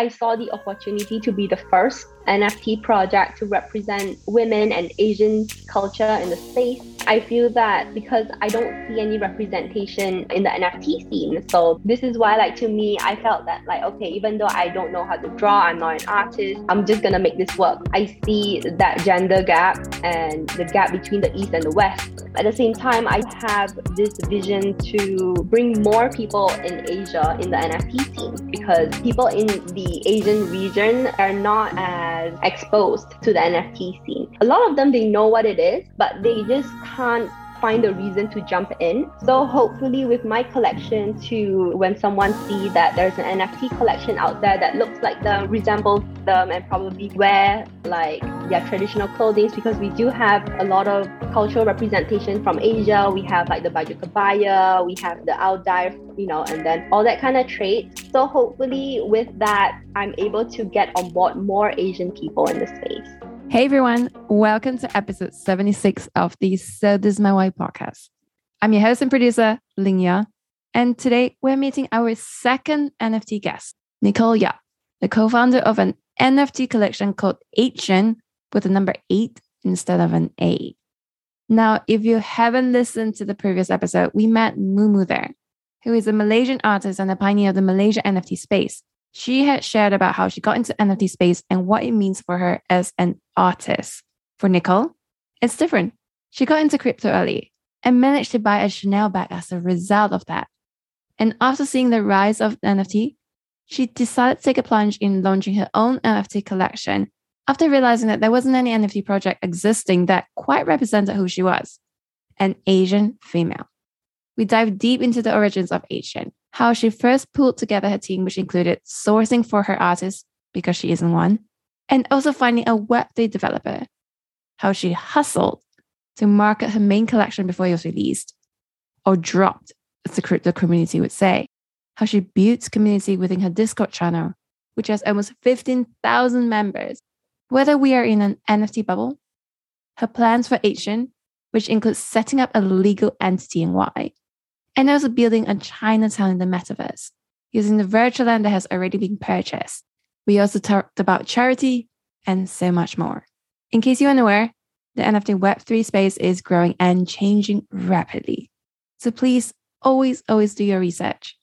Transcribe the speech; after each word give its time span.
I 0.00 0.08
saw 0.08 0.34
the 0.34 0.50
opportunity 0.52 1.20
to 1.20 1.30
be 1.30 1.46
the 1.46 1.58
first 1.58 2.06
NFT 2.26 2.82
project 2.82 3.36
to 3.40 3.44
represent 3.44 4.18
women 4.26 4.72
and 4.72 4.90
Asian 4.98 5.46
culture 5.68 6.18
in 6.22 6.30
the 6.30 6.36
space. 6.36 6.89
I 7.06 7.20
feel 7.20 7.50
that 7.50 7.94
because 7.94 8.26
I 8.40 8.48
don't 8.48 8.88
see 8.88 9.00
any 9.00 9.18
representation 9.18 10.24
in 10.30 10.42
the 10.42 10.50
NFT 10.50 11.08
scene. 11.10 11.48
So 11.48 11.80
this 11.84 12.02
is 12.02 12.18
why 12.18 12.36
like 12.36 12.56
to 12.56 12.68
me 12.68 12.98
I 13.00 13.16
felt 13.16 13.46
that 13.46 13.64
like 13.66 13.82
okay, 13.82 14.08
even 14.08 14.38
though 14.38 14.48
I 14.48 14.68
don't 14.68 14.92
know 14.92 15.04
how 15.04 15.16
to 15.16 15.28
draw, 15.30 15.62
I'm 15.62 15.78
not 15.78 16.02
an 16.02 16.08
artist, 16.08 16.60
I'm 16.68 16.86
just 16.86 17.02
gonna 17.02 17.18
make 17.18 17.38
this 17.38 17.56
work. 17.56 17.80
I 17.92 18.18
see 18.24 18.60
that 18.60 18.98
gender 19.04 19.42
gap 19.42 19.78
and 20.04 20.48
the 20.50 20.64
gap 20.64 20.92
between 20.92 21.20
the 21.20 21.34
East 21.36 21.52
and 21.52 21.62
the 21.62 21.70
West. 21.70 22.10
At 22.36 22.44
the 22.44 22.52
same 22.52 22.72
time, 22.72 23.08
I 23.08 23.20
have 23.48 23.74
this 23.96 24.14
vision 24.28 24.78
to 24.78 25.34
bring 25.50 25.82
more 25.82 26.10
people 26.10 26.48
in 26.50 26.88
Asia 26.88 27.36
in 27.40 27.50
the 27.50 27.56
NFT 27.56 28.14
scene 28.14 28.50
because 28.50 29.00
people 29.00 29.26
in 29.26 29.46
the 29.46 30.02
Asian 30.06 30.48
region 30.50 31.08
are 31.18 31.32
not 31.32 31.72
as 31.76 32.38
exposed 32.42 33.10
to 33.22 33.32
the 33.32 33.38
NFT 33.40 34.06
scene. 34.06 34.36
A 34.40 34.44
lot 34.44 34.70
of 34.70 34.76
them 34.76 34.92
they 34.92 35.08
know 35.08 35.26
what 35.26 35.44
it 35.44 35.58
is, 35.58 35.86
but 35.96 36.22
they 36.22 36.42
just 36.44 36.68
can't 36.96 37.30
find 37.60 37.84
a 37.84 37.92
reason 37.92 38.28
to 38.30 38.40
jump 38.40 38.72
in. 38.80 39.10
So 39.24 39.44
hopefully 39.44 40.04
with 40.04 40.24
my 40.24 40.42
collection 40.42 41.20
to 41.28 41.76
when 41.76 41.98
someone 41.98 42.32
see 42.48 42.68
that 42.70 42.96
there's 42.96 43.16
an 43.18 43.38
NFT 43.38 43.76
collection 43.76 44.18
out 44.18 44.40
there 44.40 44.58
that 44.58 44.76
looks 44.76 45.00
like 45.02 45.22
them, 45.22 45.48
resembles 45.48 46.02
them 46.24 46.50
and 46.50 46.66
probably 46.68 47.10
wear 47.10 47.66
like 47.84 48.22
their 48.48 48.66
traditional 48.68 49.08
clothing 49.08 49.50
because 49.54 49.76
we 49.76 49.90
do 49.90 50.08
have 50.08 50.48
a 50.60 50.64
lot 50.64 50.88
of 50.88 51.08
cultural 51.32 51.64
representation 51.64 52.42
from 52.42 52.58
Asia. 52.58 53.10
We 53.12 53.22
have 53.22 53.48
like 53.48 53.62
the 53.62 53.70
baju 53.70 54.00
kebaya, 54.00 54.84
we 54.84 54.94
have 55.02 55.26
the 55.26 55.40
ao 55.40 55.56
dai, 55.58 55.96
you 56.16 56.26
know, 56.26 56.44
and 56.44 56.64
then 56.64 56.88
all 56.90 57.04
that 57.04 57.20
kind 57.20 57.36
of 57.36 57.46
traits. 57.46 58.10
So 58.10 58.26
hopefully 58.26 59.00
with 59.02 59.28
that, 59.38 59.80
I'm 59.94 60.14
able 60.18 60.44
to 60.50 60.64
get 60.64 60.90
on 60.96 61.10
board 61.10 61.36
more 61.36 61.72
Asian 61.76 62.10
people 62.10 62.46
in 62.46 62.58
the 62.58 62.66
space. 62.66 63.19
Hey 63.50 63.64
everyone, 63.64 64.10
welcome 64.28 64.78
to 64.78 64.96
episode 64.96 65.34
76 65.34 66.08
of 66.14 66.36
the 66.38 66.56
So 66.56 66.96
This 66.96 67.14
Is 67.14 67.20
My 67.20 67.32
Why 67.32 67.50
podcast. 67.50 68.08
I'm 68.62 68.72
your 68.72 68.82
host 68.82 69.02
and 69.02 69.10
producer, 69.10 69.58
Ling 69.76 69.98
Ya, 69.98 70.26
and 70.72 70.96
today 70.96 71.36
we're 71.42 71.56
meeting 71.56 71.88
our 71.90 72.14
second 72.14 72.92
NFT 73.02 73.42
guest, 73.42 73.74
Nicole 74.00 74.36
Yap, 74.36 74.60
the 75.00 75.08
co-founder 75.08 75.58
of 75.58 75.80
an 75.80 75.96
NFT 76.20 76.70
collection 76.70 77.12
called 77.12 77.38
8SIAN 77.58 78.18
with 78.52 78.62
the 78.62 78.68
number 78.68 78.94
8 79.10 79.40
instead 79.64 79.98
of 79.98 80.12
an 80.12 80.32
A. 80.40 80.76
Now, 81.48 81.82
if 81.88 82.04
you 82.04 82.18
haven't 82.18 82.70
listened 82.70 83.16
to 83.16 83.24
the 83.24 83.34
previous 83.34 83.68
episode, 83.68 84.12
we 84.14 84.28
met 84.28 84.58
Mumu 84.58 85.04
there, 85.08 85.30
who 85.82 85.92
is 85.92 86.06
a 86.06 86.12
Malaysian 86.12 86.60
artist 86.62 87.00
and 87.00 87.10
a 87.10 87.16
pioneer 87.16 87.48
of 87.48 87.56
the 87.56 87.62
Malaysia 87.62 88.00
NFT 88.02 88.38
space. 88.38 88.84
She 89.12 89.44
had 89.44 89.64
shared 89.64 89.92
about 89.92 90.14
how 90.14 90.28
she 90.28 90.40
got 90.40 90.56
into 90.56 90.74
NFT 90.74 91.10
space 91.10 91.42
and 91.50 91.66
what 91.66 91.82
it 91.82 91.92
means 91.92 92.20
for 92.20 92.38
her 92.38 92.62
as 92.70 92.92
an 92.96 93.20
artist. 93.36 94.02
For 94.38 94.48
Nicole, 94.48 94.92
it's 95.42 95.56
different. 95.56 95.94
She 96.30 96.46
got 96.46 96.60
into 96.60 96.78
crypto 96.78 97.10
early 97.10 97.52
and 97.82 98.00
managed 98.00 98.32
to 98.32 98.38
buy 98.38 98.62
a 98.62 98.68
Chanel 98.68 99.08
bag 99.08 99.28
as 99.30 99.52
a 99.52 99.60
result 99.60 100.12
of 100.12 100.24
that. 100.26 100.48
And 101.18 101.36
after 101.40 101.66
seeing 101.66 101.90
the 101.90 102.02
rise 102.02 102.40
of 102.40 102.60
NFT, 102.60 103.16
she 103.66 103.86
decided 103.86 104.38
to 104.38 104.44
take 104.44 104.58
a 104.58 104.62
plunge 104.62 104.96
in 104.98 105.22
launching 105.22 105.54
her 105.54 105.68
own 105.74 105.98
NFT 106.00 106.44
collection 106.44 107.10
after 107.46 107.68
realizing 107.68 108.08
that 108.08 108.20
there 108.20 108.30
wasn't 108.30 108.54
any 108.54 108.70
NFT 108.70 109.04
project 109.04 109.44
existing 109.44 110.06
that 110.06 110.26
quite 110.36 110.66
represented 110.66 111.16
who 111.16 111.28
she 111.28 111.42
was 111.42 111.78
an 112.38 112.56
Asian 112.66 113.18
female. 113.22 113.68
We 114.36 114.44
dive 114.44 114.78
deep 114.78 115.02
into 115.02 115.20
the 115.20 115.34
origins 115.34 115.70
of 115.70 115.84
8SIAN, 115.92 116.32
how 116.52 116.72
she 116.72 116.90
first 116.90 117.32
pulled 117.32 117.58
together 117.58 117.88
her 117.88 117.98
team, 117.98 118.24
which 118.24 118.38
included 118.38 118.80
sourcing 118.84 119.46
for 119.46 119.62
her 119.62 119.80
artists 119.80 120.24
because 120.52 120.76
she 120.76 120.90
isn't 120.90 121.12
one, 121.12 121.38
and 121.88 122.06
also 122.10 122.32
finding 122.32 122.68
a 122.68 122.76
Web3 122.76 123.30
developer, 123.30 123.86
how 124.58 124.72
she 124.72 124.92
hustled 124.92 125.62
to 126.16 126.26
market 126.26 126.70
her 126.70 126.80
main 126.80 127.06
collection 127.06 127.46
before 127.46 127.66
it 127.66 127.72
was 127.72 127.84
released, 127.84 128.34
or 129.06 129.16
dropped, 129.16 129.72
as 130.08 130.16
the 130.16 130.22
crypto 130.22 130.52
community 130.52 131.00
would 131.00 131.12
say, 131.12 131.46
how 131.96 132.06
she 132.06 132.20
built 132.20 132.70
community 132.70 133.16
within 133.16 133.40
her 133.40 133.50
Discord 133.50 133.92
channel, 133.92 134.34
which 134.74 134.88
has 134.88 135.02
almost 135.04 135.32
15,000 135.42 136.48
members. 136.48 137.00
Whether 137.48 137.76
we 137.76 137.94
are 137.94 138.04
in 138.04 138.22
an 138.22 138.38
NFT 138.48 138.86
bubble, 138.86 139.18
her 139.98 140.06
plans 140.06 140.48
for 140.48 140.58
8SIAN, 140.58 141.08
which 141.50 141.68
includes 141.68 141.98
setting 141.98 142.40
up 142.40 142.50
a 142.54 142.60
legal 142.60 143.16
entity 143.20 143.62
in 143.62 143.72
Y, 143.72 144.12
and 144.76 144.88
also 144.88 145.08
building 145.08 145.48
a 145.48 145.54
Chinatown 145.56 146.30
in 146.30 146.38
the 146.38 146.44
metaverse 146.44 147.10
using 147.52 147.76
the 147.76 147.84
virtual 147.84 148.26
land 148.26 148.44
that 148.44 148.50
has 148.50 148.66
already 148.70 148.98
been 148.98 149.16
purchased. 149.16 149.84
We 150.26 150.38
also 150.38 150.58
talked 150.58 151.00
about 151.00 151.26
charity 151.26 151.88
and 152.26 152.48
so 152.48 152.70
much 152.70 152.96
more. 152.96 153.24
In 153.72 153.80
case 153.80 154.00
you're 154.00 154.10
unaware, 154.10 154.52
the 154.94 155.02
NFT 155.02 155.38
Web3 155.38 155.84
space 155.84 156.16
is 156.16 156.42
growing 156.42 156.74
and 156.78 157.08
changing 157.08 157.66
rapidly. 157.70 158.50
So 158.98 159.10
please 159.10 159.52
always, 159.82 160.22
always 160.28 160.54
do 160.54 160.64
your 160.64 160.80
research. 160.80 161.36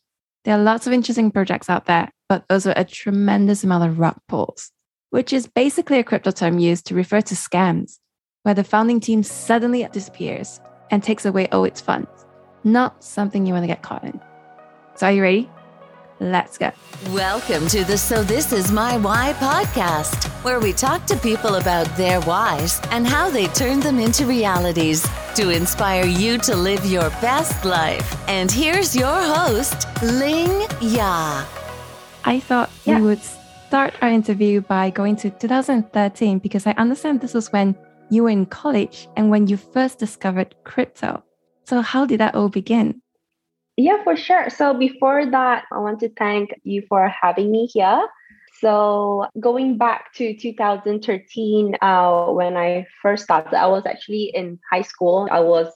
There 0.46 0.56
are 0.56 0.64
lots 0.64 0.88
of 0.88 0.94
interesting 0.94 1.32
projects 1.32 1.70
out 1.70 1.86
there, 1.86 2.12
but 2.30 2.46
also 2.50 2.74
a 2.76 2.86
tremendous 2.86 3.64
amount 3.64 3.90
of 3.90 4.00
rug 4.00 4.18
pulls, 4.28 4.72
which 5.10 5.34
is 5.34 5.48
basically 5.48 6.00
a 6.00 6.04
crypto 6.04 6.32
term 6.32 6.60
used 6.60 6.86
to 6.88 6.96
refer 6.96 7.22
to 7.22 7.36
scams, 7.36 7.98
where 8.44 8.54
the 8.54 8.64
founding 8.64 9.00
team 9.00 9.24
suddenly 9.24 9.88
disappears 9.92 10.62
and 10.90 11.04
takes 11.04 11.26
away 11.26 11.48
all 11.50 11.66
its 11.66 11.82
funds 11.82 12.17
not 12.64 13.04
something 13.04 13.46
you 13.46 13.54
want 13.54 13.64
to 13.64 13.68
get 13.68 13.82
caught 13.82 14.04
in. 14.04 14.20
So, 14.96 15.08
are 15.08 15.12
you 15.12 15.22
ready? 15.22 15.50
Let's 16.20 16.58
go. 16.58 16.72
Welcome 17.12 17.68
to 17.68 17.84
the 17.84 17.98
So 17.98 18.24
This 18.24 18.52
Is 18.52 18.72
My 18.72 18.98
Why 18.98 19.34
podcast, 19.34 20.26
where 20.44 20.60
we 20.60 20.74
talk 20.74 21.06
to 21.06 21.16
people 21.18 21.56
about 21.56 21.86
their 21.96 22.20
whys 22.22 22.82
and 22.90 23.06
how 23.06 23.30
they 23.30 23.46
turn 23.48 23.80
them 23.80 24.00
into 24.00 24.26
realities 24.26 25.08
to 25.36 25.52
inspire 25.52 26.06
you 26.06 26.40
to 26.40 26.56
live 26.56 26.84
your 26.88 27.12
best 27.22 27.64
life. 27.66 28.18
And 28.28 28.52
here's 28.52 28.96
your 28.96 29.22
host, 29.22 29.88
Ling 30.02 30.66
Ya. 30.82 31.46
I 32.26 32.40
thought 32.40 32.72
yeah. 32.84 33.00
we 33.00 33.06
would 33.06 33.22
start 33.22 33.94
our 34.02 34.10
interview 34.10 34.62
by 34.62 34.90
going 34.90 35.18
to 35.18 35.30
2013 35.30 36.40
because 36.40 36.66
I 36.66 36.72
understand 36.72 37.22
this 37.22 37.36
was 37.36 37.52
when 37.52 37.76
you 38.10 38.24
were 38.24 38.30
in 38.30 38.48
college 38.48 39.08
and 39.16 39.30
when 39.30 39.46
you 39.46 39.58
first 39.58 40.00
discovered 40.00 40.56
crypto. 40.64 41.24
So, 41.68 41.82
how 41.82 42.06
did 42.06 42.22
that 42.22 42.34
all 42.34 42.48
begin? 42.48 43.02
Yeah, 43.76 44.02
for 44.06 44.16
sure. 44.16 44.50
So, 44.50 44.74
before 44.74 45.30
that, 45.30 45.66
I 45.70 45.80
want 45.80 46.00
to 46.00 46.10
thank 46.10 46.52
you 46.64 46.84
for 46.88 47.10
having 47.10 47.52
me 47.52 47.66
here. 47.66 48.08
So, 48.62 49.28
going 49.38 49.78
back 49.78 50.14
to 50.14 50.34
2013, 50.34 51.76
uh, 51.82 52.28
when 52.28 52.56
I 52.56 52.88
first 53.02 53.26
started, 53.26 53.54
I 53.54 53.68
was 53.68 53.86
actually 53.86 54.32
in 54.34 54.60
high 54.72 54.82
school. 54.82 55.28
I 55.30 55.42
was 55.42 55.68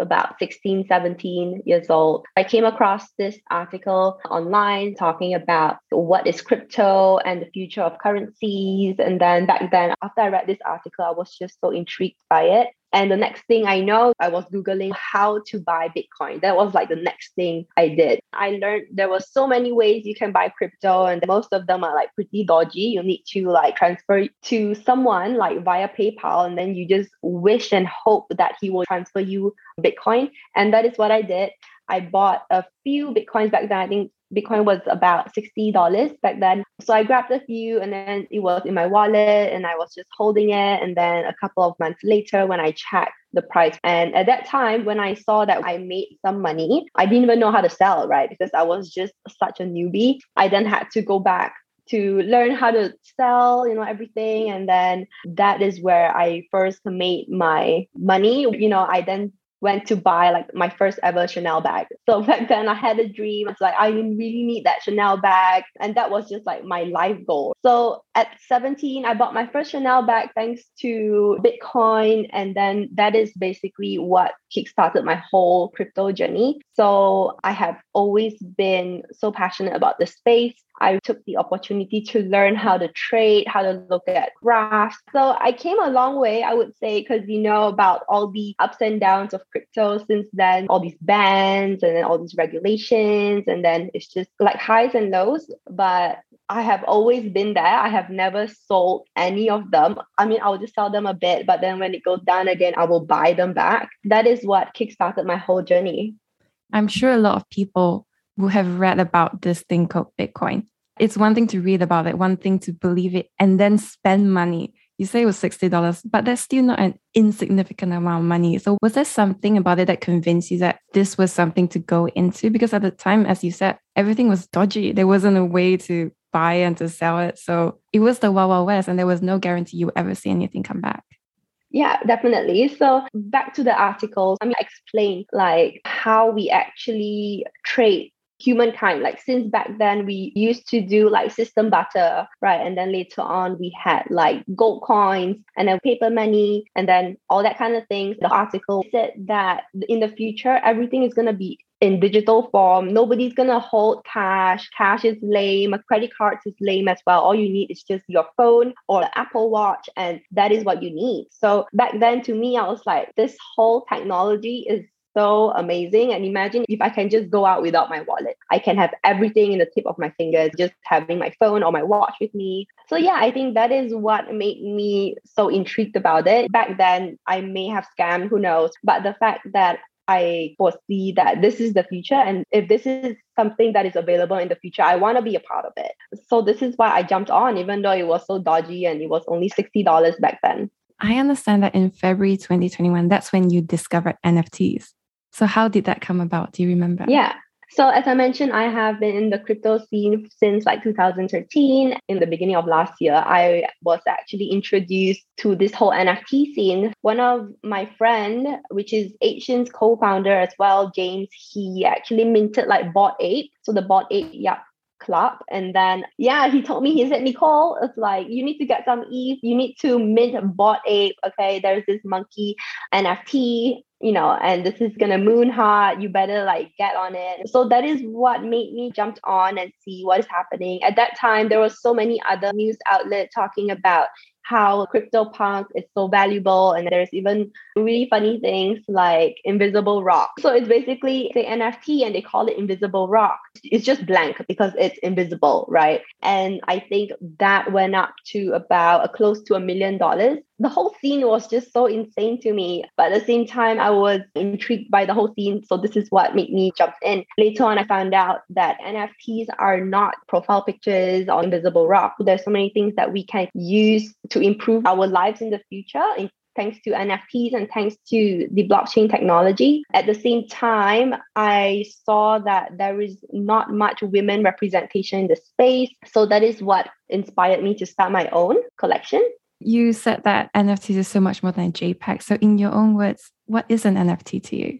about 0.00 0.40
16, 0.40 0.86
17 0.88 1.62
years 1.64 1.88
old. 1.88 2.26
I 2.36 2.42
came 2.42 2.64
across 2.64 3.06
this 3.16 3.38
article 3.48 4.18
online 4.28 4.96
talking 4.96 5.34
about 5.34 5.76
what 5.90 6.26
is 6.26 6.42
crypto 6.42 7.18
and 7.18 7.42
the 7.42 7.50
future 7.52 7.82
of 7.82 7.98
currencies. 7.98 8.96
And 8.98 9.20
then 9.20 9.46
back 9.46 9.70
then, 9.70 9.94
after 10.02 10.20
I 10.22 10.28
read 10.28 10.48
this 10.48 10.58
article, 10.66 11.04
I 11.04 11.12
was 11.12 11.32
just 11.36 11.58
so 11.60 11.70
intrigued 11.70 12.18
by 12.28 12.42
it. 12.42 12.68
And 12.92 13.10
the 13.10 13.16
next 13.16 13.42
thing 13.46 13.66
I 13.66 13.80
know, 13.80 14.14
I 14.18 14.28
was 14.28 14.44
Googling 14.46 14.92
how 14.94 15.42
to 15.48 15.60
buy 15.60 15.88
Bitcoin. 15.88 16.40
That 16.40 16.56
was 16.56 16.72
like 16.72 16.88
the 16.88 16.96
next 16.96 17.34
thing 17.34 17.66
I 17.76 17.88
did. 17.88 18.20
I 18.32 18.50
learned 18.52 18.86
there 18.92 19.10
were 19.10 19.20
so 19.20 19.46
many 19.46 19.72
ways 19.72 20.06
you 20.06 20.14
can 20.14 20.32
buy 20.32 20.48
crypto, 20.48 21.04
and 21.04 21.22
most 21.26 21.52
of 21.52 21.66
them 21.66 21.84
are 21.84 21.94
like 21.94 22.14
pretty 22.14 22.44
dodgy. 22.44 22.80
You 22.80 23.02
need 23.02 23.24
to 23.32 23.50
like 23.50 23.76
transfer 23.76 24.26
to 24.44 24.74
someone 24.74 25.36
like 25.36 25.62
via 25.64 25.88
PayPal, 25.88 26.46
and 26.46 26.56
then 26.56 26.74
you 26.74 26.88
just 26.88 27.10
wish 27.22 27.72
and 27.72 27.86
hope 27.86 28.26
that 28.36 28.56
he 28.60 28.70
will 28.70 28.84
transfer 28.86 29.20
you 29.20 29.54
Bitcoin. 29.80 30.30
And 30.56 30.72
that 30.72 30.86
is 30.86 30.96
what 30.96 31.10
I 31.10 31.22
did. 31.22 31.50
I 31.88 32.00
bought 32.00 32.42
a 32.50 32.64
few 32.84 33.14
Bitcoins 33.14 33.50
back 33.50 33.68
then. 33.68 33.78
I 33.78 33.88
think 33.88 34.12
Bitcoin 34.34 34.64
was 34.64 34.80
about 34.86 35.34
$60 35.34 36.20
back 36.20 36.40
then. 36.40 36.62
So 36.82 36.92
I 36.92 37.02
grabbed 37.02 37.30
a 37.30 37.40
few 37.40 37.80
and 37.80 37.92
then 37.92 38.26
it 38.30 38.40
was 38.40 38.62
in 38.64 38.74
my 38.74 38.86
wallet 38.86 39.52
and 39.52 39.66
I 39.66 39.76
was 39.76 39.94
just 39.94 40.08
holding 40.16 40.50
it. 40.50 40.82
And 40.82 40.96
then 40.96 41.24
a 41.24 41.34
couple 41.40 41.64
of 41.64 41.78
months 41.80 42.00
later, 42.04 42.46
when 42.46 42.60
I 42.60 42.72
checked 42.72 43.12
the 43.32 43.42
price, 43.42 43.78
and 43.84 44.14
at 44.14 44.26
that 44.26 44.46
time, 44.46 44.84
when 44.84 45.00
I 45.00 45.14
saw 45.14 45.44
that 45.44 45.64
I 45.64 45.78
made 45.78 46.18
some 46.24 46.40
money, 46.40 46.86
I 46.94 47.06
didn't 47.06 47.24
even 47.24 47.40
know 47.40 47.52
how 47.52 47.60
to 47.60 47.70
sell, 47.70 48.08
right? 48.08 48.28
Because 48.28 48.50
I 48.54 48.62
was 48.62 48.90
just 48.90 49.12
such 49.38 49.60
a 49.60 49.64
newbie. 49.64 50.18
I 50.36 50.48
then 50.48 50.66
had 50.66 50.90
to 50.92 51.02
go 51.02 51.18
back 51.18 51.54
to 51.90 52.20
learn 52.22 52.50
how 52.50 52.70
to 52.70 52.92
sell 53.18 53.66
you 53.66 53.74
know 53.74 53.82
everything 53.82 54.50
and 54.50 54.68
then 54.68 55.06
that 55.24 55.62
is 55.62 55.80
where 55.80 56.14
i 56.14 56.42
first 56.50 56.80
made 56.84 57.28
my 57.30 57.86
money 57.96 58.42
you 58.42 58.68
know 58.68 58.86
i 58.88 59.00
then 59.00 59.32
went 59.60 59.86
to 59.88 59.96
buy 59.96 60.30
like 60.30 60.54
my 60.54 60.68
first 60.68 60.98
ever 61.02 61.26
Chanel 61.26 61.60
bag. 61.60 61.86
So 62.08 62.22
back 62.28 62.48
then 62.48 62.68
I 62.68 62.74
had 62.74 62.98
a 62.98 63.08
dream. 63.08 63.48
It's 63.48 63.60
like 63.60 63.74
I 63.78 63.88
really 63.88 64.42
need 64.44 64.64
that 64.64 64.82
Chanel 64.82 65.16
bag. 65.16 65.64
And 65.80 65.94
that 65.96 66.10
was 66.10 66.28
just 66.28 66.46
like 66.46 66.64
my 66.64 66.84
life 66.84 67.18
goal. 67.26 67.54
So 67.64 68.04
at 68.14 68.28
17, 68.46 69.04
I 69.04 69.14
bought 69.14 69.34
my 69.34 69.46
first 69.46 69.70
Chanel 69.70 70.02
bag 70.06 70.30
thanks 70.34 70.62
to 70.80 71.38
Bitcoin. 71.44 72.28
And 72.32 72.54
then 72.54 72.88
that 72.94 73.14
is 73.14 73.32
basically 73.32 73.98
what 73.98 74.32
kickstarted 74.56 75.04
my 75.04 75.22
whole 75.30 75.68
crypto 75.70 76.12
journey. 76.12 76.60
So 76.74 77.38
I 77.44 77.52
have 77.52 77.76
always 77.92 78.34
been 78.38 79.02
so 79.12 79.32
passionate 79.32 79.74
about 79.74 79.98
the 79.98 80.06
space. 80.06 80.54
I 80.80 80.98
took 80.98 81.24
the 81.24 81.36
opportunity 81.36 82.00
to 82.02 82.22
learn 82.22 82.54
how 82.54 82.78
to 82.78 82.88
trade, 82.88 83.46
how 83.46 83.62
to 83.62 83.84
look 83.90 84.08
at 84.08 84.32
graphs. 84.42 84.96
So 85.12 85.36
I 85.40 85.52
came 85.52 85.80
a 85.80 85.90
long 85.90 86.18
way, 86.20 86.42
I 86.42 86.54
would 86.54 86.76
say, 86.76 87.00
because 87.00 87.28
you 87.28 87.40
know 87.40 87.68
about 87.68 88.02
all 88.08 88.30
the 88.30 88.54
ups 88.58 88.78
and 88.80 89.00
downs 89.00 89.34
of 89.34 89.42
crypto 89.50 89.98
since 90.06 90.26
then, 90.32 90.66
all 90.68 90.80
these 90.80 90.98
bans 91.00 91.82
and 91.82 91.96
then 91.96 92.04
all 92.04 92.18
these 92.18 92.34
regulations. 92.36 93.44
And 93.46 93.64
then 93.64 93.90
it's 93.94 94.08
just 94.08 94.30
like 94.38 94.56
highs 94.56 94.94
and 94.94 95.10
lows. 95.10 95.50
But 95.68 96.18
I 96.48 96.62
have 96.62 96.82
always 96.84 97.30
been 97.30 97.54
there. 97.54 97.64
I 97.64 97.88
have 97.88 98.08
never 98.08 98.48
sold 98.48 99.06
any 99.14 99.50
of 99.50 99.70
them. 99.70 99.98
I 100.16 100.26
mean, 100.26 100.40
I'll 100.42 100.58
just 100.58 100.74
sell 100.74 100.90
them 100.90 101.06
a 101.06 101.14
bit, 101.14 101.46
but 101.46 101.60
then 101.60 101.78
when 101.78 101.94
it 101.94 102.02
goes 102.04 102.22
down 102.22 102.48
again, 102.48 102.72
I 102.76 102.84
will 102.84 103.04
buy 103.04 103.34
them 103.34 103.52
back. 103.52 103.90
That 104.04 104.26
is 104.26 104.42
what 104.44 104.74
kickstarted 104.74 105.26
my 105.26 105.36
whole 105.36 105.62
journey. 105.62 106.14
I'm 106.72 106.88
sure 106.88 107.10
a 107.10 107.18
lot 107.18 107.36
of 107.36 107.48
people 107.50 108.06
will 108.38 108.48
have 108.48 108.78
read 108.78 109.00
about 109.00 109.42
this 109.42 109.62
thing 109.62 109.88
called 109.88 110.12
Bitcoin. 110.18 110.64
It's 110.98 111.16
one 111.16 111.34
thing 111.34 111.46
to 111.48 111.60
read 111.60 111.82
about 111.82 112.06
it, 112.06 112.18
one 112.18 112.36
thing 112.36 112.58
to 112.60 112.72
believe 112.72 113.14
it, 113.14 113.28
and 113.38 113.60
then 113.60 113.78
spend 113.78 114.32
money. 114.32 114.74
You 114.96 115.06
say 115.06 115.22
it 115.22 115.26
was 115.26 115.40
$60, 115.40 116.02
but 116.10 116.24
that's 116.24 116.42
still 116.42 116.64
not 116.64 116.80
an 116.80 116.98
insignificant 117.14 117.92
amount 117.92 118.24
of 118.24 118.28
money. 118.28 118.58
So, 118.58 118.78
was 118.82 118.94
there 118.94 119.04
something 119.04 119.56
about 119.56 119.78
it 119.78 119.86
that 119.86 120.00
convinced 120.00 120.50
you 120.50 120.58
that 120.58 120.80
this 120.92 121.16
was 121.16 121.32
something 121.32 121.68
to 121.68 121.78
go 121.78 122.06
into? 122.08 122.50
Because 122.50 122.72
at 122.72 122.82
the 122.82 122.90
time, 122.90 123.24
as 123.26 123.44
you 123.44 123.52
said, 123.52 123.78
everything 123.94 124.28
was 124.28 124.48
dodgy. 124.48 124.90
There 124.92 125.06
wasn't 125.06 125.36
a 125.36 125.44
way 125.44 125.76
to 125.76 126.10
buy 126.32 126.54
and 126.54 126.76
to 126.78 126.88
sell 126.88 127.20
it. 127.20 127.38
So, 127.38 127.78
it 127.92 128.00
was 128.00 128.18
the 128.18 128.32
Wild 128.32 128.50
Wild 128.50 128.66
West, 128.66 128.88
and 128.88 128.98
there 128.98 129.06
was 129.06 129.22
no 129.22 129.38
guarantee 129.38 129.76
you 129.76 129.92
ever 129.94 130.16
see 130.16 130.30
anything 130.30 130.64
come 130.64 130.80
back. 130.80 131.04
Yeah, 131.70 132.02
definitely. 132.04 132.68
So 132.68 133.02
back 133.14 133.52
to 133.54 133.62
the 133.62 133.74
articles, 133.74 134.38
I 134.40 134.46
mean, 134.46 134.54
explain 134.58 135.26
like 135.32 135.82
how 135.84 136.30
we 136.30 136.48
actually 136.48 137.44
trade 137.64 138.12
humankind. 138.38 139.02
Like 139.02 139.20
since 139.20 139.48
back 139.48 139.70
then 139.78 140.06
we 140.06 140.32
used 140.34 140.68
to 140.68 140.80
do 140.80 141.08
like 141.08 141.30
system 141.30 141.70
barter, 141.70 142.26
right? 142.40 142.64
And 142.64 142.76
then 142.76 142.92
later 142.92 143.22
on 143.22 143.58
we 143.58 143.76
had 143.82 144.04
like 144.10 144.44
gold 144.54 144.82
coins 144.82 145.36
and 145.56 145.68
then 145.68 145.80
paper 145.80 146.10
money 146.10 146.64
and 146.76 146.88
then 146.88 147.16
all 147.28 147.42
that 147.42 147.58
kind 147.58 147.74
of 147.74 147.86
things. 147.88 148.16
The 148.20 148.28
article 148.28 148.84
said 148.90 149.12
that 149.26 149.64
in 149.88 150.00
the 150.00 150.08
future 150.08 150.60
everything 150.64 151.02
is 151.02 151.14
going 151.14 151.26
to 151.26 151.32
be 151.32 151.58
in 151.80 152.00
digital 152.00 152.48
form. 152.50 152.92
Nobody's 152.92 153.34
going 153.34 153.48
to 153.48 153.60
hold 153.60 154.04
cash. 154.04 154.68
Cash 154.76 155.04
is 155.04 155.16
lame. 155.22 155.76
Credit 155.86 156.10
cards 156.16 156.40
is 156.44 156.54
lame 156.60 156.88
as 156.88 157.00
well. 157.06 157.20
All 157.20 157.34
you 157.34 157.48
need 157.48 157.70
is 157.70 157.84
just 157.84 158.04
your 158.08 158.26
phone 158.36 158.74
or 158.88 159.02
the 159.02 159.18
apple 159.18 159.50
watch 159.50 159.88
and 159.96 160.20
that 160.32 160.50
is 160.50 160.64
what 160.64 160.82
you 160.82 160.90
need. 160.90 161.28
So 161.30 161.66
back 161.72 161.98
then 162.00 162.22
to 162.22 162.34
me 162.34 162.56
i 162.56 162.66
was 162.66 162.82
like 162.86 163.14
this 163.16 163.36
whole 163.54 163.84
technology 163.92 164.66
is 164.68 164.84
so 165.16 165.50
amazing. 165.52 166.12
And 166.12 166.24
imagine 166.24 166.64
if 166.68 166.80
I 166.80 166.90
can 166.90 167.10
just 167.10 167.30
go 167.30 167.46
out 167.46 167.62
without 167.62 167.90
my 167.90 168.02
wallet. 168.02 168.36
I 168.50 168.58
can 168.58 168.76
have 168.76 168.94
everything 169.04 169.52
in 169.52 169.58
the 169.58 169.66
tip 169.66 169.86
of 169.86 169.98
my 169.98 170.10
fingers, 170.18 170.50
just 170.58 170.74
having 170.84 171.18
my 171.18 171.32
phone 171.38 171.62
or 171.62 171.72
my 171.72 171.82
watch 171.82 172.14
with 172.20 172.34
me. 172.34 172.66
So 172.88 172.96
yeah, 172.96 173.16
I 173.16 173.30
think 173.30 173.54
that 173.54 173.72
is 173.72 173.94
what 173.94 174.32
made 174.32 174.62
me 174.62 175.16
so 175.24 175.48
intrigued 175.48 175.96
about 175.96 176.26
it. 176.26 176.50
Back 176.52 176.78
then, 176.78 177.18
I 177.26 177.40
may 177.40 177.68
have 177.68 177.86
scammed, 177.98 178.28
who 178.28 178.38
knows? 178.38 178.70
But 178.82 179.02
the 179.02 179.14
fact 179.14 179.46
that 179.52 179.80
I 180.08 180.54
foresee 180.56 181.12
that 181.16 181.42
this 181.42 181.60
is 181.60 181.74
the 181.74 181.84
future. 181.84 182.14
And 182.14 182.44
if 182.50 182.66
this 182.66 182.86
is 182.86 183.14
something 183.36 183.74
that 183.74 183.84
is 183.84 183.94
available 183.94 184.38
in 184.38 184.48
the 184.48 184.56
future, 184.56 184.82
I 184.82 184.96
want 184.96 185.18
to 185.18 185.22
be 185.22 185.34
a 185.34 185.40
part 185.40 185.66
of 185.66 185.72
it. 185.76 185.92
So 186.28 186.40
this 186.40 186.62
is 186.62 186.74
why 186.76 186.88
I 186.88 187.02
jumped 187.02 187.30
on, 187.30 187.58
even 187.58 187.82
though 187.82 187.92
it 187.92 188.06
was 188.06 188.26
so 188.26 188.38
dodgy 188.38 188.86
and 188.86 189.02
it 189.02 189.10
was 189.10 189.22
only 189.28 189.50
$60 189.50 190.18
back 190.18 190.38
then. 190.42 190.70
I 190.98 191.18
understand 191.18 191.62
that 191.62 191.74
in 191.74 191.90
February 191.90 192.38
2021, 192.38 193.08
that's 193.08 193.32
when 193.32 193.50
you 193.50 193.60
discovered 193.60 194.16
NFTs. 194.24 194.94
So, 195.38 195.46
how 195.46 195.68
did 195.68 195.84
that 195.84 196.00
come 196.00 196.20
about? 196.20 196.50
Do 196.50 196.64
you 196.64 196.68
remember? 196.68 197.04
Yeah. 197.06 197.32
So, 197.70 197.88
as 197.90 198.08
I 198.08 198.14
mentioned, 198.14 198.52
I 198.52 198.64
have 198.64 198.98
been 198.98 199.14
in 199.14 199.30
the 199.30 199.38
crypto 199.38 199.78
scene 199.78 200.28
since 200.36 200.66
like 200.66 200.82
2013. 200.82 201.96
In 202.08 202.18
the 202.18 202.26
beginning 202.26 202.56
of 202.56 202.66
last 202.66 202.94
year, 202.98 203.14
I 203.14 203.68
was 203.82 204.00
actually 204.08 204.46
introduced 204.46 205.24
to 205.36 205.54
this 205.54 205.72
whole 205.72 205.92
NFT 205.92 206.54
scene. 206.54 206.92
One 207.02 207.20
of 207.20 207.50
my 207.62 207.88
friend, 207.98 208.58
which 208.70 208.92
is 208.92 209.12
Asian's 209.20 209.70
co-founder 209.70 210.32
as 210.32 210.52
well, 210.58 210.90
James, 210.92 211.28
he 211.30 211.84
actually 211.84 212.24
minted 212.24 212.66
like 212.66 212.92
Bored 212.92 213.14
Ape. 213.20 213.52
So 213.62 213.72
the 213.72 213.82
Bored 213.82 214.06
Ape, 214.10 214.30
yeah, 214.32 214.58
club. 214.98 215.38
And 215.50 215.72
then, 215.72 216.04
yeah, 216.16 216.48
he 216.48 216.62
told 216.62 216.82
me, 216.82 216.94
he 216.94 217.08
said, 217.08 217.22
Nicole, 217.22 217.78
it's 217.80 217.96
like, 217.96 218.26
you 218.28 218.42
need 218.42 218.58
to 218.58 218.66
get 218.66 218.84
some 218.84 219.04
ETH. 219.08 219.38
You 219.42 219.54
need 219.54 219.76
to 219.82 220.00
mint 220.00 220.56
Bored 220.56 220.80
Ape. 220.84 221.14
Okay, 221.24 221.60
there's 221.60 221.84
this 221.86 222.00
monkey 222.04 222.56
NFT 222.92 223.82
you 224.00 224.12
know, 224.12 224.32
and 224.40 224.64
this 224.64 224.80
is 224.80 224.96
gonna 224.96 225.18
moon 225.18 225.50
hot, 225.50 226.00
you 226.00 226.08
better 226.08 226.44
like 226.44 226.70
get 226.78 226.94
on 226.94 227.14
it. 227.16 227.48
So 227.48 227.68
that 227.68 227.84
is 227.84 228.00
what 228.02 228.42
made 228.42 228.72
me 228.72 228.92
jump 228.94 229.18
on 229.24 229.58
and 229.58 229.72
see 229.80 230.02
what 230.04 230.20
is 230.20 230.26
happening. 230.26 230.82
At 230.84 230.96
that 230.96 231.16
time, 231.18 231.48
there 231.48 231.58
was 231.58 231.82
so 231.82 231.92
many 231.92 232.20
other 232.28 232.52
news 232.52 232.76
outlets 232.88 233.34
talking 233.34 233.70
about 233.70 234.08
how 234.48 234.86
CryptoPunk 234.86 235.66
is 235.74 235.84
so 235.94 236.08
valuable. 236.08 236.72
And 236.72 236.88
there's 236.90 237.12
even 237.12 237.50
really 237.76 238.06
funny 238.08 238.40
things 238.40 238.80
like 238.88 239.36
invisible 239.44 240.02
rock. 240.02 240.30
So 240.40 240.50
it's 240.54 240.66
basically 240.66 241.30
the 241.34 241.44
NFT 241.44 242.06
and 242.06 242.14
they 242.14 242.22
call 242.22 242.46
it 242.48 242.56
invisible 242.56 243.08
rock. 243.08 243.38
It's 243.62 243.84
just 243.84 244.06
blank 244.06 244.42
because 244.48 244.72
it's 244.78 244.98
invisible, 245.02 245.66
right? 245.68 246.00
And 246.22 246.60
I 246.66 246.80
think 246.80 247.10
that 247.38 247.72
went 247.72 247.94
up 247.94 248.14
to 248.28 248.52
about 248.52 249.04
a 249.04 249.08
close 249.08 249.42
to 249.44 249.54
a 249.54 249.60
million 249.60 249.98
dollars 249.98 250.38
the 250.60 250.68
whole 250.68 250.94
scene 251.00 251.26
was 251.26 251.48
just 251.48 251.72
so 251.72 251.86
insane 251.86 252.40
to 252.40 252.52
me. 252.52 252.84
But 252.96 253.12
at 253.12 253.20
the 253.20 253.26
same 253.26 253.46
time, 253.46 253.78
I 253.78 253.90
was 253.90 254.20
intrigued 254.34 254.90
by 254.90 255.04
the 255.04 255.14
whole 255.14 255.32
scene. 255.34 255.64
So 255.64 255.76
this 255.76 255.96
is 255.96 256.08
what 256.10 256.34
made 256.34 256.52
me 256.52 256.72
jump 256.76 256.94
in. 257.02 257.24
Later 257.38 257.64
on, 257.64 257.78
I 257.78 257.86
found 257.86 258.14
out 258.14 258.40
that 258.50 258.78
NFTs 258.80 259.46
are 259.58 259.80
not 259.80 260.16
profile 260.26 260.62
pictures 260.62 261.28
or 261.28 261.44
invisible 261.44 261.86
rock. 261.86 262.16
There's 262.18 262.44
so 262.44 262.50
many 262.50 262.70
things 262.70 262.94
that 262.96 263.12
we 263.12 263.24
can 263.24 263.48
use 263.54 264.14
to 264.30 264.37
improve 264.40 264.86
our 264.86 265.06
lives 265.06 265.40
in 265.40 265.50
the 265.50 265.60
future, 265.68 266.04
thanks 266.58 266.78
to 266.82 266.90
NFTs 266.90 267.54
and 267.54 267.68
thanks 267.72 267.96
to 268.08 268.48
the 268.50 268.68
blockchain 268.68 269.08
technology. 269.08 269.84
At 269.94 270.06
the 270.06 270.14
same 270.14 270.48
time, 270.48 271.14
I 271.36 271.84
saw 272.04 272.40
that 272.40 272.76
there 272.76 273.00
is 273.00 273.16
not 273.32 273.72
much 273.72 274.02
women 274.02 274.42
representation 274.42 275.20
in 275.20 275.28
the 275.28 275.36
space. 275.36 275.90
So 276.06 276.26
that 276.26 276.42
is 276.42 276.60
what 276.60 276.90
inspired 277.08 277.62
me 277.62 277.74
to 277.76 277.86
start 277.86 278.10
my 278.10 278.28
own 278.30 278.56
collection. 278.76 279.22
You 279.60 279.92
said 279.92 280.24
that 280.24 280.52
NFTs 280.54 280.96
is 280.96 281.08
so 281.08 281.20
much 281.20 281.42
more 281.42 281.52
than 281.52 281.72
JPEG. 281.72 282.22
So, 282.22 282.36
in 282.36 282.58
your 282.58 282.72
own 282.72 282.94
words, 282.94 283.32
what 283.46 283.66
is 283.68 283.84
an 283.84 283.96
NFT 283.96 284.42
to 284.44 284.56
you? 284.56 284.78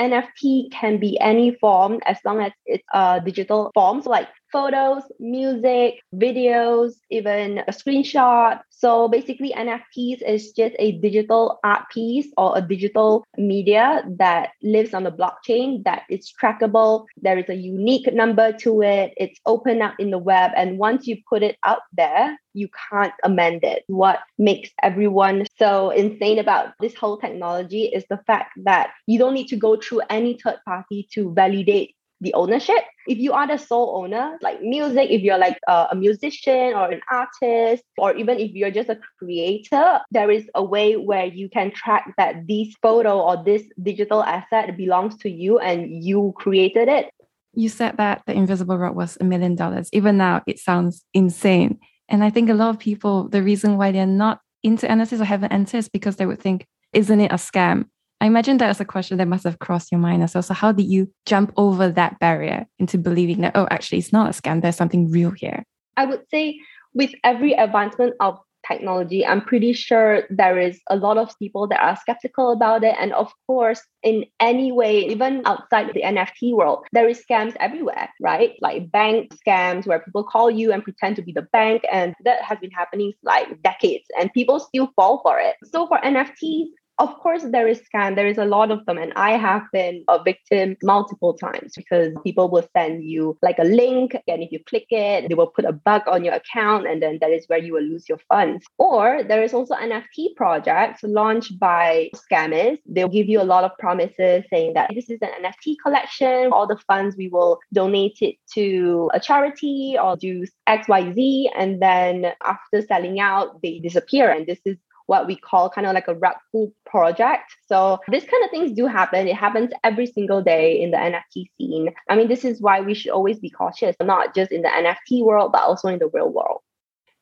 NFT 0.00 0.70
can 0.70 0.98
be 0.98 1.18
any 1.20 1.54
form 1.56 2.00
as 2.06 2.16
long 2.24 2.40
as 2.40 2.52
it's 2.64 2.84
a 2.94 3.20
digital 3.24 3.70
form. 3.74 4.02
So 4.02 4.10
like 4.10 4.28
photos, 4.52 5.02
music, 5.18 6.00
videos, 6.14 6.94
even 7.10 7.58
a 7.58 7.72
screenshot. 7.72 8.60
So 8.70 9.08
basically, 9.08 9.52
NFTs 9.52 10.22
is 10.26 10.52
just 10.52 10.74
a 10.78 10.92
digital 11.00 11.58
art 11.64 11.88
piece 11.90 12.28
or 12.36 12.56
a 12.56 12.62
digital 12.62 13.24
media 13.36 14.04
that 14.18 14.50
lives 14.62 14.94
on 14.94 15.04
the 15.04 15.12
blockchain 15.12 15.84
that 15.84 16.02
is 16.08 16.32
trackable. 16.40 17.06
There 17.20 17.38
is 17.38 17.48
a 17.48 17.54
unique 17.54 18.12
number 18.12 18.52
to 18.64 18.82
it. 18.82 19.12
It's 19.16 19.38
open 19.46 19.82
up 19.82 19.94
in 19.98 20.10
the 20.10 20.18
web. 20.18 20.52
And 20.56 20.78
once 20.78 21.06
you 21.06 21.18
put 21.28 21.42
it 21.42 21.56
out 21.64 21.82
there, 21.92 22.38
you 22.54 22.68
can't 22.90 23.12
amend 23.22 23.64
it. 23.64 23.84
What 23.86 24.20
makes 24.38 24.70
everyone 24.82 25.46
so 25.58 25.90
insane 25.90 26.38
about 26.38 26.72
this 26.80 26.94
whole 26.94 27.18
technology 27.18 27.84
is 27.84 28.04
the 28.10 28.18
fact 28.26 28.52
that 28.64 28.90
you 29.06 29.18
don't 29.18 29.34
need 29.34 29.48
to 29.48 29.56
go 29.56 29.76
through 29.76 30.02
any 30.10 30.38
third 30.42 30.58
party 30.66 31.08
to 31.12 31.32
validate 31.34 31.94
the 32.20 32.34
ownership. 32.34 32.82
If 33.06 33.18
you 33.18 33.32
are 33.32 33.46
the 33.46 33.56
sole 33.56 34.02
owner, 34.02 34.38
like 34.42 34.60
music, 34.62 35.10
if 35.10 35.22
you're 35.22 35.38
like 35.38 35.58
a, 35.66 35.88
a, 35.92 35.96
musician 35.96 36.74
or 36.74 36.90
an 36.90 37.00
artist, 37.10 37.82
or 37.96 38.14
even 38.14 38.38
if 38.38 38.52
you're 38.52 38.70
just 38.70 38.88
a 38.88 38.98
creator, 39.18 40.00
there 40.10 40.30
is 40.30 40.48
a 40.54 40.62
way 40.62 40.96
where 40.96 41.24
you 41.24 41.48
can 41.48 41.70
track 41.72 42.12
that 42.18 42.46
this 42.46 42.74
photo 42.82 43.20
or 43.20 43.42
this 43.42 43.62
digital 43.82 44.22
asset 44.22 44.76
belongs 44.76 45.16
to 45.18 45.30
you 45.30 45.58
and 45.58 46.04
you 46.04 46.34
created 46.36 46.88
it. 46.88 47.10
You 47.54 47.68
said 47.68 47.96
that 47.96 48.22
the 48.26 48.32
invisible 48.32 48.78
rock 48.78 48.94
was 48.94 49.18
a 49.20 49.24
million 49.24 49.56
dollars. 49.56 49.88
Even 49.92 50.16
now, 50.16 50.42
it 50.46 50.58
sounds 50.58 51.04
insane. 51.14 51.78
And 52.08 52.22
I 52.22 52.30
think 52.30 52.50
a 52.50 52.54
lot 52.54 52.70
of 52.70 52.78
people, 52.78 53.28
the 53.28 53.42
reason 53.42 53.76
why 53.76 53.92
they're 53.92 54.06
not 54.06 54.40
into 54.62 54.86
NFTs 54.86 55.20
or 55.20 55.24
haven't 55.24 55.52
entered 55.52 55.78
is 55.78 55.88
because 55.88 56.16
they 56.16 56.26
would 56.26 56.40
think, 56.40 56.66
isn't 56.92 57.20
it 57.20 57.32
a 57.32 57.36
scam? 57.36 57.86
I 58.20 58.26
imagine 58.26 58.58
that 58.58 58.78
a 58.80 58.84
question 58.84 59.16
that 59.18 59.28
must 59.28 59.44
have 59.44 59.58
crossed 59.58 59.90
your 59.90 60.00
mind 60.00 60.22
as 60.22 60.34
well. 60.34 60.42
So, 60.42 60.54
how 60.54 60.72
did 60.72 60.86
you 60.86 61.10
jump 61.26 61.52
over 61.56 61.88
that 61.88 62.18
barrier 62.18 62.66
into 62.78 62.98
believing 62.98 63.40
that, 63.40 63.52
oh, 63.54 63.66
actually, 63.70 63.98
it's 63.98 64.12
not 64.12 64.28
a 64.28 64.42
scam, 64.42 64.60
there's 64.60 64.76
something 64.76 65.10
real 65.10 65.30
here? 65.30 65.64
I 65.96 66.04
would 66.04 66.24
say 66.30 66.60
with 66.94 67.12
every 67.24 67.52
advancement 67.52 68.14
of 68.20 68.38
technology, 68.66 69.26
I'm 69.26 69.40
pretty 69.40 69.72
sure 69.72 70.24
there 70.28 70.58
is 70.58 70.80
a 70.90 70.96
lot 70.96 71.16
of 71.16 71.36
people 71.38 71.66
that 71.68 71.80
are 71.80 71.96
skeptical 71.96 72.52
about 72.52 72.84
it. 72.84 72.94
And 73.00 73.12
of 73.14 73.32
course, 73.46 73.80
in 74.02 74.26
any 74.38 74.70
way, 74.70 75.06
even 75.06 75.42
outside 75.46 75.88
the 75.94 76.02
NFT 76.02 76.54
world, 76.54 76.84
there 76.92 77.08
is 77.08 77.24
scams 77.24 77.54
everywhere, 77.58 78.10
right? 78.20 78.52
Like 78.60 78.90
bank 78.90 79.34
scams 79.34 79.86
where 79.86 80.00
people 80.00 80.24
call 80.24 80.50
you 80.50 80.72
and 80.72 80.84
pretend 80.84 81.16
to 81.16 81.22
be 81.22 81.32
the 81.32 81.48
bank. 81.52 81.82
And 81.90 82.14
that 82.24 82.42
has 82.42 82.58
been 82.58 82.70
happening 82.70 83.12
like 83.22 83.62
decades 83.62 84.04
and 84.18 84.32
people 84.32 84.60
still 84.60 84.90
fall 84.94 85.20
for 85.22 85.38
it. 85.38 85.56
So 85.64 85.86
for 85.86 85.98
NFTs, 85.98 86.66
of 86.98 87.18
course 87.18 87.42
there 87.50 87.66
is 87.66 87.80
scam. 87.80 88.14
There 88.14 88.26
is 88.26 88.38
a 88.38 88.44
lot 88.44 88.70
of 88.70 88.84
them 88.86 88.98
and 88.98 89.12
i 89.16 89.30
have 89.30 89.62
been 89.72 90.04
a 90.08 90.22
victim 90.22 90.76
multiple 90.82 91.34
times 91.34 91.72
because 91.76 92.12
people 92.24 92.50
will 92.50 92.66
send 92.76 93.04
you 93.04 93.38
like 93.42 93.58
a 93.58 93.64
link 93.64 94.14
and 94.28 94.42
if 94.42 94.52
you 94.52 94.60
click 94.64 94.86
it 94.90 95.28
they 95.28 95.34
will 95.34 95.48
put 95.48 95.64
a 95.64 95.72
bug 95.72 96.02
on 96.06 96.24
your 96.24 96.34
account 96.34 96.86
and 96.86 97.02
then 97.02 97.18
that 97.20 97.30
is 97.30 97.46
where 97.46 97.58
you 97.58 97.72
will 97.72 97.82
lose 97.82 98.08
your 98.08 98.18
funds. 98.28 98.66
Or 98.78 99.22
there 99.22 99.42
is 99.42 99.54
also 99.54 99.74
nft 99.74 100.36
projects 100.36 101.02
launched 101.02 101.58
by 101.58 102.10
scammers. 102.14 102.78
They'll 102.86 103.08
give 103.08 103.28
you 103.28 103.40
a 103.40 103.50
lot 103.54 103.64
of 103.64 103.76
promises 103.78 104.44
saying 104.50 104.74
that 104.74 104.90
this 104.94 105.08
is 105.10 105.18
an 105.22 105.30
nft 105.42 105.76
collection. 105.82 106.52
All 106.52 106.66
the 106.66 106.78
funds 106.86 107.16
we 107.16 107.28
will 107.28 107.58
donate 107.72 108.18
it 108.20 108.36
to 108.54 109.10
a 109.14 109.20
charity 109.20 109.96
or 110.00 110.16
do 110.16 110.44
xyz 110.68 111.44
and 111.56 111.80
then 111.80 112.32
after 112.44 112.82
selling 112.82 113.20
out 113.20 113.62
they 113.62 113.78
disappear 113.78 114.30
and 114.30 114.46
this 114.46 114.60
is 114.64 114.76
what 115.10 115.26
we 115.26 115.34
call 115.34 115.68
kind 115.68 115.88
of 115.88 115.92
like 115.92 116.06
a 116.06 116.14
rug 116.14 116.36
pull 116.52 116.72
project. 116.86 117.52
So 117.66 117.98
this 118.06 118.24
kind 118.24 118.44
of 118.44 118.50
things 118.50 118.70
do 118.70 118.86
happen. 118.86 119.26
It 119.26 119.34
happens 119.34 119.70
every 119.82 120.06
single 120.06 120.40
day 120.40 120.80
in 120.80 120.92
the 120.92 120.98
NFT 120.98 121.46
scene. 121.58 121.92
I 122.08 122.14
mean, 122.14 122.28
this 122.28 122.44
is 122.44 122.62
why 122.62 122.80
we 122.80 122.94
should 122.94 123.10
always 123.10 123.40
be 123.40 123.50
cautious, 123.50 123.96
not 124.00 124.36
just 124.36 124.52
in 124.52 124.62
the 124.62 124.68
NFT 124.68 125.24
world, 125.24 125.50
but 125.50 125.62
also 125.62 125.88
in 125.88 125.98
the 125.98 126.08
real 126.14 126.32
world. 126.32 126.60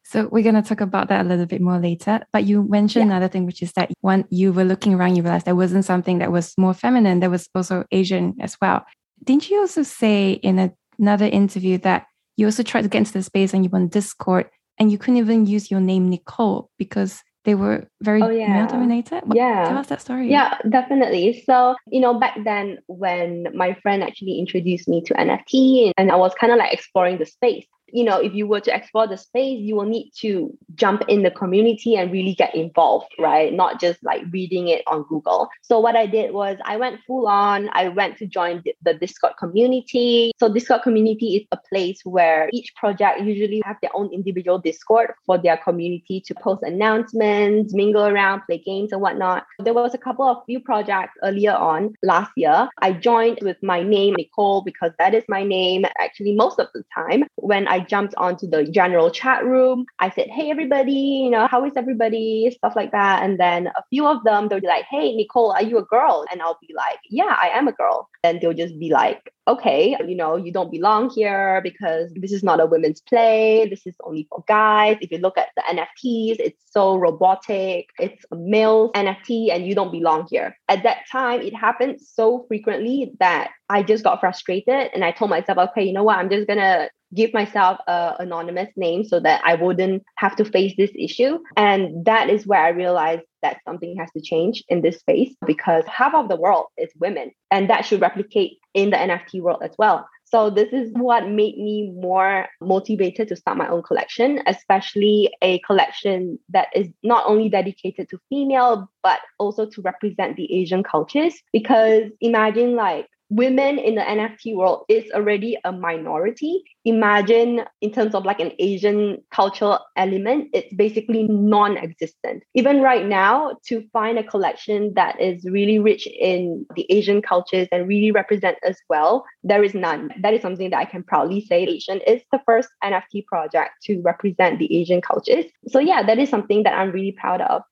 So 0.04 0.28
we're 0.30 0.42
going 0.42 0.62
to 0.62 0.68
talk 0.68 0.82
about 0.82 1.08
that 1.08 1.24
a 1.24 1.28
little 1.28 1.46
bit 1.46 1.62
more 1.62 1.78
later. 1.78 2.20
But 2.30 2.44
you 2.44 2.64
mentioned 2.68 3.06
yeah. 3.06 3.16
another 3.16 3.28
thing, 3.28 3.46
which 3.46 3.62
is 3.62 3.72
that 3.72 3.90
when 4.02 4.26
you 4.28 4.52
were 4.52 4.64
looking 4.64 4.92
around, 4.92 5.16
you 5.16 5.22
realized 5.22 5.46
there 5.46 5.54
wasn't 5.54 5.86
something 5.86 6.18
that 6.18 6.30
was 6.30 6.52
more 6.58 6.74
feminine. 6.74 7.20
There 7.20 7.30
was 7.30 7.48
also 7.54 7.86
Asian 7.90 8.34
as 8.38 8.58
well. 8.60 8.84
Didn't 9.24 9.48
you 9.48 9.60
also 9.60 9.82
say 9.82 10.32
in 10.32 10.58
a, 10.58 10.72
another 10.98 11.26
interview 11.26 11.78
that 11.78 12.06
you 12.36 12.44
also 12.44 12.62
tried 12.62 12.82
to 12.82 12.88
get 12.88 12.98
into 12.98 13.14
the 13.14 13.22
space 13.22 13.54
and 13.54 13.64
you 13.64 13.70
were 13.70 13.78
on 13.78 13.88
Discord 13.88 14.50
and 14.78 14.92
you 14.92 14.98
couldn't 14.98 15.16
even 15.16 15.46
use 15.46 15.70
your 15.70 15.80
name 15.80 16.10
Nicole 16.10 16.70
because 16.78 17.22
they 17.44 17.54
were 17.54 17.88
very 18.02 18.22
oh, 18.22 18.28
yeah. 18.28 18.52
male 18.52 18.66
dominated. 18.66 19.22
Yeah. 19.32 19.68
Tell 19.68 19.78
us 19.78 19.86
that 19.88 20.00
story. 20.00 20.30
Yeah, 20.30 20.58
definitely. 20.68 21.42
So, 21.46 21.76
you 21.86 22.00
know, 22.00 22.18
back 22.18 22.36
then 22.44 22.78
when 22.88 23.46
my 23.54 23.74
friend 23.74 24.02
actually 24.02 24.38
introduced 24.38 24.88
me 24.88 25.02
to 25.02 25.14
NFT 25.14 25.92
and 25.96 26.10
I 26.10 26.16
was 26.16 26.34
kind 26.34 26.52
of 26.52 26.58
like 26.58 26.72
exploring 26.72 27.18
the 27.18 27.26
space, 27.26 27.66
you 27.92 28.04
know, 28.04 28.18
if 28.18 28.34
you 28.34 28.46
were 28.46 28.60
to 28.60 28.74
explore 28.74 29.06
the 29.06 29.16
space, 29.16 29.60
you 29.60 29.76
will 29.76 29.86
need 29.86 30.10
to 30.20 30.56
jump 30.74 31.02
in 31.08 31.22
the 31.22 31.30
community 31.30 31.96
and 31.96 32.12
really 32.12 32.34
get 32.34 32.54
involved, 32.54 33.12
right? 33.18 33.52
Not 33.52 33.80
just 33.80 34.02
like 34.02 34.22
reading 34.30 34.68
it 34.68 34.82
on 34.86 35.04
Google. 35.08 35.48
So 35.62 35.78
what 35.78 35.96
I 35.96 36.06
did 36.06 36.32
was 36.32 36.58
I 36.64 36.76
went 36.76 37.00
full 37.06 37.26
on. 37.26 37.68
I 37.72 37.88
went 37.88 38.18
to 38.18 38.26
join 38.26 38.62
the 38.82 38.94
Discord 38.94 39.34
community. 39.38 40.32
So 40.38 40.52
Discord 40.52 40.82
community 40.82 41.36
is 41.36 41.46
a 41.52 41.58
place 41.68 42.00
where 42.04 42.48
each 42.52 42.74
project 42.76 43.20
usually 43.20 43.62
have 43.64 43.76
their 43.82 43.94
own 43.94 44.12
individual 44.12 44.58
Discord 44.58 45.12
for 45.26 45.38
their 45.38 45.56
community 45.56 46.20
to 46.26 46.34
post 46.34 46.62
announcements, 46.62 47.74
mingle 47.74 48.06
around, 48.06 48.42
play 48.46 48.58
games 48.58 48.92
and 48.92 49.00
whatnot. 49.00 49.44
There 49.58 49.74
was 49.74 49.94
a 49.94 49.98
couple 49.98 50.26
of 50.26 50.44
few 50.46 50.60
projects 50.60 51.14
earlier 51.22 51.54
on 51.54 51.94
last 52.02 52.32
year. 52.36 52.68
I 52.80 52.92
joined 52.92 53.38
with 53.42 53.56
my 53.62 53.82
name, 53.82 54.14
Nicole, 54.16 54.62
because 54.62 54.92
that 54.98 55.14
is 55.14 55.24
my 55.28 55.42
name 55.42 55.84
actually 55.98 56.34
most 56.34 56.58
of 56.58 56.68
the 56.74 56.82
time 56.94 57.24
when 57.36 57.66
I 57.68 57.77
I 57.78 57.84
jumped 57.84 58.14
onto 58.16 58.48
the 58.48 58.64
general 58.64 59.08
chat 59.10 59.44
room. 59.44 59.86
I 60.00 60.10
said, 60.10 60.28
Hey, 60.30 60.50
everybody, 60.50 60.92
you 60.92 61.30
know, 61.30 61.46
how 61.46 61.64
is 61.64 61.72
everybody? 61.76 62.50
Stuff 62.56 62.74
like 62.74 62.90
that. 62.90 63.22
And 63.22 63.38
then 63.38 63.68
a 63.68 63.84
few 63.88 64.06
of 64.06 64.24
them, 64.24 64.48
they'll 64.48 64.60
be 64.60 64.66
like, 64.66 64.84
Hey, 64.90 65.14
Nicole, 65.14 65.52
are 65.52 65.62
you 65.62 65.78
a 65.78 65.84
girl? 65.84 66.24
And 66.32 66.42
I'll 66.42 66.58
be 66.60 66.74
like, 66.74 66.98
Yeah, 67.08 67.36
I 67.40 67.50
am 67.50 67.68
a 67.68 67.72
girl. 67.72 68.08
And 68.24 68.40
they'll 68.40 68.52
just 68.52 68.78
be 68.78 68.90
like, 68.90 69.32
okay, 69.46 69.96
you 70.06 70.16
know, 70.16 70.36
you 70.36 70.52
don't 70.52 70.70
belong 70.70 71.08
here 71.10 71.60
because 71.62 72.12
this 72.14 72.32
is 72.32 72.42
not 72.42 72.60
a 72.60 72.66
women's 72.66 73.00
play. 73.00 73.66
This 73.68 73.86
is 73.86 73.94
only 74.04 74.26
for 74.28 74.44
guys. 74.46 74.98
If 75.00 75.10
you 75.10 75.18
look 75.18 75.38
at 75.38 75.48
the 75.56 75.62
NFTs, 75.62 76.36
it's 76.38 76.62
so 76.70 76.96
robotic. 76.96 77.88
It's 77.98 78.24
a 78.30 78.36
male 78.36 78.92
NFT 78.92 79.52
and 79.52 79.66
you 79.66 79.74
don't 79.74 79.92
belong 79.92 80.26
here. 80.30 80.56
At 80.68 80.82
that 80.82 80.98
time, 81.10 81.40
it 81.40 81.54
happened 81.54 82.00
so 82.00 82.44
frequently 82.48 83.12
that 83.20 83.50
I 83.70 83.82
just 83.82 84.04
got 84.04 84.20
frustrated 84.20 84.90
and 84.92 85.04
I 85.04 85.12
told 85.12 85.30
myself, 85.30 85.58
okay, 85.70 85.84
you 85.84 85.92
know 85.92 86.04
what? 86.04 86.18
I'm 86.18 86.30
just 86.30 86.46
going 86.46 86.58
to 86.58 86.90
give 87.14 87.32
myself 87.32 87.78
a 87.86 88.16
anonymous 88.18 88.68
name 88.76 89.04
so 89.04 89.18
that 89.20 89.40
I 89.44 89.54
wouldn't 89.54 90.02
have 90.16 90.36
to 90.36 90.44
face 90.44 90.74
this 90.76 90.90
issue. 90.94 91.38
And 91.56 92.04
that 92.04 92.28
is 92.28 92.46
where 92.46 92.62
I 92.62 92.68
realized 92.70 93.22
that 93.42 93.58
something 93.66 93.96
has 93.96 94.10
to 94.12 94.20
change 94.20 94.64
in 94.68 94.82
this 94.82 94.98
space 94.98 95.34
because 95.46 95.84
half 95.86 96.14
of 96.14 96.28
the 96.28 96.36
world 96.36 96.66
is 96.76 96.90
women 96.98 97.30
and 97.50 97.70
that 97.70 97.84
should 97.84 98.00
replicate 98.00 98.58
in 98.74 98.90
the 98.90 98.96
NFT 98.96 99.40
world 99.40 99.60
as 99.62 99.74
well. 99.78 100.08
So 100.30 100.50
this 100.50 100.72
is 100.72 100.90
what 100.92 101.26
made 101.26 101.56
me 101.56 101.90
more 101.90 102.48
motivated 102.60 103.28
to 103.28 103.36
start 103.36 103.56
my 103.56 103.68
own 103.68 103.82
collection, 103.82 104.42
especially 104.46 105.32
a 105.40 105.58
collection 105.60 106.38
that 106.50 106.68
is 106.74 106.88
not 107.02 107.24
only 107.26 107.48
dedicated 107.48 108.10
to 108.10 108.20
female, 108.28 108.90
but 109.02 109.20
also 109.38 109.64
to 109.66 109.80
represent 109.80 110.36
the 110.36 110.52
Asian 110.52 110.82
cultures. 110.82 111.34
Because 111.50 112.10
imagine 112.20 112.76
like 112.76 113.08
women 113.30 113.78
in 113.78 113.94
the 113.94 114.00
NFT 114.00 114.54
world 114.54 114.84
is 114.88 115.10
already 115.12 115.58
a 115.64 115.72
minority. 115.72 116.62
Imagine 116.84 117.64
in 117.82 117.92
terms 117.92 118.14
of 118.14 118.24
like 118.24 118.40
an 118.40 118.52
Asian 118.58 119.18
cultural 119.30 119.80
element, 119.96 120.48
it's 120.54 120.72
basically 120.74 121.24
non 121.24 121.76
existent. 121.76 122.42
Even 122.54 122.80
right 122.80 123.06
now, 123.06 123.56
to 123.66 123.86
find 123.92 124.18
a 124.18 124.22
collection 124.22 124.94
that 124.94 125.20
is 125.20 125.44
really 125.44 125.78
rich 125.78 126.06
in 126.06 126.64
the 126.74 126.86
Asian 126.90 127.20
cultures 127.20 127.68
and 127.70 127.86
really 127.86 128.10
represent 128.10 128.56
as 128.62 128.78
well, 128.88 129.24
there 129.42 129.62
is 129.62 129.74
none. 129.74 130.10
That 130.22 130.32
is 130.32 130.40
something 130.40 130.70
that 130.70 130.78
I 130.78 130.86
can 130.86 131.02
proudly 131.02 131.44
say 131.44 131.64
Asian 131.64 132.00
is 132.06 132.22
the 132.32 132.40
first 132.46 132.70
NFT 132.82 133.26
project 133.26 133.72
to 133.84 134.00
represent 134.00 134.58
the 134.58 134.74
Asian 134.74 135.02
cultures. 135.02 135.44
So, 135.68 135.78
yeah, 135.78 136.02
that 136.02 136.18
is 136.18 136.30
something 136.30 136.62
that 136.62 136.74
I'm 136.74 136.92
really 136.92 137.12
proud 137.12 137.42
of. 137.42 137.62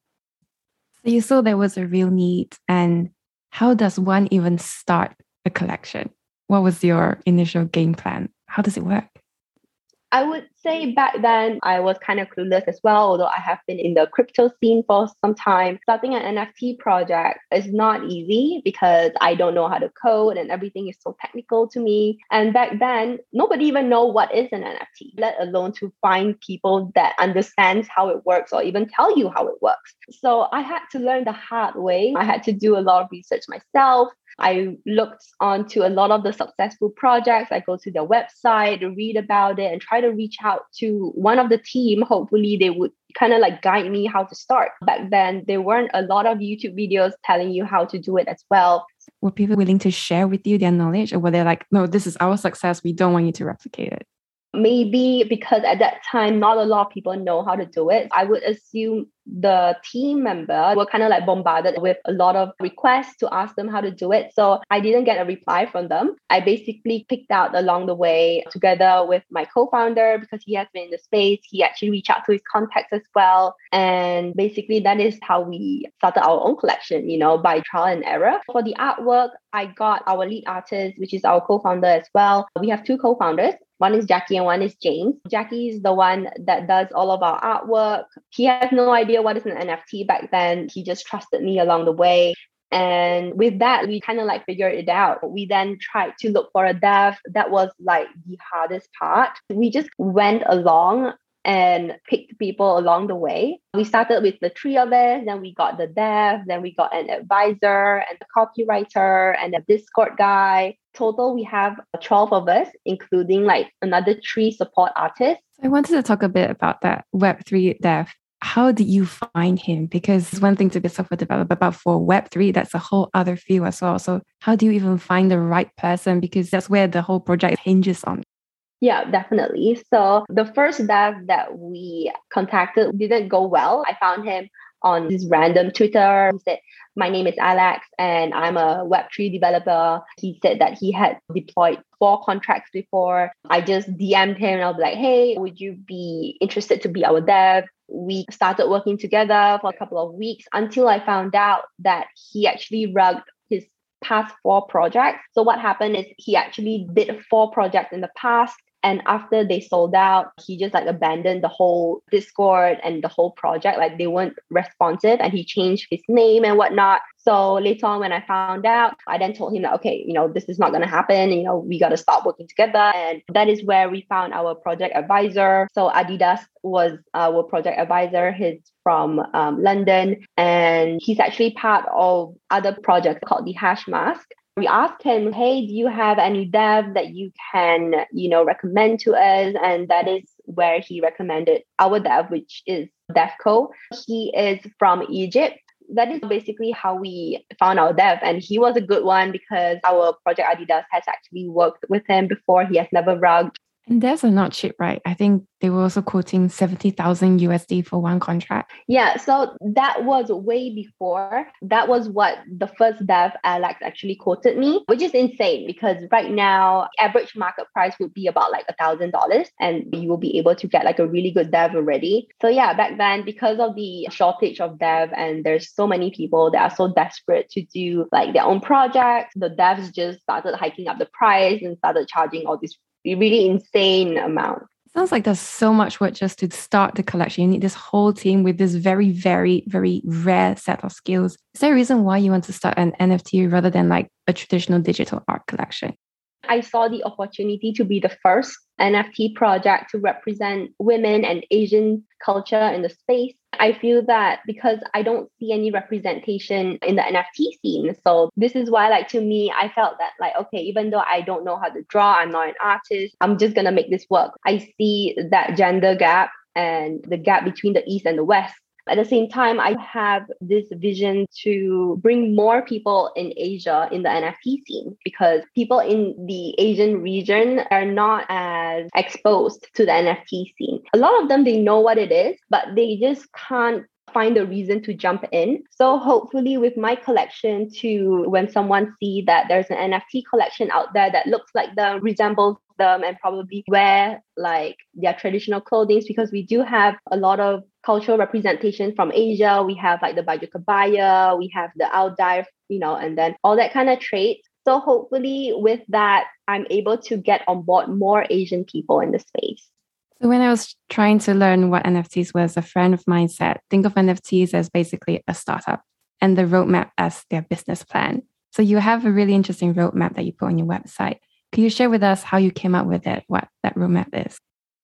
So, 1.02 1.10
you 1.10 1.22
saw 1.22 1.40
there 1.40 1.56
was 1.56 1.78
a 1.78 1.86
real 1.86 2.10
need. 2.10 2.56
And 2.68 3.10
how 3.50 3.72
does 3.72 3.98
one 3.98 4.28
even 4.30 4.58
start 4.58 5.14
a 5.46 5.50
collection? 5.50 6.10
What 6.48 6.62
was 6.62 6.84
your 6.84 7.20
initial 7.24 7.64
game 7.64 7.94
plan? 7.94 8.28
How 8.46 8.62
does 8.62 8.76
it 8.76 8.84
work? 8.84 9.08
I 10.12 10.22
would 10.22 10.48
say 10.62 10.92
back 10.92 11.20
then 11.20 11.58
I 11.62 11.80
was 11.80 11.98
kind 11.98 12.20
of 12.20 12.28
clueless 12.28 12.68
as 12.68 12.80
well, 12.84 13.02
although 13.10 13.26
I 13.26 13.40
have 13.40 13.58
been 13.66 13.80
in 13.80 13.94
the 13.94 14.06
crypto 14.06 14.50
scene 14.60 14.84
for 14.86 15.08
some 15.20 15.34
time. 15.34 15.80
Starting 15.82 16.14
an 16.14 16.36
NFT 16.36 16.78
project 16.78 17.40
is 17.52 17.66
not 17.72 18.04
easy 18.04 18.62
because 18.64 19.10
I 19.20 19.34
don't 19.34 19.54
know 19.54 19.68
how 19.68 19.78
to 19.78 19.90
code 20.00 20.36
and 20.36 20.50
everything 20.50 20.88
is 20.88 20.96
so 21.00 21.16
technical 21.20 21.66
to 21.68 21.80
me. 21.80 22.20
And 22.30 22.54
back 22.54 22.78
then, 22.78 23.18
nobody 23.32 23.64
even 23.66 23.88
know 23.88 24.06
what 24.06 24.32
is 24.32 24.48
an 24.52 24.62
NFT, 24.62 25.18
let 25.18 25.34
alone 25.40 25.72
to 25.80 25.92
find 26.00 26.40
people 26.40 26.92
that 26.94 27.14
understands 27.18 27.88
how 27.94 28.08
it 28.08 28.24
works 28.24 28.52
or 28.52 28.62
even 28.62 28.88
tell 28.88 29.18
you 29.18 29.28
how 29.28 29.48
it 29.48 29.60
works. 29.60 29.96
So 30.12 30.46
I 30.52 30.60
had 30.60 30.82
to 30.92 31.00
learn 31.00 31.24
the 31.24 31.32
hard 31.32 31.74
way. 31.74 32.14
I 32.16 32.24
had 32.24 32.44
to 32.44 32.52
do 32.52 32.78
a 32.78 32.80
lot 32.80 33.02
of 33.02 33.08
research 33.10 33.42
myself. 33.48 34.08
I 34.38 34.76
looked 34.84 35.24
onto 35.40 35.82
a 35.82 35.88
lot 35.88 36.10
of 36.10 36.22
the 36.22 36.32
successful 36.32 36.90
projects. 36.90 37.50
I 37.50 37.60
go 37.60 37.76
to 37.78 37.90
their 37.90 38.06
website, 38.06 38.80
read 38.96 39.16
about 39.16 39.58
it, 39.58 39.72
and 39.72 39.80
try 39.80 40.00
to 40.00 40.08
reach 40.08 40.36
out 40.42 40.62
to 40.78 41.12
one 41.14 41.38
of 41.38 41.48
the 41.48 41.58
team. 41.58 42.02
Hopefully, 42.02 42.56
they 42.58 42.70
would 42.70 42.92
kind 43.18 43.32
of 43.32 43.40
like 43.40 43.62
guide 43.62 43.90
me 43.90 44.04
how 44.04 44.24
to 44.24 44.34
start. 44.34 44.72
Back 44.82 45.10
then, 45.10 45.44
there 45.46 45.62
weren't 45.62 45.90
a 45.94 46.02
lot 46.02 46.26
of 46.26 46.38
YouTube 46.38 46.76
videos 46.76 47.12
telling 47.24 47.50
you 47.50 47.64
how 47.64 47.86
to 47.86 47.98
do 47.98 48.18
it 48.18 48.28
as 48.28 48.44
well. 48.50 48.86
Were 49.22 49.30
people 49.30 49.56
willing 49.56 49.78
to 49.80 49.90
share 49.90 50.28
with 50.28 50.46
you 50.46 50.58
their 50.58 50.72
knowledge, 50.72 51.12
or 51.12 51.18
were 51.18 51.30
they 51.30 51.42
like, 51.42 51.64
no, 51.70 51.86
this 51.86 52.06
is 52.06 52.16
our 52.18 52.36
success. 52.36 52.84
We 52.84 52.92
don't 52.92 53.14
want 53.14 53.26
you 53.26 53.32
to 53.32 53.44
replicate 53.46 53.92
it? 53.92 54.06
maybe 54.56 55.24
because 55.28 55.62
at 55.64 55.78
that 55.78 56.02
time 56.10 56.38
not 56.38 56.56
a 56.56 56.62
lot 56.62 56.86
of 56.86 56.92
people 56.92 57.14
know 57.14 57.44
how 57.44 57.54
to 57.54 57.66
do 57.66 57.90
it 57.90 58.08
i 58.12 58.24
would 58.24 58.42
assume 58.42 59.06
the 59.26 59.76
team 59.84 60.22
member 60.22 60.74
were 60.76 60.86
kind 60.86 61.02
of 61.02 61.10
like 61.10 61.26
bombarded 61.26 61.80
with 61.82 61.98
a 62.04 62.12
lot 62.12 62.36
of 62.36 62.50
requests 62.60 63.16
to 63.18 63.32
ask 63.34 63.54
them 63.56 63.68
how 63.68 63.80
to 63.80 63.90
do 63.90 64.12
it. 64.12 64.32
So 64.34 64.60
i 64.70 64.80
didn't 64.80 65.04
get 65.04 65.20
a 65.20 65.24
reply 65.24 65.66
from 65.66 65.88
them. 65.88 66.16
I 66.30 66.40
basically 66.40 67.06
picked 67.08 67.30
out 67.30 67.54
along 67.56 67.86
the 67.86 67.94
way 67.94 68.44
together 68.50 69.04
with 69.06 69.22
my 69.30 69.44
co-founder 69.44 70.18
because 70.18 70.42
he 70.44 70.54
has 70.54 70.68
been 70.72 70.84
in 70.84 70.90
the 70.90 70.98
space. 70.98 71.40
He 71.44 71.62
actually 71.62 71.90
reached 71.90 72.10
out 72.10 72.24
to 72.26 72.32
his 72.32 72.42
contacts 72.50 72.92
as 72.92 73.02
well. 73.14 73.56
And 73.72 74.34
basically 74.34 74.80
that 74.80 75.00
is 75.00 75.18
how 75.22 75.40
we 75.40 75.86
started 75.98 76.24
our 76.24 76.40
own 76.40 76.56
collection 76.56 77.08
you 77.08 77.18
know 77.18 77.38
by 77.38 77.60
trial 77.60 77.92
and 77.92 78.04
error. 78.04 78.40
For 78.46 78.62
the 78.62 78.74
artwork 78.78 79.30
i 79.52 79.66
got 79.66 80.02
our 80.06 80.26
lead 80.26 80.44
artist 80.46 80.98
which 80.98 81.14
is 81.14 81.24
our 81.24 81.40
co-founder 81.40 81.88
as 81.88 82.08
well. 82.14 82.46
We 82.60 82.68
have 82.68 82.84
two 82.84 82.98
co-founders. 82.98 83.54
One 83.78 83.94
is 83.94 84.06
Jackie 84.06 84.36
and 84.36 84.46
one 84.46 84.62
is 84.62 84.74
James. 84.76 85.16
Jackie 85.30 85.68
is 85.68 85.82
the 85.82 85.92
one 85.92 86.28
that 86.46 86.66
does 86.66 86.88
all 86.94 87.10
of 87.10 87.22
our 87.22 87.40
artwork. 87.42 88.04
He 88.30 88.44
has 88.44 88.72
no 88.72 88.90
idea 88.90 89.15
what 89.22 89.36
is 89.36 89.46
an 89.46 89.56
NFT 89.56 90.06
back 90.06 90.30
then. 90.30 90.68
He 90.72 90.82
just 90.82 91.06
trusted 91.06 91.42
me 91.42 91.58
along 91.58 91.84
the 91.84 91.92
way. 91.92 92.34
And 92.72 93.34
with 93.34 93.60
that, 93.60 93.86
we 93.86 94.00
kind 94.00 94.18
of 94.18 94.26
like 94.26 94.44
figured 94.44 94.74
it 94.74 94.88
out. 94.88 95.30
We 95.30 95.46
then 95.46 95.78
tried 95.80 96.12
to 96.20 96.30
look 96.30 96.50
for 96.52 96.66
a 96.66 96.74
dev. 96.74 97.16
That 97.26 97.50
was 97.50 97.70
like 97.78 98.08
the 98.26 98.38
hardest 98.52 98.88
part. 98.98 99.30
We 99.48 99.70
just 99.70 99.88
went 99.98 100.42
along 100.46 101.14
and 101.46 101.96
picked 102.10 102.36
people 102.40 102.76
along 102.76 103.06
the 103.06 103.14
way. 103.14 103.60
We 103.72 103.84
started 103.84 104.20
with 104.22 104.34
the 104.40 104.50
three 104.50 104.76
of 104.76 104.92
us, 104.92 105.22
then 105.24 105.40
we 105.40 105.54
got 105.54 105.78
the 105.78 105.86
dev, 105.86 106.40
then 106.46 106.60
we 106.60 106.74
got 106.74 106.94
an 106.94 107.08
advisor 107.08 108.02
and 108.10 108.18
a 108.20 108.26
copywriter 108.36 109.36
and 109.40 109.54
a 109.54 109.60
Discord 109.68 110.14
guy. 110.18 110.76
Total, 110.92 111.32
we 111.32 111.44
have 111.44 111.78
12 112.02 112.32
of 112.32 112.48
us, 112.48 112.68
including 112.84 113.44
like 113.44 113.70
another 113.80 114.16
three 114.32 114.50
support 114.50 114.90
artists. 114.96 115.44
I 115.62 115.68
wanted 115.68 115.92
to 115.92 116.02
talk 116.02 116.24
a 116.24 116.28
bit 116.28 116.50
about 116.50 116.80
that 116.80 117.04
Web3 117.14 117.78
dev. 117.78 118.12
How 118.40 118.72
did 118.72 118.86
you 118.86 119.06
find 119.06 119.58
him? 119.58 119.86
Because 119.86 120.32
it's 120.32 120.42
one 120.42 120.56
thing 120.56 120.70
to 120.70 120.80
be 120.80 120.86
a 120.86 120.90
software 120.90 121.16
developer, 121.16 121.56
but 121.56 121.72
for 121.72 121.98
Web3, 121.98 122.52
that's 122.52 122.74
a 122.74 122.78
whole 122.78 123.10
other 123.14 123.36
field 123.36 123.66
as 123.66 123.80
well. 123.80 123.98
So, 123.98 124.20
how 124.40 124.56
do 124.56 124.66
you 124.66 124.72
even 124.72 124.98
find 124.98 125.30
the 125.30 125.38
right 125.38 125.70
person? 125.76 126.20
Because 126.20 126.50
that's 126.50 126.68
where 126.68 126.86
the 126.86 127.02
whole 127.02 127.20
project 127.20 127.60
hinges 127.64 128.04
on. 128.04 128.22
Yeah, 128.80 129.10
definitely. 129.10 129.82
So, 129.92 130.24
the 130.28 130.44
first 130.44 130.86
dev 130.86 131.14
that 131.26 131.56
we 131.58 132.12
contacted 132.30 132.98
didn't 132.98 133.28
go 133.28 133.46
well. 133.46 133.84
I 133.86 133.96
found 133.98 134.28
him 134.28 134.48
on 134.86 135.08
this 135.08 135.26
random 135.26 135.72
Twitter. 135.72 136.30
He 136.32 136.38
said, 136.38 136.60
My 136.94 137.08
name 137.08 137.26
is 137.26 137.34
Alex 137.38 137.84
and 137.98 138.32
I'm 138.32 138.56
a 138.56 138.86
Web3 138.86 139.32
developer. 139.32 140.00
He 140.18 140.38
said 140.40 140.60
that 140.60 140.78
he 140.78 140.92
had 140.92 141.18
deployed 141.34 141.82
four 141.98 142.22
contracts 142.22 142.70
before. 142.72 143.32
I 143.50 143.60
just 143.60 143.88
DM'd 143.98 144.38
him 144.38 144.54
and 144.54 144.62
I 144.62 144.70
was 144.70 144.80
like, 144.80 144.94
Hey, 144.94 145.36
would 145.36 145.60
you 145.60 145.72
be 145.72 146.38
interested 146.40 146.82
to 146.82 146.88
be 146.88 147.04
our 147.04 147.20
dev? 147.20 147.64
We 147.88 148.26
started 148.30 148.68
working 148.68 148.96
together 148.96 149.58
for 149.60 149.70
a 149.70 149.76
couple 149.76 149.98
of 149.98 150.14
weeks 150.14 150.44
until 150.52 150.88
I 150.88 151.04
found 151.04 151.34
out 151.34 151.62
that 151.80 152.06
he 152.30 152.46
actually 152.46 152.92
rugged 152.92 153.22
his 153.50 153.64
past 154.02 154.34
four 154.42 154.66
projects. 154.66 155.20
So 155.32 155.42
what 155.42 155.60
happened 155.60 155.96
is 155.96 156.06
he 156.16 156.36
actually 156.36 156.86
did 156.92 157.24
four 157.28 157.50
projects 157.50 157.92
in 157.92 158.00
the 158.00 158.10
past 158.16 158.54
and 158.86 159.02
after 159.06 159.42
they 159.42 159.60
sold 159.60 159.96
out, 159.96 160.30
he 160.46 160.56
just 160.56 160.72
like 160.72 160.86
abandoned 160.86 161.42
the 161.42 161.48
whole 161.48 162.04
Discord 162.12 162.78
and 162.84 163.02
the 163.02 163.08
whole 163.08 163.32
project. 163.32 163.78
Like 163.78 163.98
they 163.98 164.06
weren't 164.06 164.38
responsive 164.48 165.18
and 165.20 165.32
he 165.32 165.44
changed 165.44 165.88
his 165.90 166.02
name 166.06 166.44
and 166.44 166.56
whatnot. 166.56 167.00
So 167.18 167.54
later 167.54 167.86
on, 167.86 167.98
when 167.98 168.12
I 168.12 168.24
found 168.24 168.64
out, 168.64 168.94
I 169.08 169.18
then 169.18 169.32
told 169.32 169.56
him 169.56 169.62
that, 169.62 169.74
okay, 169.74 170.04
you 170.06 170.12
know, 170.12 170.28
this 170.28 170.44
is 170.44 170.60
not 170.60 170.70
going 170.70 170.84
to 170.84 170.88
happen. 170.88 171.32
You 171.32 171.42
know, 171.42 171.58
we 171.58 171.80
got 171.80 171.88
to 171.88 171.96
stop 171.96 172.24
working 172.24 172.46
together. 172.46 172.78
And 172.78 173.22
that 173.34 173.48
is 173.48 173.64
where 173.64 173.90
we 173.90 174.06
found 174.08 174.32
our 174.32 174.54
project 174.54 174.94
advisor. 174.94 175.66
So 175.72 175.90
Adidas 175.90 176.38
was 176.62 176.96
our 177.12 177.42
project 177.42 177.80
advisor. 177.80 178.30
He's 178.30 178.60
from 178.84 179.18
um, 179.34 179.60
London 179.60 180.24
and 180.36 181.00
he's 181.02 181.18
actually 181.18 181.54
part 181.54 181.84
of 181.92 182.36
other 182.52 182.76
projects 182.84 183.18
called 183.26 183.46
the 183.46 183.54
Hashmask 183.54 184.22
we 184.56 184.66
asked 184.66 185.02
him, 185.02 185.32
hey, 185.32 185.66
do 185.66 185.72
you 185.72 185.86
have 185.86 186.18
any 186.18 186.46
dev 186.46 186.94
that 186.94 187.14
you 187.14 187.30
can, 187.52 188.06
you 188.10 188.30
know, 188.30 188.42
recommend 188.42 189.00
to 189.00 189.12
us? 189.12 189.54
And 189.62 189.88
that 189.88 190.08
is 190.08 190.22
where 190.44 190.80
he 190.80 191.02
recommended 191.02 191.62
our 191.78 192.00
dev, 192.00 192.30
which 192.30 192.62
is 192.66 192.88
Devco. 193.12 193.68
He 194.06 194.32
is 194.34 194.60
from 194.78 195.04
Egypt. 195.10 195.58
That 195.92 196.10
is 196.10 196.20
basically 196.20 196.70
how 196.70 196.96
we 196.96 197.46
found 197.58 197.78
our 197.78 197.92
dev. 197.92 198.18
And 198.22 198.42
he 198.42 198.58
was 198.58 198.76
a 198.76 198.80
good 198.80 199.04
one 199.04 199.30
because 199.30 199.76
our 199.84 200.14
project 200.24 200.48
Adidas 200.48 200.84
has 200.90 201.04
actually 201.06 201.48
worked 201.48 201.84
with 201.90 202.02
him 202.08 202.26
before. 202.26 202.64
He 202.64 202.78
has 202.78 202.88
never 202.92 203.16
rugged 203.16 203.58
and 203.88 204.02
devs 204.02 204.24
are 204.24 204.30
not 204.30 204.52
cheap, 204.52 204.74
right? 204.78 205.00
I 205.06 205.14
think 205.14 205.44
they 205.60 205.70
were 205.70 205.82
also 205.82 206.02
quoting 206.02 206.48
70,000 206.48 207.40
USD 207.40 207.86
for 207.86 208.00
one 208.00 208.20
contract. 208.20 208.72
Yeah, 208.88 209.16
so 209.16 209.56
that 209.60 210.04
was 210.04 210.28
way 210.28 210.74
before. 210.74 211.46
That 211.62 211.88
was 211.88 212.08
what 212.08 212.38
the 212.46 212.66
first 212.66 213.06
dev 213.06 213.32
Alex 213.44 213.80
actually 213.82 214.16
quoted 214.16 214.58
me, 214.58 214.82
which 214.86 215.02
is 215.02 215.12
insane 215.12 215.66
because 215.66 215.96
right 216.10 216.30
now, 216.30 216.88
average 216.98 217.34
market 217.36 217.66
price 217.72 217.94
would 218.00 218.12
be 218.12 218.26
about 218.26 218.50
like 218.52 218.66
a 218.68 218.74
$1,000 218.74 219.46
and 219.60 219.84
you 219.92 220.08
will 220.08 220.18
be 220.18 220.36
able 220.38 220.54
to 220.56 220.66
get 220.66 220.84
like 220.84 220.98
a 220.98 221.06
really 221.06 221.30
good 221.30 221.50
dev 221.50 221.74
already. 221.74 222.28
So 222.42 222.48
yeah, 222.48 222.74
back 222.74 222.98
then, 222.98 223.24
because 223.24 223.58
of 223.58 223.76
the 223.76 224.08
shortage 224.10 224.60
of 224.60 224.78
dev 224.78 225.10
and 225.16 225.44
there's 225.44 225.72
so 225.72 225.86
many 225.86 226.10
people 226.10 226.50
that 226.50 226.72
are 226.72 226.76
so 226.76 226.92
desperate 226.92 227.48
to 227.50 227.62
do 227.62 228.08
like 228.12 228.34
their 228.34 228.44
own 228.44 228.60
projects, 228.60 229.32
the 229.36 229.50
devs 229.50 229.94
just 229.94 230.20
started 230.20 230.54
hiking 230.56 230.88
up 230.88 230.98
the 230.98 231.08
price 231.12 231.62
and 231.62 231.78
started 231.78 232.08
charging 232.08 232.46
all 232.46 232.58
these 232.58 232.76
really 233.14 233.48
insane 233.48 234.18
amount. 234.18 234.64
Sounds 234.96 235.12
like 235.12 235.24
there's 235.24 235.38
so 235.38 235.74
much 235.74 236.00
work 236.00 236.14
just 236.14 236.38
to 236.38 236.50
start 236.50 236.94
the 236.94 237.02
collection. 237.02 237.42
You 237.42 237.48
need 237.48 237.60
this 237.60 237.74
whole 237.74 238.14
team 238.14 238.42
with 238.42 238.56
this 238.56 238.74
very, 238.74 239.10
very, 239.10 239.62
very 239.66 240.00
rare 240.06 240.56
set 240.56 240.82
of 240.82 240.90
skills. 240.90 241.36
Is 241.54 241.60
there 241.60 241.72
a 241.72 241.74
reason 241.74 242.04
why 242.04 242.16
you 242.16 242.30
want 242.30 242.44
to 242.44 242.54
start 242.54 242.78
an 242.78 242.92
NFT 242.98 243.52
rather 243.52 243.68
than 243.68 243.90
like 243.90 244.08
a 244.26 244.32
traditional 244.32 244.80
digital 244.80 245.22
art 245.28 245.42
collection? 245.46 245.94
I 246.48 246.60
saw 246.60 246.88
the 246.88 247.04
opportunity 247.04 247.72
to 247.72 247.84
be 247.84 248.00
the 248.00 248.16
first 248.22 248.56
NFT 248.80 249.34
project 249.34 249.90
to 249.90 249.98
represent 249.98 250.70
women 250.78 251.24
and 251.24 251.46
Asian 251.50 252.04
culture 252.24 252.68
in 252.68 252.82
the 252.82 252.90
space. 252.90 253.34
I 253.58 253.72
feel 253.72 254.04
that 254.06 254.40
because 254.46 254.78
I 254.92 255.02
don't 255.02 255.30
see 255.38 255.52
any 255.52 255.70
representation 255.70 256.78
in 256.82 256.96
the 256.96 257.02
NFT 257.02 257.58
scene. 257.62 257.96
So 258.06 258.30
this 258.36 258.54
is 258.54 258.70
why 258.70 258.88
like 258.90 259.08
to 259.08 259.20
me 259.20 259.50
I 259.50 259.70
felt 259.70 259.96
that 259.98 260.12
like 260.20 260.34
okay 260.42 260.58
even 260.58 260.90
though 260.90 261.02
I 261.06 261.22
don't 261.22 261.44
know 261.44 261.56
how 261.56 261.68
to 261.68 261.82
draw, 261.88 262.16
I'm 262.16 262.30
not 262.30 262.48
an 262.48 262.54
artist, 262.62 263.16
I'm 263.20 263.38
just 263.38 263.54
going 263.54 263.64
to 263.64 263.72
make 263.72 263.90
this 263.90 264.06
work. 264.10 264.32
I 264.44 264.58
see 264.76 265.16
that 265.30 265.56
gender 265.56 265.94
gap 265.94 266.30
and 266.54 267.04
the 267.08 267.16
gap 267.16 267.44
between 267.44 267.72
the 267.72 267.84
east 267.86 268.06
and 268.06 268.18
the 268.18 268.24
west 268.24 268.54
at 268.88 268.96
the 268.96 269.04
same 269.04 269.28
time, 269.28 269.58
I 269.58 269.76
have 269.80 270.26
this 270.40 270.66
vision 270.70 271.26
to 271.42 271.98
bring 272.02 272.34
more 272.34 272.62
people 272.62 273.10
in 273.16 273.32
Asia 273.36 273.88
in 273.90 274.02
the 274.02 274.08
NFT 274.08 274.64
scene 274.64 274.96
because 275.04 275.42
people 275.54 275.80
in 275.80 276.14
the 276.26 276.54
Asian 276.58 277.02
region 277.02 277.60
are 277.70 277.84
not 277.84 278.26
as 278.28 278.88
exposed 278.94 279.66
to 279.74 279.84
the 279.84 279.92
NFT 279.92 280.54
scene. 280.56 280.82
A 280.94 280.98
lot 280.98 281.20
of 281.20 281.28
them, 281.28 281.44
they 281.44 281.58
know 281.58 281.80
what 281.80 281.98
it 281.98 282.12
is, 282.12 282.38
but 282.48 282.66
they 282.76 282.96
just 282.96 283.26
can't 283.32 283.84
find 284.12 284.36
a 284.36 284.46
reason 284.46 284.82
to 284.82 284.94
jump 284.94 285.24
in. 285.32 285.62
So 285.70 285.98
hopefully 285.98 286.56
with 286.58 286.76
my 286.76 286.94
collection 286.94 287.70
to 287.80 288.24
when 288.28 288.50
someone 288.50 288.94
see 289.00 289.22
that 289.26 289.46
there's 289.48 289.66
an 289.70 289.92
NFT 289.92 290.22
collection 290.28 290.70
out 290.70 290.94
there 290.94 291.10
that 291.10 291.26
looks 291.26 291.50
like 291.54 291.74
them, 291.74 292.02
resembles 292.02 292.56
them 292.78 293.02
and 293.02 293.18
probably 293.18 293.64
wear 293.68 294.22
like 294.36 294.76
their 294.94 295.14
traditional 295.14 295.60
clothing 295.60 296.02
because 296.06 296.30
we 296.30 296.42
do 296.42 296.62
have 296.62 296.94
a 297.10 297.16
lot 297.16 297.40
of 297.40 297.62
cultural 297.84 298.18
representation 298.18 298.94
from 298.94 299.12
Asia. 299.12 299.62
We 299.62 299.74
have 299.76 300.02
like 300.02 300.16
the 300.16 300.22
baju 300.22 300.48
kebaya, 300.50 301.38
we 301.38 301.50
have 301.54 301.70
the 301.76 301.86
ao 301.94 302.10
dai, 302.10 302.44
you 302.68 302.78
know, 302.78 302.96
and 302.96 303.16
then 303.16 303.36
all 303.42 303.56
that 303.56 303.72
kind 303.72 303.88
of 303.88 304.00
traits. 304.00 304.48
So 304.64 304.80
hopefully 304.80 305.52
with 305.54 305.80
that, 305.88 306.26
I'm 306.48 306.66
able 306.70 306.98
to 306.98 307.16
get 307.16 307.42
on 307.46 307.62
board 307.62 307.88
more 307.88 308.26
Asian 308.30 308.64
people 308.64 309.00
in 309.00 309.12
the 309.12 309.20
space. 309.20 309.68
So 310.22 310.28
when 310.28 310.40
I 310.40 310.48
was 310.48 310.74
trying 310.88 311.18
to 311.20 311.34
learn 311.34 311.68
what 311.68 311.84
NFTs 311.84 312.32
was, 312.32 312.56
a 312.56 312.62
friend 312.62 312.94
of 312.94 313.04
mine 313.06 313.28
said, 313.28 313.58
think 313.70 313.84
of 313.84 313.94
NFTs 313.94 314.54
as 314.54 314.70
basically 314.70 315.22
a 315.28 315.34
startup 315.34 315.82
and 316.20 316.38
the 316.38 316.44
roadmap 316.44 316.90
as 316.96 317.24
their 317.30 317.42
business 317.42 317.84
plan. 317.84 318.22
So 318.52 318.62
you 318.62 318.78
have 318.78 319.04
a 319.04 319.12
really 319.12 319.34
interesting 319.34 319.74
roadmap 319.74 320.14
that 320.16 320.24
you 320.24 320.32
put 320.32 320.46
on 320.46 320.58
your 320.58 320.66
website. 320.66 321.18
Can 321.52 321.64
you 321.64 321.70
share 321.70 321.90
with 321.90 322.02
us 322.02 322.22
how 322.22 322.38
you 322.38 322.50
came 322.50 322.74
up 322.74 322.86
with 322.86 323.06
it, 323.06 323.24
what 323.26 323.48
that 323.62 323.74
roadmap 323.74 324.26
is? 324.26 324.38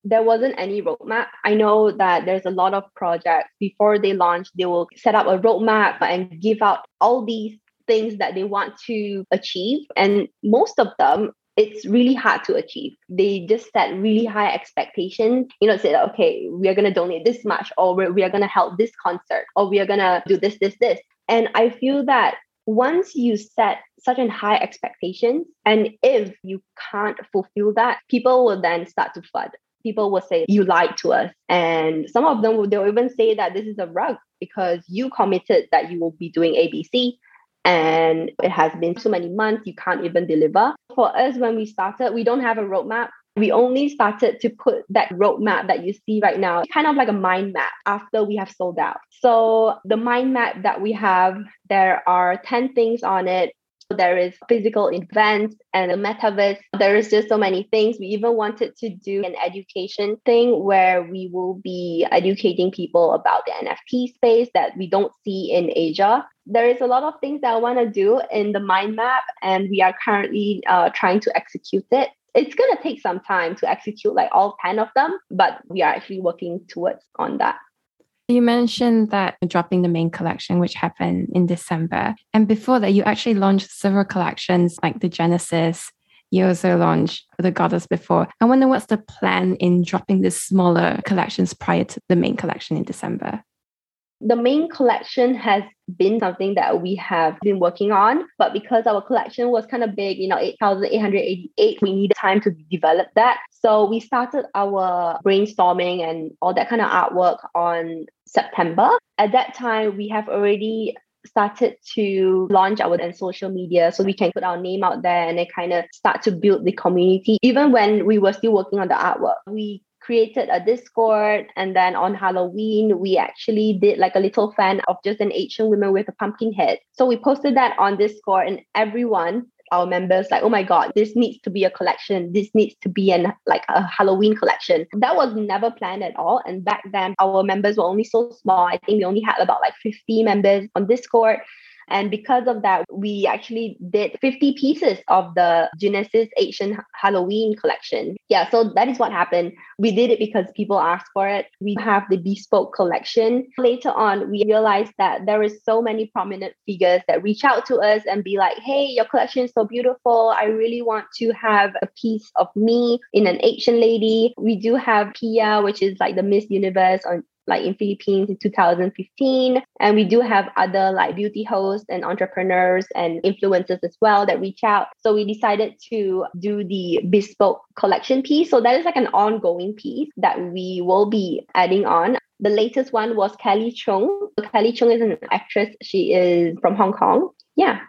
There 0.05 0.23
wasn't 0.23 0.55
any 0.59 0.83
roadmap. 0.83 1.29
I 1.45 1.55
know 1.55 1.91
that 1.93 2.27
there's 2.27 2.45
a 2.45 2.51
lot 2.51 2.75
of 2.75 2.85
projects 2.95 3.51
before 3.59 3.99
they 3.99 4.13
launch, 4.13 4.49
they 4.59 4.67
will 4.67 4.89
set 4.97 5.15
up 5.15 5.27
a 5.27 5.39
roadmap 5.39 6.03
and 6.03 6.41
give 6.41 6.61
out 6.61 6.81
all 7.01 7.25
these 7.25 7.57
things 7.87 8.19
that 8.19 8.35
they 8.35 8.45
want 8.45 8.75
to 8.87 9.25
achieve. 9.31 9.87
And 9.97 10.29
most 10.43 10.79
of 10.79 10.89
them, 10.99 11.31
it's 11.63 11.87
really 11.87 12.15
hard 12.15 12.43
to 12.45 12.55
achieve. 12.55 12.93
They 13.09 13.47
just 13.47 13.71
set 13.73 13.95
really 13.95 14.25
high 14.25 14.53
expectations. 14.53 15.49
You 15.61 15.69
know, 15.69 15.77
say, 15.77 15.95
okay, 15.95 16.49
we 16.51 16.69
are 16.69 16.75
going 16.75 16.89
to 16.89 16.95
donate 16.95 17.25
this 17.25 17.45
much, 17.45 17.73
or 17.79 17.95
we 17.95 18.23
are 18.23 18.31
going 18.31 18.43
to 18.43 18.47
help 18.59 18.79
this 18.79 18.93
concert, 19.03 19.45
or 19.55 19.69
we 19.69 19.79
are 19.81 19.87
going 19.87 20.01
to 20.01 20.23
do 20.27 20.37
this, 20.37 20.59
this, 20.61 20.77
this. 20.81 21.01
And 21.29 21.49
I 21.55 21.71
feel 21.71 22.05
that 22.07 22.37
once 22.67 23.15
you 23.15 23.37
set 23.37 23.79
such 24.01 24.19
a 24.19 24.29
high 24.29 24.57
expectations, 24.57 25.47
and 25.65 25.91
if 26.03 26.35
you 26.43 26.63
can't 26.91 27.19
fulfill 27.33 27.73
that, 27.75 28.01
people 28.09 28.45
will 28.45 28.61
then 28.61 28.87
start 28.87 29.15
to 29.15 29.23
flood. 29.23 29.51
People 29.83 30.11
will 30.11 30.21
say, 30.21 30.45
You 30.49 30.65
lied 30.65 30.97
to 30.99 31.13
us. 31.13 31.33
And 31.49 32.09
some 32.11 32.25
of 32.25 32.43
them 32.43 32.57
will 32.57 32.69
they'll 32.69 32.87
even 32.87 33.15
say 33.15 33.35
that 33.35 33.55
this 33.55 33.67
is 33.67 33.79
a 33.79 33.87
rug 33.87 34.17
because 34.41 34.81
you 34.89 35.11
committed 35.11 35.69
that 35.71 35.91
you 35.91 36.01
will 36.01 36.13
be 36.13 36.29
doing 36.29 36.55
ABC 36.55 37.19
and 37.65 38.31
it 38.43 38.51
has 38.51 38.73
been 38.81 38.97
so 38.99 39.09
many 39.09 39.29
months 39.29 39.63
you 39.67 39.75
can't 39.75 40.05
even 40.05 40.27
deliver 40.27 40.75
for 40.95 41.17
us 41.17 41.37
when 41.37 41.57
we 41.57 41.65
started 41.65 42.13
we 42.13 42.25
don't 42.25 42.41
have 42.41 42.59
a 42.59 42.63
roadmap 42.63 43.09
we 43.37 43.51
only 43.51 43.89
started 43.89 44.41
to 44.41 44.51
put 44.51 44.85
that 44.91 45.09
roadmap 45.11 45.69
that 45.69 45.85
you 45.85 45.95
see 46.05 46.21
right 46.23 46.39
now, 46.39 46.63
kind 46.73 46.87
of 46.87 46.97
like 46.97 47.09
a 47.09 47.15
mind 47.15 47.55
map 47.55 47.73
after 47.87 48.25
we 48.25 48.37
have 48.37 48.51
sold 48.51 48.79
out. 48.79 48.99
So, 49.21 49.79
the 49.85 49.97
mind 49.97 50.35
map 50.35 50.63
that 50.63 50.83
we 50.83 50.93
have, 50.93 51.39
there 51.69 52.07
are 52.07 52.37
10 52.45 52.75
things 52.75 53.03
on 53.03 53.29
it. 53.29 53.55
There 53.93 54.17
is 54.17 54.35
physical 54.49 54.89
events 54.89 55.57
and 55.73 55.91
a 55.91 55.97
metaverse. 55.97 56.59
There 56.79 56.97
is 56.97 57.11
just 57.11 57.29
so 57.29 57.39
many 57.39 57.69
things. 57.71 57.97
We 57.99 58.07
even 58.07 58.37
wanted 58.37 58.77
to 58.77 58.91
do 58.91 59.25
an 59.25 59.35
education 59.45 60.17
thing 60.25 60.63
where 60.63 61.03
we 61.03 61.31
will 61.33 61.55
be 61.55 62.07
educating 62.11 62.71
people 62.71 63.13
about 63.13 63.43
the 63.47 63.53
NFT 63.53 64.15
space 64.15 64.49
that 64.55 64.77
we 64.77 64.89
don't 64.89 65.13
see 65.25 65.53
in 65.53 65.71
Asia. 65.75 66.27
There 66.47 66.69
is 66.69 66.81
a 66.81 66.87
lot 66.87 67.05
of 67.05 67.15
things 67.21 67.41
that 67.43 67.55
I 67.55 67.59
want 67.59 67.79
to 67.79 67.89
do 67.89 68.21
in 68.33 68.53
the 68.53 68.61
mind 68.61 68.97
map, 68.97 69.23
and 69.43 69.69
we 69.71 69.81
are 69.81 69.95
currently 70.05 70.63
uh, 70.69 70.91
trying 70.91 71.21
to 71.21 71.37
execute 71.37 71.87
it 71.91 72.09
it's 72.35 72.55
going 72.55 72.75
to 72.75 72.83
take 72.83 73.01
some 73.01 73.21
time 73.21 73.55
to 73.57 73.69
execute 73.69 74.15
like 74.15 74.31
all 74.33 74.57
10 74.65 74.79
of 74.79 74.89
them, 74.97 75.19
but 75.31 75.61
we 75.69 75.83
are 75.83 75.93
actually 75.93 76.21
working 76.21 76.61
towards 76.67 77.05
on 77.19 77.39
that. 77.39 77.57
You 78.29 78.43
mentioned 78.43 79.11
that 79.11 79.37
dropping 79.47 79.83
the 79.83 79.89
main 79.89 80.11
collection, 80.11 80.59
which 80.59 80.75
happened 80.75 81.29
in 81.33 81.47
December. 81.47 82.15
And 82.33 82.49
before 82.49 82.81
that, 82.81 82.95
you 82.95 83.03
actually 83.03 83.35
launched 83.35 83.71
several 83.71 84.05
collections 84.05 84.79
like 84.83 85.01
the 85.01 85.09
Genesis 85.09 85.91
you 86.33 86.47
also 86.47 86.79
launched 86.79 87.27
the 87.39 87.51
Goddess 87.51 87.87
before. 87.87 88.27
I 88.41 88.47
wonder 88.47 88.67
what's 88.67 88.87
the 88.87 88.97
plan 88.97 89.55
in 89.57 89.85
dropping 89.85 90.23
these 90.23 90.41
smaller 90.41 90.99
collections 91.05 91.53
prior 91.53 91.85
to 91.85 92.01
the 92.09 92.17
main 92.17 92.37
collection 92.37 92.77
in 92.79 92.85
December? 92.85 93.45
The 94.25 94.37
main 94.37 94.69
collection 94.69 95.35
has 95.35 95.65
been 95.97 96.21
something 96.21 96.55
that 96.55 96.81
we 96.81 96.95
have 96.95 97.39
been 97.41 97.59
working 97.59 97.91
on, 97.91 98.25
but 98.39 98.53
because 98.53 98.87
our 98.87 99.03
collection 99.03 99.49
was 99.51 99.67
kind 99.67 99.83
of 99.83 99.97
big, 99.97 100.19
you 100.19 100.29
know, 100.29 100.39
8,888, 100.39 101.83
we 101.83 101.93
needed 101.93 102.15
time 102.17 102.41
to 102.43 102.53
develop 102.71 103.09
that. 103.17 103.41
So 103.51 103.85
we 103.89 103.99
started 103.99 104.45
our 104.55 105.19
brainstorming 105.25 106.09
and 106.09 106.31
all 106.41 106.55
that 106.55 106.69
kind 106.69 106.81
of 106.81 106.89
artwork 106.89 107.39
on 107.55 108.07
September. 108.27 108.91
At 109.19 109.33
that 109.33 109.55
time, 109.55 109.97
we 109.97 110.09
have 110.09 110.29
already 110.29 110.95
started 111.27 111.77
to 111.95 112.49
launch 112.51 112.81
our 112.81 112.95
and 112.95 113.17
social 113.17 113.51
media 113.51 113.93
so 113.93 114.05
we 114.05 114.15
can 114.15 114.33
put 114.33 114.43
our 114.43 114.61
name 114.61 114.83
out 114.85 115.03
there 115.03 115.29
and 115.29 115.39
then 115.39 115.47
kind 115.55 115.73
of 115.73 115.85
start 115.93 116.23
to 116.23 116.33
build 116.33 116.65
the 116.65 116.73
community. 116.73 117.39
Even 117.43 117.73
when 117.73 118.07
we 118.07 118.19
were 118.19 118.33
still 118.33 118.53
working 118.53 118.79
on 118.79 118.89
the 118.89 118.95
artwork, 118.95 119.37
we 119.47 119.83
created 120.03 120.49
a 120.51 120.61
Discord. 120.61 121.47
And 121.57 121.75
then 121.75 121.95
on 121.95 122.15
Halloween, 122.15 122.99
we 122.99 123.17
actually 123.17 123.79
did 123.81 123.99
like 123.99 124.15
a 124.15 124.21
little 124.21 124.53
fan 124.53 124.81
of 124.89 124.97
just 125.05 125.21
an 125.21 125.33
Asian 125.33 125.69
woman 125.69 125.93
with 125.93 126.09
a 126.09 126.13
pumpkin 126.13 126.53
head. 126.53 126.79
So 126.93 127.07
we 127.07 127.17
posted 127.17 127.57
that 127.57 127.79
on 127.79 127.97
Discord, 127.97 128.49
and 128.49 128.61
everyone, 128.75 129.47
our 129.71 129.87
members, 129.87 130.27
like, 130.31 130.43
oh 130.43 130.49
my 130.49 130.63
God, 130.63 130.93
this 130.95 131.17
needs 131.17 131.41
to 131.43 131.51
be 131.51 131.65
a 131.65 131.71
collection. 131.71 132.33
This 132.33 132.51
needs 132.55 132.75
to 132.83 132.89
be 132.89 133.11
an 133.11 133.33
like 133.47 133.65
a 133.69 133.83
Halloween 133.83 134.37
collection. 134.37 134.87
That 134.99 135.17
was 135.17 135.35
never 135.35 135.71
planned 135.71 136.05
at 136.05 136.15
all. 136.17 136.43
And 136.47 136.65
back 136.65 136.83
then, 136.93 137.15
our 137.19 137.43
members 137.43 137.79
were 137.79 137.85
only 137.85 138.05
so 138.05 138.31
small. 138.43 138.67
I 138.67 138.79
think 138.85 138.99
we 138.99 139.05
only 139.05 139.23
had 139.23 139.39
about 139.39 139.63
like 139.63 139.75
50 139.83 140.25
members 140.25 140.69
on 140.75 140.87
Discord. 140.87 141.39
And 141.93 142.11
because 142.11 142.49
of 142.49 142.63
that, 142.63 142.87
we 142.91 143.27
actually 143.27 143.77
did 143.91 144.17
50 144.21 144.55
pieces 144.55 144.99
of 145.09 145.35
the 145.35 145.71
Genesis 145.79 146.29
Asian 146.39 146.79
Halloween 146.95 147.55
collection. 147.55 148.17
Yeah, 148.31 148.49
so 148.49 148.73
that 148.75 148.89
is 148.89 148.99
what 148.99 149.13
happened. 149.13 149.53
We 149.79 149.95
did 149.95 150.11
it 150.11 150.19
because 150.19 150.47
people 150.57 150.81
asked 150.81 151.11
for 151.13 151.29
it. 151.29 151.47
We 151.61 151.77
have 151.79 152.05
the 152.09 152.17
bespoke 152.17 152.75
collection. 152.75 153.47
Later 153.59 153.91
on, 153.91 154.31
we 154.31 154.43
realized 154.47 154.93
that 154.97 155.27
there 155.27 155.43
is 155.43 155.61
so 155.65 155.83
many 155.83 156.07
prominent 156.07 156.55
figures 156.65 157.03
that 157.09 157.23
reach 157.23 157.45
out 157.45 157.67
to 157.67 157.77
us 157.77 158.03
and 158.11 158.25
be 158.25 158.39
like, 158.39 158.59
hey, 158.59 158.87
your 158.87 159.05
collection 159.05 159.45
is 159.45 159.53
so 159.53 159.67
beautiful. 159.67 160.35
I 160.35 160.45
really 160.45 160.81
want 160.81 161.07
to 161.19 161.31
have 161.33 161.75
a 161.83 161.89
piece 162.01 162.31
of 162.37 162.49
me 162.57 163.01
in 163.13 163.27
an 163.27 163.39
Asian 163.45 163.79
lady. 163.81 164.33
We 164.39 164.57
do 164.57 164.77
have 164.77 165.13
Pia, 165.13 165.61
which 165.61 165.83
is 165.83 166.01
like 166.01 166.17
the 166.17 166.23
Miss 166.23 166.49
Universe 166.49 167.03
on 167.05 167.23
like 167.47 167.65
in 167.65 167.75
Philippines 167.75 168.31
in 168.31 168.37
2015. 168.37 169.63
And 169.81 169.97
we 169.97 170.05
do 170.05 170.21
have 170.21 170.49
other 170.57 170.93
like 170.93 171.17
beauty 171.17 171.45
hosts 171.45 171.87
and 171.89 172.05
entrepreneurs 172.05 172.87
and 172.95 173.23
influencers 173.23 173.81
as 173.83 173.97
well 174.01 174.27
that 174.27 174.41
reach 174.41 174.65
out. 174.65 174.89
So 175.01 175.15
we 175.15 175.25
decided 175.25 175.75
to 175.91 176.27
do 176.39 176.65
the 176.65 177.01
bespoke 177.09 177.63
collection 177.77 178.23
piece. 178.23 178.51
So 178.51 178.61
that 178.61 178.79
is 178.79 178.85
like 178.85 178.97
an 178.97 179.09
ongoing 179.09 179.75
piece 179.75 180.11
that 180.17 180.41
we 180.41 180.83
will 180.85 181.09
be 181.09 181.47
adding 181.55 181.87
on. 181.87 182.19
The 182.41 182.51
latest 182.51 182.93
one 182.93 183.17
was 183.17 183.35
Kelly 183.37 183.71
Chung. 183.71 184.29
Kelly 184.51 184.73
Chung 184.73 184.91
is 184.91 185.01
an 185.01 185.17
actress. 185.31 185.75
She 185.81 186.13
is 186.13 186.57
from 186.61 186.75
Hong 186.75 186.93
Kong. 186.93 187.31
Yeah. 187.55 187.81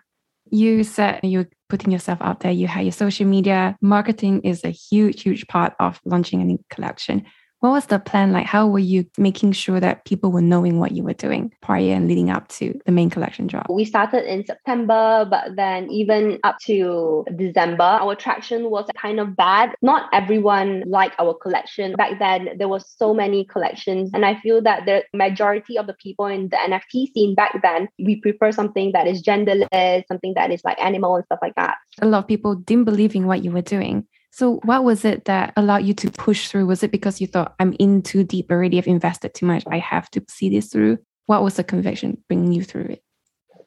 You 0.51 0.83
said 0.83 1.21
you're 1.23 1.47
putting 1.69 1.91
yourself 1.91 2.19
out 2.21 2.41
there. 2.41 2.51
You 2.51 2.67
have 2.67 2.83
your 2.83 2.91
social 2.91 3.25
media. 3.25 3.75
Marketing 3.81 4.41
is 4.41 4.63
a 4.63 4.69
huge, 4.69 5.23
huge 5.23 5.47
part 5.47 5.73
of 5.79 5.99
launching 6.05 6.51
a 6.51 6.73
collection. 6.75 7.25
What 7.63 7.71
was 7.71 7.85
the 7.85 7.97
plan 7.97 8.33
like? 8.33 8.45
How 8.45 8.67
were 8.67 8.77
you 8.77 9.05
making 9.17 9.53
sure 9.53 9.79
that 9.79 10.03
people 10.03 10.33
were 10.33 10.41
knowing 10.41 10.81
what 10.81 10.91
you 10.91 11.01
were 11.01 11.13
doing 11.13 11.49
prior 11.61 11.93
and 11.93 12.09
leading 12.09 12.29
up 12.29 12.49
to 12.49 12.77
the 12.85 12.91
main 12.91 13.09
collection 13.09 13.47
drop? 13.47 13.67
We 13.69 13.85
started 13.85 14.29
in 14.29 14.45
September, 14.45 15.25
but 15.29 15.55
then 15.55 15.89
even 15.89 16.39
up 16.43 16.57
to 16.65 17.23
December, 17.37 17.85
our 17.85 18.15
traction 18.15 18.69
was 18.69 18.85
kind 18.97 19.17
of 19.17 19.37
bad. 19.37 19.75
Not 19.81 20.09
everyone 20.11 20.83
liked 20.87 21.15
our 21.19 21.33
collection. 21.33 21.93
Back 21.93 22.19
then, 22.19 22.49
there 22.57 22.67
was 22.67 22.83
so 22.97 23.13
many 23.13 23.45
collections. 23.45 24.09
And 24.13 24.25
I 24.25 24.35
feel 24.41 24.61
that 24.63 24.85
the 24.85 25.05
majority 25.13 25.77
of 25.77 25.87
the 25.87 25.93
people 25.93 26.25
in 26.25 26.49
the 26.49 26.57
NFT 26.57 27.13
scene 27.13 27.33
back 27.33 27.61
then, 27.61 27.87
we 27.97 28.17
prefer 28.17 28.51
something 28.51 28.91
that 28.91 29.07
is 29.07 29.23
genderless, 29.23 30.03
something 30.09 30.33
that 30.35 30.51
is 30.51 30.59
like 30.65 30.83
animal 30.83 31.15
and 31.15 31.23
stuff 31.27 31.39
like 31.41 31.55
that. 31.55 31.77
A 32.01 32.07
lot 32.07 32.23
of 32.23 32.27
people 32.27 32.55
didn't 32.55 32.83
believe 32.83 33.15
in 33.15 33.25
what 33.25 33.41
you 33.41 33.51
were 33.51 33.61
doing. 33.61 34.05
So, 34.35 34.59
what 34.63 34.83
was 34.83 35.05
it 35.05 35.25
that 35.25 35.53
allowed 35.55 35.85
you 35.85 35.93
to 35.93 36.09
push 36.09 36.47
through? 36.47 36.65
Was 36.65 36.81
it 36.81 36.91
because 36.91 37.21
you 37.21 37.27
thought, 37.27 37.53
I'm 37.59 37.75
in 37.77 38.01
too 38.01 38.23
deep 38.23 38.49
already, 38.49 38.79
I've 38.79 38.87
invested 38.87 39.35
too 39.35 39.45
much, 39.45 39.63
I 39.67 39.77
have 39.77 40.09
to 40.09 40.25
see 40.27 40.49
this 40.49 40.69
through? 40.69 40.97
What 41.27 41.43
was 41.43 41.57
the 41.57 41.63
conviction 41.63 42.17
bringing 42.27 42.51
you 42.51 42.63
through 42.63 42.85
it? 42.85 43.03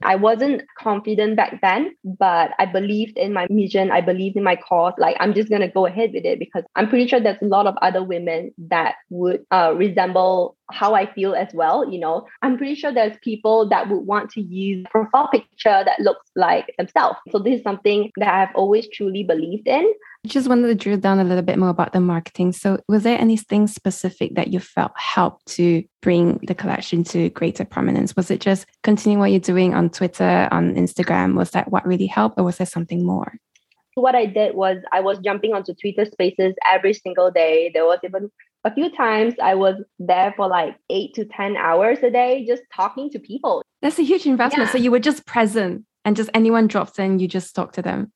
I 0.02 0.16
wasn't 0.16 0.62
confident 0.76 1.36
back 1.36 1.60
then, 1.62 1.94
but 2.04 2.50
I 2.58 2.66
believed 2.66 3.16
in 3.16 3.32
my 3.32 3.46
mission. 3.48 3.90
I 3.92 4.00
believed 4.00 4.36
in 4.36 4.42
my 4.42 4.56
cause. 4.56 4.92
Like, 4.98 5.16
I'm 5.20 5.34
just 5.34 5.48
going 5.48 5.62
to 5.62 5.68
go 5.68 5.86
ahead 5.86 6.10
with 6.12 6.24
it 6.24 6.38
because 6.38 6.64
I'm 6.74 6.88
pretty 6.88 7.06
sure 7.06 7.20
there's 7.20 7.40
a 7.40 7.46
lot 7.46 7.66
of 7.66 7.76
other 7.80 8.02
women 8.02 8.52
that 8.68 8.96
would 9.08 9.46
uh, 9.52 9.72
resemble 9.74 10.56
how 10.72 10.94
I 10.94 11.10
feel 11.12 11.34
as 11.34 11.48
well. 11.54 11.90
You 11.90 12.00
know, 12.00 12.26
I'm 12.42 12.58
pretty 12.58 12.74
sure 12.74 12.92
there's 12.92 13.16
people 13.22 13.68
that 13.68 13.88
would 13.88 14.00
want 14.00 14.30
to 14.32 14.42
use 14.42 14.84
a 14.86 14.90
profile 14.90 15.28
picture 15.28 15.84
that 15.84 16.00
looks 16.00 16.28
like 16.34 16.74
themselves. 16.76 17.18
So, 17.30 17.38
this 17.38 17.58
is 17.58 17.62
something 17.62 18.10
that 18.16 18.34
I've 18.34 18.54
always 18.54 18.88
truly 18.92 19.22
believed 19.22 19.68
in. 19.68 19.92
Just 20.26 20.48
wanted 20.48 20.68
to 20.68 20.74
drill 20.74 20.98
down 20.98 21.18
a 21.18 21.24
little 21.24 21.42
bit 21.42 21.58
more 21.58 21.68
about 21.68 21.92
the 21.92 22.00
marketing. 22.00 22.52
So, 22.52 22.78
was 22.88 23.02
there 23.02 23.18
anything 23.18 23.66
specific 23.66 24.34
that 24.34 24.48
you 24.48 24.60
felt 24.60 24.92
helped 24.96 25.46
to 25.54 25.84
bring 26.02 26.38
the 26.46 26.54
collection 26.54 27.04
to 27.04 27.30
greater 27.30 27.64
prominence? 27.64 28.14
Was 28.16 28.30
it 28.30 28.40
just 28.40 28.66
continuing 28.82 29.20
what 29.20 29.30
you're 29.30 29.40
doing 29.40 29.74
on 29.74 29.90
Twitter, 29.90 30.48
on 30.50 30.74
Instagram? 30.74 31.34
Was 31.34 31.50
that 31.52 31.70
what 31.70 31.86
really 31.86 32.06
helped, 32.06 32.38
or 32.38 32.44
was 32.44 32.58
there 32.58 32.66
something 32.66 33.04
more? 33.04 33.34
What 33.94 34.14
I 34.14 34.26
did 34.26 34.54
was 34.54 34.78
I 34.92 35.00
was 35.00 35.18
jumping 35.18 35.54
onto 35.54 35.72
Twitter 35.74 36.04
spaces 36.04 36.54
every 36.70 36.92
single 36.92 37.30
day. 37.30 37.70
There 37.72 37.86
was 37.86 37.98
even 38.04 38.30
a 38.64 38.74
few 38.74 38.94
times 38.94 39.34
I 39.42 39.54
was 39.54 39.76
there 39.98 40.34
for 40.36 40.48
like 40.48 40.76
eight 40.90 41.14
to 41.14 41.24
10 41.24 41.56
hours 41.56 41.98
a 42.02 42.10
day 42.10 42.44
just 42.46 42.62
talking 42.74 43.08
to 43.10 43.18
people. 43.18 43.62
That's 43.80 43.98
a 43.98 44.02
huge 44.02 44.26
investment. 44.26 44.68
Yeah. 44.68 44.72
So 44.72 44.78
you 44.78 44.90
were 44.90 44.98
just 44.98 45.24
present 45.24 45.84
and 46.04 46.16
just 46.16 46.28
anyone 46.34 46.66
drops 46.66 46.98
in, 46.98 47.20
you 47.20 47.28
just 47.28 47.54
talk 47.54 47.72
to 47.72 47.82
them. 47.82 48.12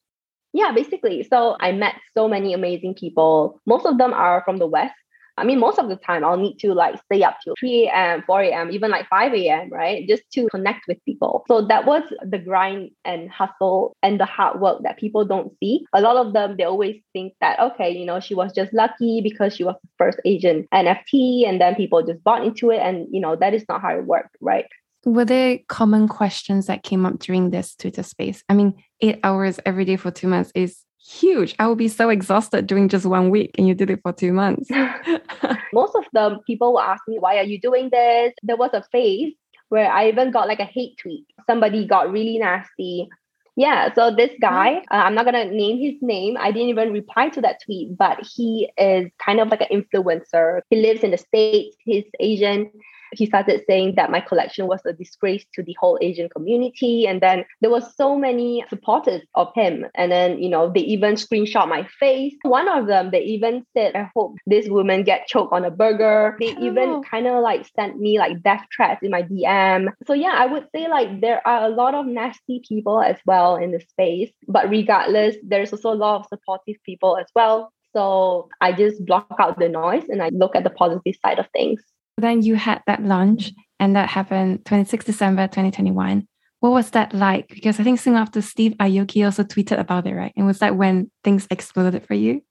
Yeah, 0.52 0.72
basically. 0.72 1.22
So 1.22 1.56
I 1.60 1.72
met 1.72 1.94
so 2.14 2.28
many 2.28 2.54
amazing 2.54 2.94
people. 2.94 3.60
Most 3.66 3.86
of 3.86 3.98
them 3.98 4.12
are 4.12 4.42
from 4.44 4.58
the 4.58 4.66
West. 4.66 4.94
I 5.36 5.44
mean, 5.44 5.58
most 5.58 5.78
of 5.78 5.88
the 5.88 5.96
time 5.96 6.22
I'll 6.22 6.36
need 6.36 6.58
to 6.58 6.74
like 6.74 7.00
stay 7.04 7.22
up 7.22 7.38
till 7.42 7.54
3 7.58 7.86
a.m., 7.86 8.22
4 8.26 8.42
a.m., 8.42 8.70
even 8.72 8.90
like 8.90 9.08
5 9.08 9.32
a.m., 9.32 9.70
right? 9.70 10.06
Just 10.06 10.24
to 10.32 10.48
connect 10.50 10.86
with 10.86 11.02
people. 11.06 11.44
So 11.48 11.62
that 11.66 11.86
was 11.86 12.02
the 12.22 12.38
grind 12.38 12.90
and 13.06 13.30
hustle 13.30 13.96
and 14.02 14.20
the 14.20 14.26
hard 14.26 14.60
work 14.60 14.82
that 14.82 14.98
people 14.98 15.24
don't 15.24 15.52
see. 15.58 15.86
A 15.94 16.02
lot 16.02 16.16
of 16.16 16.34
them, 16.34 16.56
they 16.58 16.64
always 16.64 17.00
think 17.14 17.34
that, 17.40 17.58
okay, 17.58 17.90
you 17.90 18.04
know, 18.04 18.20
she 18.20 18.34
was 18.34 18.52
just 18.52 18.74
lucky 18.74 19.22
because 19.22 19.56
she 19.56 19.64
was 19.64 19.76
the 19.82 19.88
first 19.96 20.20
Asian 20.26 20.68
NFT 20.74 21.48
and 21.48 21.58
then 21.58 21.74
people 21.74 22.02
just 22.02 22.22
bought 22.22 22.44
into 22.44 22.70
it. 22.70 22.80
And, 22.80 23.06
you 23.10 23.20
know, 23.20 23.34
that 23.36 23.54
is 23.54 23.64
not 23.66 23.80
how 23.80 23.96
it 23.96 24.04
worked, 24.04 24.36
right? 24.42 24.66
Were 25.04 25.24
there 25.24 25.58
common 25.68 26.08
questions 26.08 26.66
that 26.66 26.82
came 26.82 27.06
up 27.06 27.18
during 27.18 27.50
this 27.50 27.74
Twitter 27.74 28.02
space? 28.02 28.44
I 28.48 28.54
mean, 28.54 28.74
eight 29.00 29.18
hours 29.24 29.58
every 29.64 29.84
day 29.84 29.96
for 29.96 30.10
two 30.10 30.28
months 30.28 30.52
is 30.54 30.84
huge. 31.02 31.54
I 31.58 31.66
would 31.66 31.78
be 31.78 31.88
so 31.88 32.10
exhausted 32.10 32.66
doing 32.66 32.88
just 32.88 33.06
one 33.06 33.30
week 33.30 33.52
and 33.56 33.66
you 33.66 33.74
did 33.74 33.90
it 33.90 34.00
for 34.02 34.12
two 34.12 34.32
months. 34.32 34.68
Most 35.72 35.94
of 35.94 36.04
the 36.12 36.38
people 36.46 36.72
will 36.72 36.80
ask 36.80 37.02
me, 37.08 37.18
why 37.18 37.38
are 37.38 37.44
you 37.44 37.58
doing 37.58 37.88
this? 37.90 38.34
There 38.42 38.56
was 38.56 38.70
a 38.74 38.84
phase 38.92 39.32
where 39.70 39.90
I 39.90 40.08
even 40.08 40.30
got 40.30 40.48
like 40.48 40.60
a 40.60 40.64
hate 40.64 40.98
tweet. 40.98 41.26
Somebody 41.46 41.86
got 41.86 42.10
really 42.10 42.38
nasty. 42.38 43.08
Yeah, 43.56 43.92
so 43.94 44.14
this 44.14 44.30
guy, 44.40 44.78
uh, 44.90 45.02
I'm 45.04 45.14
not 45.14 45.24
gonna 45.24 45.44
name 45.46 45.78
his 45.78 46.00
name. 46.00 46.36
I 46.38 46.50
didn't 46.50 46.68
even 46.68 46.92
reply 46.92 47.28
to 47.30 47.40
that 47.40 47.62
tweet, 47.64 47.96
but 47.96 48.18
he 48.22 48.70
is 48.78 49.10
kind 49.24 49.40
of 49.40 49.48
like 49.48 49.62
an 49.62 49.68
influencer. 49.82 50.60
He 50.70 50.76
lives 50.76 51.02
in 51.02 51.10
the 51.10 51.18
States, 51.18 51.76
he's 51.84 52.04
Asian 52.20 52.70
he 53.12 53.27
started 53.27 53.62
saying 53.66 53.94
that 53.96 54.11
my 54.11 54.20
collection 54.20 54.66
was 54.66 54.81
a 54.87 54.92
disgrace 54.92 55.44
to 55.55 55.62
the 55.62 55.77
whole 55.81 55.99
Asian 56.01 56.29
community. 56.29 57.07
And 57.07 57.20
then 57.20 57.44
there 57.61 57.70
was 57.70 57.94
so 57.96 58.16
many 58.16 58.64
supporters 58.68 59.23
of 59.35 59.53
him. 59.55 59.87
And 59.94 60.12
then, 60.12 60.42
you 60.42 60.49
know, 60.49 60.70
they 60.73 60.81
even 60.81 61.14
screenshot 61.14 61.68
my 61.68 61.87
face. 61.99 62.35
One 62.42 62.68
of 62.68 62.87
them, 62.87 63.11
they 63.11 63.23
even 63.23 63.64
said, 63.77 63.96
I 63.96 64.11
hope 64.14 64.37
this 64.46 64.68
woman 64.68 65.03
get 65.03 65.27
choked 65.27 65.53
on 65.53 65.64
a 65.64 65.70
burger. 65.70 66.37
They 66.40 66.55
oh. 66.57 66.64
even 66.64 67.03
kind 67.03 67.27
of 67.27 67.42
like 67.42 67.66
sent 67.75 67.99
me 67.99 68.18
like 68.18 68.42
death 68.42 68.64
threats 68.75 69.03
in 69.03 69.11
my 69.11 69.23
DM. 69.23 69.88
So 70.07 70.12
yeah, 70.12 70.35
I 70.35 70.46
would 70.46 70.66
say 70.75 70.88
like 70.88 71.20
there 71.20 71.46
are 71.46 71.66
a 71.66 71.68
lot 71.68 71.94
of 71.94 72.07
nasty 72.07 72.62
people 72.66 73.01
as 73.01 73.16
well 73.27 73.57
in 73.57 73.73
the 73.73 73.81
space. 73.81 74.31
But 74.49 74.68
regardless, 74.70 75.37
there's 75.42 75.73
also 75.73 75.92
a 75.92 75.94
lot 75.94 76.20
of 76.20 76.27
supportive 76.27 76.77
people 76.85 77.16
as 77.16 77.27
well. 77.35 77.73
So 77.92 78.49
I 78.61 78.73
just 78.73 79.05
block 79.05 79.35
out 79.38 79.59
the 79.59 79.68
noise 79.68 80.05
and 80.09 80.23
I 80.23 80.29
look 80.29 80.55
at 80.55 80.64
the 80.64 80.70
positive 80.70 81.14
side 81.25 81.38
of 81.38 81.46
things. 81.53 81.83
Then 82.20 82.42
you 82.42 82.56
had 82.56 82.83
that 82.87 83.02
launch, 83.02 83.52
and 83.78 83.96
that 83.96 84.09
happened 84.09 84.64
26 84.66 85.04
December 85.04 85.46
2021. 85.46 86.26
What 86.61 86.72
was 86.72 86.90
that 86.90 87.14
like? 87.14 87.48
Because 87.48 87.80
I 87.80 87.85
think 87.85 87.98
soon 87.98 88.16
after 88.16 88.42
Steve 88.42 88.74
Aoki 88.78 89.24
also 89.24 89.42
tweeted 89.42 89.78
about 89.78 90.06
it, 90.06 90.14
right? 90.14 90.33
And 90.37 90.46
was 90.46 90.59
that 90.59 90.76
when 90.76 91.11
things 91.24 91.46
exploded 91.50 92.06
for 92.06 92.14
you? 92.14 92.42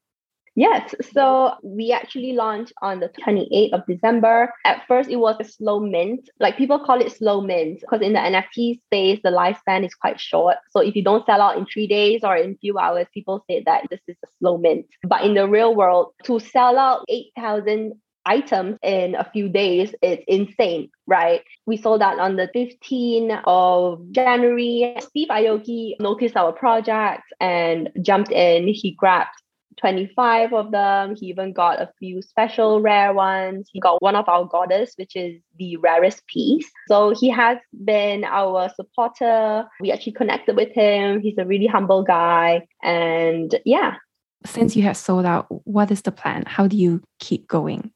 Yes. 0.55 0.93
So 1.13 1.53
we 1.63 1.93
actually 1.93 2.33
launched 2.33 2.73
on 2.81 2.99
the 2.99 3.09
28th 3.25 3.71
of 3.71 3.85
December. 3.87 4.51
At 4.65 4.81
first, 4.87 5.09
it 5.09 5.15
was 5.15 5.37
a 5.39 5.45
slow 5.45 5.79
mint. 5.79 6.29
Like 6.39 6.57
people 6.57 6.79
call 6.79 6.99
it 6.99 7.11
slow 7.11 7.39
mint 7.39 7.79
because 7.79 8.01
in 8.01 8.11
the 8.13 8.19
NFT 8.19 8.81
space, 8.87 9.19
the 9.23 9.29
lifespan 9.29 9.85
is 9.85 9.93
quite 9.93 10.19
short. 10.19 10.57
So 10.71 10.81
if 10.81 10.95
you 10.95 11.03
don't 11.03 11.25
sell 11.25 11.41
out 11.41 11.57
in 11.57 11.65
three 11.65 11.87
days 11.87 12.25
or 12.25 12.35
in 12.35 12.57
few 12.57 12.77
hours, 12.77 13.07
people 13.13 13.45
say 13.49 13.63
that 13.65 13.85
this 13.89 14.01
is 14.07 14.17
a 14.25 14.27
slow 14.39 14.57
mint. 14.57 14.85
But 15.07 15.23
in 15.23 15.33
the 15.33 15.47
real 15.47 15.75
world, 15.75 16.13
to 16.23 16.39
sell 16.39 16.77
out 16.77 17.05
8,000 17.07 17.93
items 18.29 18.77
in 18.83 19.15
a 19.15 19.29
few 19.33 19.49
days 19.49 19.93
it's 20.01 20.23
insane 20.27 20.89
right 21.07 21.41
we 21.65 21.75
sold 21.75 22.01
out 22.01 22.19
on 22.19 22.35
the 22.35 22.47
15th 22.55 23.41
of 23.45 24.11
january 24.11 24.95
steve 24.99 25.29
aoki 25.29 25.93
noticed 25.99 26.37
our 26.37 26.51
project 26.51 27.23
and 27.39 27.89
jumped 28.01 28.31
in 28.31 28.67
he 28.67 28.91
grabbed 28.91 29.29
25 29.79 30.53
of 30.53 30.71
them. 30.71 31.15
He 31.15 31.27
even 31.27 31.53
got 31.53 31.81
a 31.81 31.89
few 31.99 32.21
special 32.21 32.81
rare 32.81 33.13
ones. 33.13 33.69
He 33.71 33.79
got 33.79 34.01
one 34.01 34.15
of 34.15 34.27
our 34.27 34.45
goddess, 34.45 34.93
which 34.97 35.15
is 35.15 35.41
the 35.57 35.77
rarest 35.77 36.25
piece. 36.27 36.69
So 36.87 37.13
he 37.17 37.29
has 37.29 37.57
been 37.83 38.23
our 38.23 38.69
supporter. 38.75 39.65
We 39.81 39.91
actually 39.91 40.13
connected 40.13 40.55
with 40.55 40.71
him. 40.73 41.21
He's 41.21 41.37
a 41.37 41.45
really 41.45 41.67
humble 41.67 42.03
guy. 42.03 42.67
And 42.83 43.57
yeah. 43.65 43.95
Since 44.45 44.75
you 44.75 44.83
have 44.83 44.97
sold 44.97 45.25
out, 45.25 45.47
what 45.65 45.91
is 45.91 46.01
the 46.01 46.11
plan? 46.11 46.43
How 46.45 46.67
do 46.67 46.77
you 46.77 47.01
keep 47.19 47.47
going? 47.47 47.91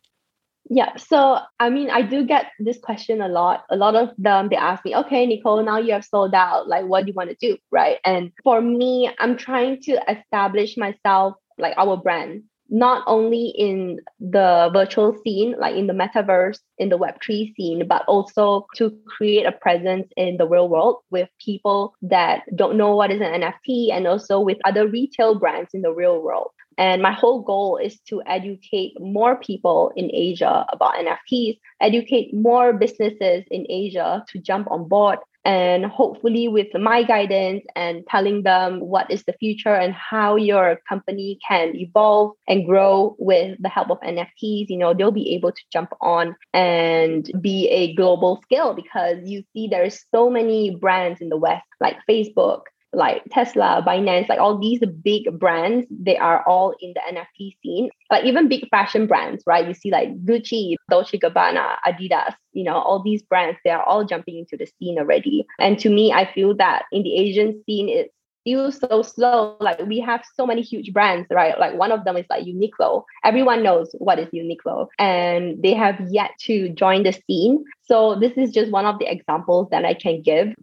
Yeah, 0.75 0.95
so 0.97 1.37
I 1.59 1.69
mean, 1.69 1.91
I 1.91 2.01
do 2.01 2.25
get 2.25 2.47
this 2.59 2.79
question 2.79 3.21
a 3.21 3.27
lot. 3.27 3.63
A 3.69 3.75
lot 3.75 3.95
of 3.95 4.09
them 4.17 4.49
they 4.49 4.55
ask 4.55 4.83
me, 4.83 4.95
"Okay, 4.95 5.25
Nicole, 5.27 5.61
now 5.63 5.77
you 5.77 5.93
have 5.93 6.03
sold 6.05 6.33
out. 6.33 6.67
Like, 6.67 6.85
what 6.85 7.05
do 7.05 7.11
you 7.11 7.13
want 7.15 7.29
to 7.29 7.35
do?" 7.39 7.57
Right? 7.71 7.99
And 8.03 8.31
for 8.43 8.59
me, 8.59 9.11
I'm 9.19 9.37
trying 9.37 9.81
to 9.83 10.01
establish 10.09 10.75
myself 10.75 11.35
like 11.59 11.75
our 11.77 11.97
brand 11.97 12.43
not 12.73 13.03
only 13.05 13.53
in 13.55 13.99
the 14.19 14.69
virtual 14.73 15.15
scene 15.23 15.55
like 15.59 15.75
in 15.75 15.85
the 15.85 15.93
metaverse 15.93 16.57
in 16.79 16.89
the 16.89 16.97
web3 16.97 17.53
scene 17.55 17.87
but 17.87 18.03
also 18.07 18.65
to 18.75 18.91
create 19.07 19.45
a 19.45 19.51
presence 19.51 20.07
in 20.17 20.37
the 20.37 20.47
real 20.47 20.67
world 20.67 20.97
with 21.11 21.29
people 21.39 21.93
that 22.01 22.41
don't 22.55 22.75
know 22.75 22.95
what 22.95 23.11
is 23.11 23.21
an 23.21 23.41
nft 23.41 23.91
and 23.93 24.07
also 24.07 24.39
with 24.39 24.57
other 24.65 24.87
retail 24.87 25.37
brands 25.37 25.69
in 25.73 25.83
the 25.83 25.93
real 25.93 26.21
world. 26.21 26.49
And 26.79 27.03
my 27.03 27.11
whole 27.11 27.43
goal 27.43 27.77
is 27.77 27.99
to 28.09 28.23
educate 28.25 28.99
more 28.99 29.35
people 29.37 29.91
in 29.95 30.09
Asia 30.11 30.65
about 30.69 30.95
NFTs, 30.95 31.59
educate 31.79 32.33
more 32.33 32.73
businesses 32.73 33.43
in 33.51 33.67
Asia 33.69 34.25
to 34.29 34.39
jump 34.39 34.71
on 34.71 34.87
board 34.87 35.19
and 35.45 35.85
hopefully 35.85 36.47
with 36.47 36.67
my 36.75 37.03
guidance 37.03 37.63
and 37.75 38.03
telling 38.07 38.43
them 38.43 38.79
what 38.79 39.09
is 39.11 39.23
the 39.23 39.33
future 39.33 39.73
and 39.73 39.93
how 39.93 40.35
your 40.35 40.79
company 40.87 41.37
can 41.47 41.75
evolve 41.75 42.31
and 42.47 42.65
grow 42.65 43.15
with 43.19 43.57
the 43.61 43.69
help 43.69 43.89
of 43.89 43.99
nfts 44.01 44.65
you 44.69 44.77
know 44.77 44.93
they'll 44.93 45.11
be 45.11 45.35
able 45.35 45.51
to 45.51 45.61
jump 45.71 45.89
on 46.01 46.35
and 46.53 47.29
be 47.41 47.67
a 47.69 47.93
global 47.95 48.39
scale 48.43 48.73
because 48.73 49.17
you 49.25 49.43
see 49.53 49.67
there's 49.67 50.05
so 50.13 50.29
many 50.29 50.75
brands 50.75 51.19
in 51.19 51.29
the 51.29 51.37
west 51.37 51.65
like 51.81 51.97
facebook 52.09 52.61
like 52.93 53.23
Tesla, 53.31 53.83
Binance, 53.85 54.29
like 54.29 54.39
all 54.39 54.57
these 54.57 54.79
big 55.03 55.39
brands, 55.39 55.87
they 55.89 56.17
are 56.17 56.43
all 56.47 56.75
in 56.79 56.93
the 56.93 57.01
NFT 57.11 57.57
scene. 57.61 57.89
Like 58.11 58.25
even 58.25 58.47
big 58.47 58.67
fashion 58.69 59.07
brands, 59.07 59.43
right? 59.45 59.67
You 59.67 59.73
see 59.73 59.91
like 59.91 60.09
Gucci, 60.25 60.75
Dolce 60.89 61.17
Gabbana, 61.17 61.75
Adidas, 61.85 62.33
you 62.53 62.63
know, 62.63 62.75
all 62.75 63.01
these 63.01 63.23
brands, 63.23 63.57
they 63.63 63.71
are 63.71 63.83
all 63.83 64.05
jumping 64.05 64.37
into 64.37 64.57
the 64.57 64.67
scene 64.79 64.97
already. 64.99 65.45
And 65.59 65.79
to 65.79 65.89
me, 65.89 66.11
I 66.13 66.31
feel 66.31 66.55
that 66.57 66.83
in 66.91 67.03
the 67.03 67.15
Asian 67.15 67.63
scene, 67.65 67.89
it's 67.89 68.13
still 68.43 68.71
so 68.71 69.01
slow. 69.01 69.55
Like 69.59 69.79
we 69.87 69.99
have 69.99 70.23
so 70.35 70.45
many 70.45 70.61
huge 70.61 70.93
brands, 70.93 71.27
right? 71.31 71.57
Like 71.59 71.75
one 71.77 71.91
of 71.91 72.03
them 72.03 72.17
is 72.17 72.25
like 72.29 72.45
Uniqlo. 72.45 73.03
Everyone 73.23 73.63
knows 73.63 73.89
what 73.97 74.19
is 74.19 74.27
Uniqlo, 74.27 74.87
and 74.99 75.61
they 75.63 75.73
have 75.73 75.99
yet 76.09 76.31
to 76.41 76.69
join 76.69 77.03
the 77.03 77.13
scene. 77.27 77.63
So 77.83 78.15
this 78.19 78.33
is 78.37 78.51
just 78.51 78.71
one 78.71 78.85
of 78.85 78.99
the 78.99 79.11
examples 79.11 79.69
that 79.71 79.85
I 79.85 79.93
can 79.93 80.21
give. 80.21 80.53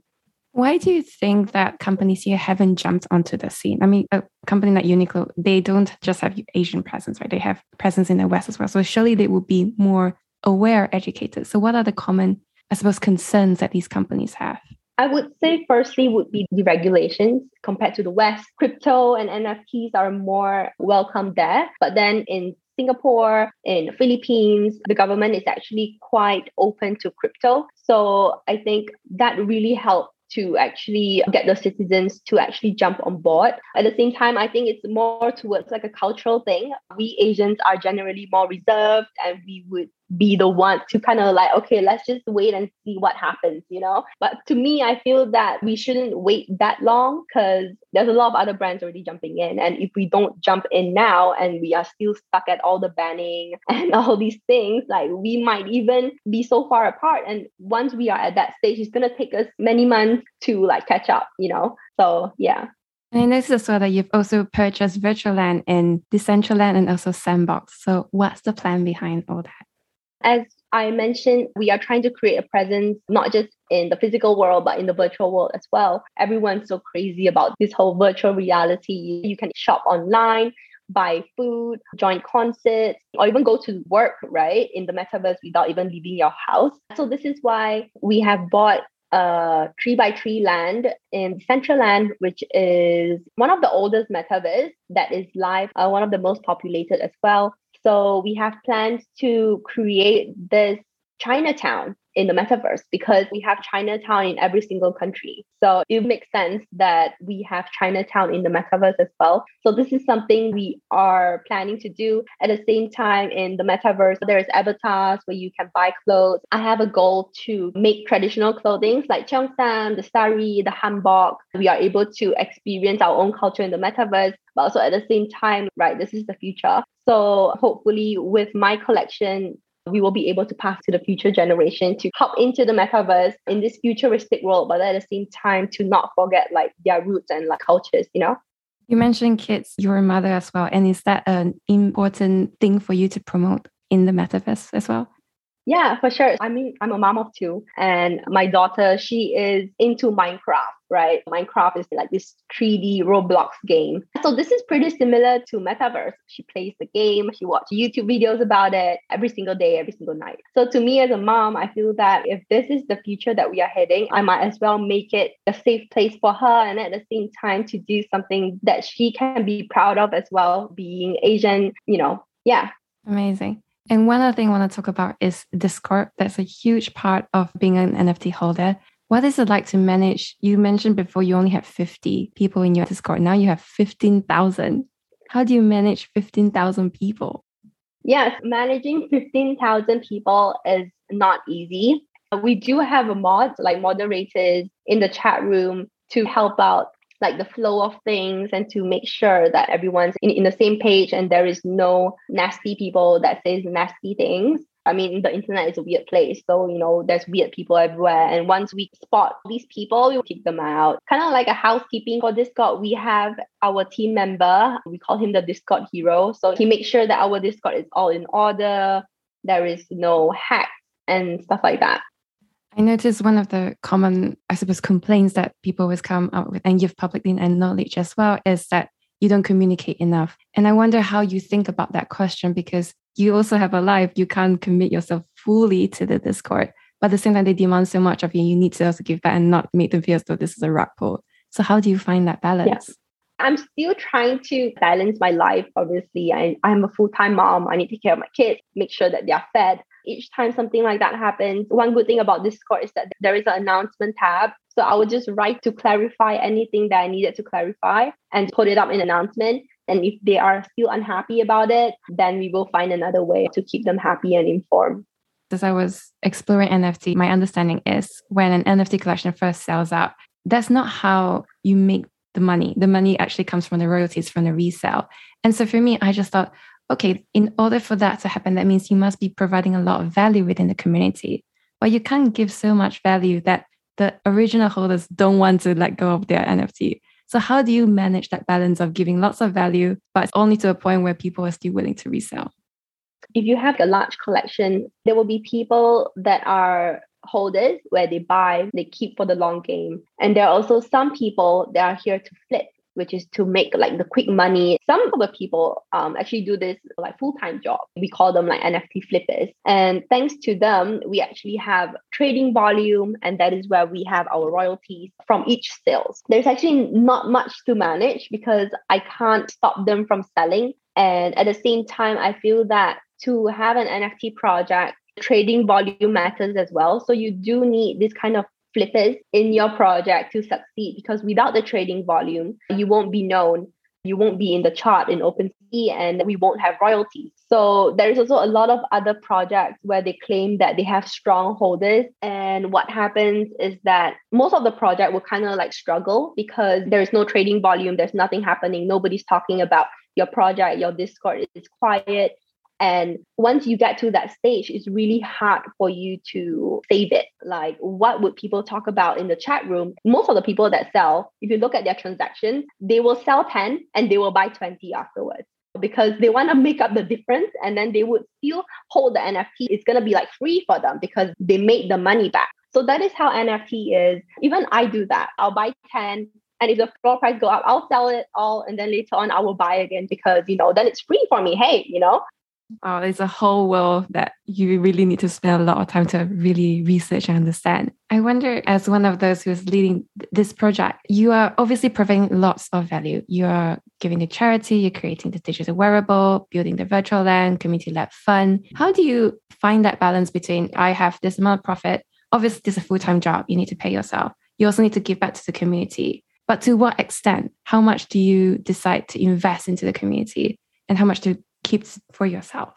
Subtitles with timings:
[0.52, 3.78] Why do you think that companies here haven't jumped onto the scene?
[3.82, 7.30] I mean, a company like Uniqlo, they don't just have Asian presence, right?
[7.30, 8.68] They have presence in the West as well.
[8.68, 11.46] So surely they would be more aware, educated.
[11.46, 14.60] So what are the common, I suppose, concerns that these companies have?
[14.98, 18.44] I would say firstly would be the regulations compared to the West.
[18.58, 21.70] Crypto and NFTs are more welcome there.
[21.80, 27.66] But then in Singapore, in Philippines, the government is actually quite open to crypto.
[27.74, 33.20] So I think that really helped to actually get the citizens to actually jump on
[33.20, 33.54] board.
[33.76, 36.72] At the same time, I think it's more towards like a cultural thing.
[36.96, 41.34] We Asians are generally more reserved and we would be the one to kind of
[41.34, 44.04] like, okay, let's just wait and see what happens, you know?
[44.18, 48.28] But to me, I feel that we shouldn't wait that long because there's a lot
[48.28, 49.58] of other brands already jumping in.
[49.58, 52.88] And if we don't jump in now and we are still stuck at all the
[52.88, 57.22] banning and all these things, like we might even be so far apart.
[57.26, 60.64] And once we are at that stage, it's going to take us many months to
[60.64, 61.76] like catch up, you know?
[61.98, 62.66] So yeah.
[63.12, 67.82] And I noticed as well that you've also purchased Virtualand in Decentraland and also Sandbox.
[67.82, 69.66] So what's the plan behind all that?
[70.22, 74.38] As I mentioned, we are trying to create a presence not just in the physical
[74.38, 76.04] world, but in the virtual world as well.
[76.18, 79.22] Everyone's so crazy about this whole virtual reality.
[79.24, 80.52] You can shop online,
[80.88, 85.88] buy food, join concerts, or even go to work, right, in the metaverse without even
[85.88, 86.76] leaving your house.
[86.96, 92.44] So, this is why we have bought a three by three land in Decentraland, which
[92.50, 97.02] is one of the oldest metaverse that is live, uh, one of the most populated
[97.02, 97.54] as well.
[97.82, 100.78] So we have plans to create this
[101.18, 105.44] Chinatown in the metaverse because we have Chinatown in every single country.
[105.62, 109.44] So it makes sense that we have Chinatown in the metaverse as well.
[109.64, 112.24] So this is something we are planning to do.
[112.42, 116.40] At the same time, in the metaverse, there's avatars where you can buy clothes.
[116.50, 121.36] I have a goal to make traditional clothing like cheongsam, the sari, the hanbok.
[121.54, 125.04] We are able to experience our own culture in the metaverse, but also at the
[125.08, 126.82] same time, right, this is the future.
[127.08, 129.58] So hopefully with my collection,
[129.90, 133.34] we will be able to pass to the future generation to hop into the metaverse
[133.46, 137.30] in this futuristic world, but at the same time to not forget like their roots
[137.30, 138.36] and like cultures, you know?
[138.88, 140.68] You mentioned kids, you're a mother as well.
[140.70, 145.08] And is that an important thing for you to promote in the metaverse as well?
[145.70, 146.34] Yeah, for sure.
[146.40, 151.20] I mean, I'm a mom of two, and my daughter, she is into Minecraft, right?
[151.28, 154.02] Minecraft is like this 3D Roblox game.
[154.24, 156.14] So this is pretty similar to Metaverse.
[156.26, 160.16] She plays the game, she watches YouTube videos about it every single day, every single
[160.16, 160.40] night.
[160.56, 163.52] So to me as a mom, I feel that if this is the future that
[163.52, 166.80] we are heading, I might as well make it a safe place for her and
[166.80, 170.72] at the same time to do something that she can be proud of as well,
[170.74, 172.24] being Asian, you know.
[172.44, 172.70] Yeah.
[173.06, 173.62] Amazing.
[173.90, 176.10] And one other thing I want to talk about is Discord.
[176.16, 178.76] That's a huge part of being an NFT holder.
[179.08, 180.36] What is it like to manage?
[180.40, 183.20] You mentioned before you only have 50 people in your Discord.
[183.20, 184.84] Now you have 15,000.
[185.28, 187.44] How do you manage 15,000 people?
[188.04, 192.06] Yes, managing 15,000 people is not easy.
[192.44, 197.38] We do have a mod, like moderators in the chat room to help out like
[197.38, 201.12] the flow of things and to make sure that everyone's in, in the same page
[201.12, 204.60] and there is no nasty people that says nasty things.
[204.86, 206.42] I mean, the internet is a weird place.
[206.48, 208.28] So, you know, there's weird people everywhere.
[208.28, 211.00] And once we spot these people, we kick them out.
[211.08, 214.78] Kind of like a housekeeping for Discord, we have our team member.
[214.86, 216.32] We call him the Discord hero.
[216.32, 219.02] So he makes sure that our Discord is all in order.
[219.44, 220.70] There is no hacks
[221.06, 222.00] and stuff like that.
[222.76, 226.62] I noticed one of the common, I suppose, complaints that people always come up with
[226.64, 230.36] and you've publicly acknowledged as well is that you don't communicate enough.
[230.54, 234.12] And I wonder how you think about that question because you also have a life.
[234.14, 236.72] You can't commit yourself fully to the Discord.
[237.00, 238.42] But at the same time, they demand so much of you.
[238.42, 240.62] You need to also give back and not make them feel as though this is
[240.62, 241.24] a rug pull.
[241.50, 242.88] So how do you find that balance?
[242.88, 242.94] Yeah.
[243.40, 245.66] I'm still trying to balance my life.
[245.74, 247.68] Obviously, I, I'm a full time mom.
[247.68, 249.80] I need to take care of my kids, make sure that they are fed.
[250.06, 253.44] Each time something like that happens, one good thing about Discord is that there is
[253.46, 254.50] an announcement tab.
[254.68, 258.68] So I would just write to clarify anything that I needed to clarify and put
[258.68, 259.64] it up in announcement.
[259.88, 263.62] And if they are still unhappy about it, then we will find another way to
[263.62, 265.04] keep them happy and informed.
[265.50, 270.12] As I was exploring NFT, my understanding is when an NFT collection first sells out,
[270.44, 272.74] that's not how you make the money.
[272.76, 275.08] The money actually comes from the royalties from the resale.
[275.42, 276.52] And so for me, I just thought,
[276.90, 280.00] okay, in order for that to happen, that means you must be providing a lot
[280.00, 281.44] of value within the community.
[281.80, 285.96] But you can't give so much value that the original holders don't want to let
[285.96, 287.00] go of their NFT.
[287.26, 290.70] So how do you manage that balance of giving lots of value, but only to
[290.70, 292.50] a point where people are still willing to resell?
[293.34, 298.18] If you have a large collection, there will be people that are holders where they
[298.18, 300.02] buy, they keep for the long game.
[300.20, 303.74] And there are also some people that are here to flip which is to make
[303.74, 304.78] like the quick money.
[304.86, 307.80] Some of the people um, actually do this like full-time job.
[307.96, 309.48] We call them like NFT flippers.
[309.66, 314.26] And thanks to them, we actually have trading volume and that is where we have
[314.32, 316.22] our royalties from each sales.
[316.28, 320.72] There's actually not much to manage because I can't stop them from selling.
[320.96, 326.12] And at the same time, I feel that to have an NFT project, trading volume
[326.12, 327.00] matters as well.
[327.00, 328.44] So you do need this kind of
[328.74, 333.72] flippers in your project to succeed because without the trading volume, you won't be known.
[334.02, 337.32] You won't be in the chart in OpenSea and we won't have royalties.
[337.48, 341.06] So there is also a lot of other projects where they claim that they have
[341.06, 342.06] strong holders.
[342.22, 346.82] And what happens is that most of the project will kind of like struggle because
[346.86, 351.68] there's no trading volume, there's nothing happening, nobody's talking about your project, your Discord is
[351.78, 352.38] quiet.
[352.80, 357.26] And once you get to that stage, it's really hard for you to save it.
[357.44, 359.94] Like, what would people talk about in the chat room?
[360.04, 363.44] Most of the people that sell, if you look at their transactions, they will sell
[363.44, 365.44] 10 and they will buy 20 afterwards
[365.78, 369.20] because they want to make up the difference and then they would still hold the
[369.20, 369.68] NFT.
[369.68, 372.48] It's going to be like free for them because they made the money back.
[372.72, 374.22] So that is how NFT is.
[374.42, 375.30] Even I do that.
[375.38, 376.28] I'll buy 10
[376.62, 379.30] and if the floor price go up, I'll sell it all and then later on
[379.30, 381.54] I will buy again because you know then it's free for me.
[381.54, 382.22] Hey, you know,
[382.82, 386.06] Wow, there's a whole world that you really need to spend a lot of time
[386.06, 387.92] to really research and understand.
[388.10, 392.68] I wonder, as one of those who's leading this project, you are obviously providing lots
[392.72, 393.22] of value.
[393.26, 397.90] You are giving to charity, you're creating the digital wearable, building the virtual land, community
[397.90, 398.60] led fun.
[398.74, 402.04] How do you find that balance between I have this amount of profit?
[402.32, 403.46] Obviously, this is a full time job.
[403.48, 404.32] You need to pay yourself.
[404.58, 406.24] You also need to give back to the community.
[406.46, 407.52] But to what extent?
[407.64, 410.58] How much do you decide to invest into the community?
[410.88, 412.74] And how much to keeps for yourself?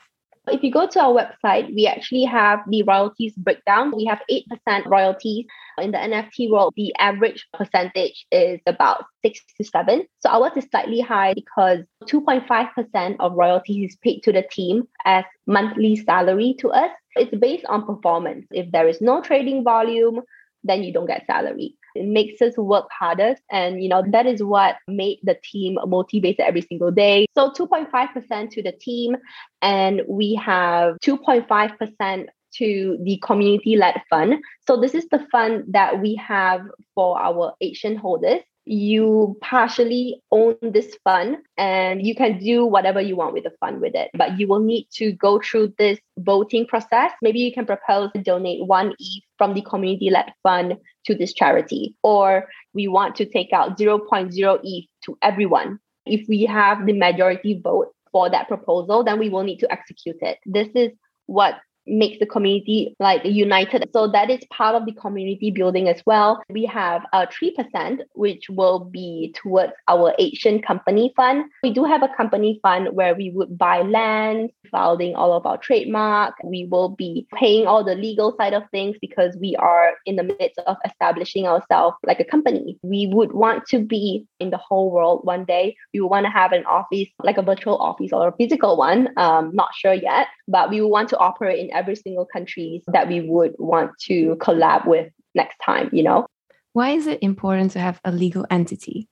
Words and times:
If 0.48 0.62
you 0.62 0.72
go 0.72 0.88
to 0.88 1.00
our 1.00 1.14
website, 1.14 1.74
we 1.74 1.88
actually 1.88 2.26
have 2.26 2.60
the 2.68 2.84
royalties 2.84 3.34
breakdown. 3.36 3.94
We 3.96 4.04
have 4.06 4.20
8% 4.30 4.86
royalties. 4.88 5.46
In 5.78 5.92
the 5.92 5.98
NFT 5.98 6.52
world, 6.52 6.74
the 6.76 6.94
average 7.00 7.48
percentage 7.54 8.26
is 8.30 8.60
about 8.68 9.06
6 9.26 9.40
to 9.58 9.64
7. 9.64 10.06
So 10.20 10.30
ours 10.30 10.52
is 10.58 10.66
slightly 10.70 11.00
high 11.00 11.34
because 11.34 11.80
2.5% 12.10 13.16
of 13.22 13.34
royalties 13.34 13.92
is 13.92 13.98
paid 14.04 14.22
to 14.24 14.34
the 14.34 14.44
team 14.52 14.84
as 15.06 15.24
monthly 15.48 15.96
salary 15.96 16.56
to 16.60 16.70
us. 16.72 16.92
It's 17.16 17.36
based 17.38 17.66
on 17.66 17.86
performance. 17.86 18.46
If 18.52 18.70
there 18.72 18.88
is 18.90 19.00
no 19.00 19.22
trading 19.22 19.64
volume, 19.64 20.22
then 20.66 20.84
you 20.84 20.92
don't 20.92 21.08
get 21.08 21.26
salary. 21.26 21.78
It 21.96 22.06
makes 22.06 22.42
us 22.42 22.58
work 22.58 22.88
harder. 22.92 23.36
And, 23.52 23.82
you 23.82 23.90
know, 23.90 24.04
that 24.12 24.26
is 24.26 24.44
what 24.44 24.78
made 24.88 25.20
the 25.24 25.38
team 25.44 25.78
motivated 25.86 26.42
every 26.42 26.62
single 26.62 26.92
day. 26.92 27.26
So 27.36 27.52
2.5% 27.52 28.52
to 28.52 28.64
the 28.64 28.72
team. 28.72 29.18
And 29.62 30.02
we 30.08 30.36
have 30.36 30.98
2.5% 31.04 32.28
to 32.56 32.98
the 33.02 33.20
community 33.24 33.76
led 33.76 34.02
fund. 34.10 34.36
So, 34.68 34.80
this 34.80 34.94
is 34.94 35.08
the 35.10 35.26
fund 35.32 35.66
that 35.70 36.02
we 36.02 36.16
have 36.16 36.62
for 36.94 37.20
our 37.20 37.54
8SIAN 37.62 37.98
holders 37.98 38.42
you 38.66 39.38
partially 39.42 40.22
own 40.32 40.56
this 40.62 40.98
fund 41.04 41.38
and 41.58 42.06
you 42.06 42.16
can 42.16 42.40
do 42.40 42.66
whatever 42.66 43.02
you 43.02 43.16
want 43.16 43.34
with 43.34 43.44
the 43.44 43.52
fund 43.60 43.82
with 43.82 43.94
it 43.94 44.10
but 44.14 44.40
you 44.40 44.48
will 44.48 44.62
need 44.62 44.88
to 44.94 45.12
go 45.14 45.40
through 45.40 45.74
this 45.78 46.00
voting 46.20 46.66
process. 46.66 47.12
Maybe 47.22 47.40
you 47.40 47.52
can 47.52 47.66
propose 47.66 48.12
to 48.14 48.22
donate 48.22 48.66
one 48.66 48.94
ETH 49.00 49.24
from 49.38 49.54
the 49.54 49.62
community 49.62 50.10
led 50.10 50.32
fund 50.44 50.78
to 51.06 51.16
this 51.16 51.34
charity 51.34 51.96
or 52.04 52.48
we 52.74 52.88
want 52.88 53.16
to 53.18 53.26
take 53.26 53.52
out 53.52 53.78
0.0 53.78 54.60
ETH 54.64 54.86
to 55.06 55.18
everyone. 55.22 55.80
If 56.06 56.28
we 56.30 56.46
have 56.46 56.86
the 56.86 56.94
majority 56.94 57.60
vote 57.62 57.94
for 58.12 58.30
that 58.30 58.48
proposal 58.48 59.04
then 59.04 59.20
we 59.20 59.30
will 59.30 59.44
need 59.44 59.60
to 59.60 59.72
execute 59.72 60.18
it. 60.22 60.38
This 60.46 60.70
is 60.74 60.92
what 61.26 61.56
makes 61.86 62.20
the 62.20 62.26
community 62.26 62.96
like 63.00 63.22
united. 63.26 63.90
So 63.94 64.08
that 64.12 64.30
is 64.30 64.40
part 64.52 64.76
of 64.76 64.86
the 64.86 64.94
community 64.94 65.52
building 65.52 65.88
as 65.88 66.02
well. 66.06 66.42
We 66.50 66.66
have 66.66 67.06
a 67.14 67.28
3%, 67.28 68.02
which 68.14 68.50
will 68.50 68.80
be 68.80 69.34
towards 69.36 69.74
our 69.88 70.14
8SIAN 70.20 70.64
company 70.64 71.14
fund. 71.16 71.46
We 71.64 71.74
do 71.74 71.84
have 71.84 72.04
a 72.04 72.10
company 72.16 72.60
fund 72.62 72.90
where 72.94 73.16
we 73.16 73.30
would 73.32 73.58
buy 73.58 73.82
land, 73.82 74.52
filing 74.72 75.16
all 75.16 75.34
of 75.34 75.46
our 75.46 75.58
trademark. 75.58 76.36
We 76.44 76.66
will 76.66 76.90
be 76.90 77.28
paying 77.34 77.68
all 77.68 77.84
the 77.84 77.96
legal 77.96 78.36
side 78.38 78.54
of 78.54 78.64
things 78.72 78.98
because 79.02 79.36
we 79.40 79.56
are 79.58 79.92
in 80.06 80.16
the 80.16 80.24
midst 80.24 80.60
of 80.66 80.78
establishing 80.86 81.48
ourselves 81.48 81.98
like 82.06 82.20
a 82.20 82.26
company. 82.26 82.80
We 82.82 83.08
would 83.08 83.34
want 83.34 83.68
to 83.68 83.80
be 83.80 84.26
in 84.40 84.50
the 84.50 84.58
whole 84.58 84.92
world 84.92 85.22
one 85.24 85.46
day. 85.46 85.76
We 85.94 86.02
would 86.02 86.10
want 86.10 86.26
to 86.26 86.32
have 86.32 86.52
an 86.52 86.66
office, 86.66 87.08
like 87.22 87.38
a 87.38 87.42
virtual 87.42 87.78
office 87.78 88.12
or 88.12 88.30
a 88.30 88.36
physical 88.36 88.78
one. 88.78 89.10
Um, 89.18 89.52
not 89.54 89.70
sure 89.76 89.94
yet, 89.94 90.28
but 90.48 90.70
we 90.70 90.82
would 90.82 90.88
want 90.88 91.10
to 91.10 91.18
operate 91.18 91.60
in 91.60 91.73
every 91.74 91.96
single 91.96 92.26
countries 92.26 92.84
that 92.88 93.08
we 93.08 93.22
would 93.22 93.54
want 93.58 93.92
to 94.08 94.36
collab 94.36 94.88
with 94.88 95.12
next 95.36 95.58
time, 95.64 95.90
you 95.92 96.04
know? 96.04 96.28
Why 96.74 96.92
is 96.92 97.08
it 97.08 97.20
important 97.22 97.72
to 97.72 97.80
have 97.80 98.00
a 98.04 98.12
legal 98.12 98.46
entity? 98.50 99.08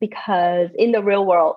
Because 0.00 0.70
in 0.76 0.92
the 0.92 1.02
real 1.02 1.26
world, 1.26 1.56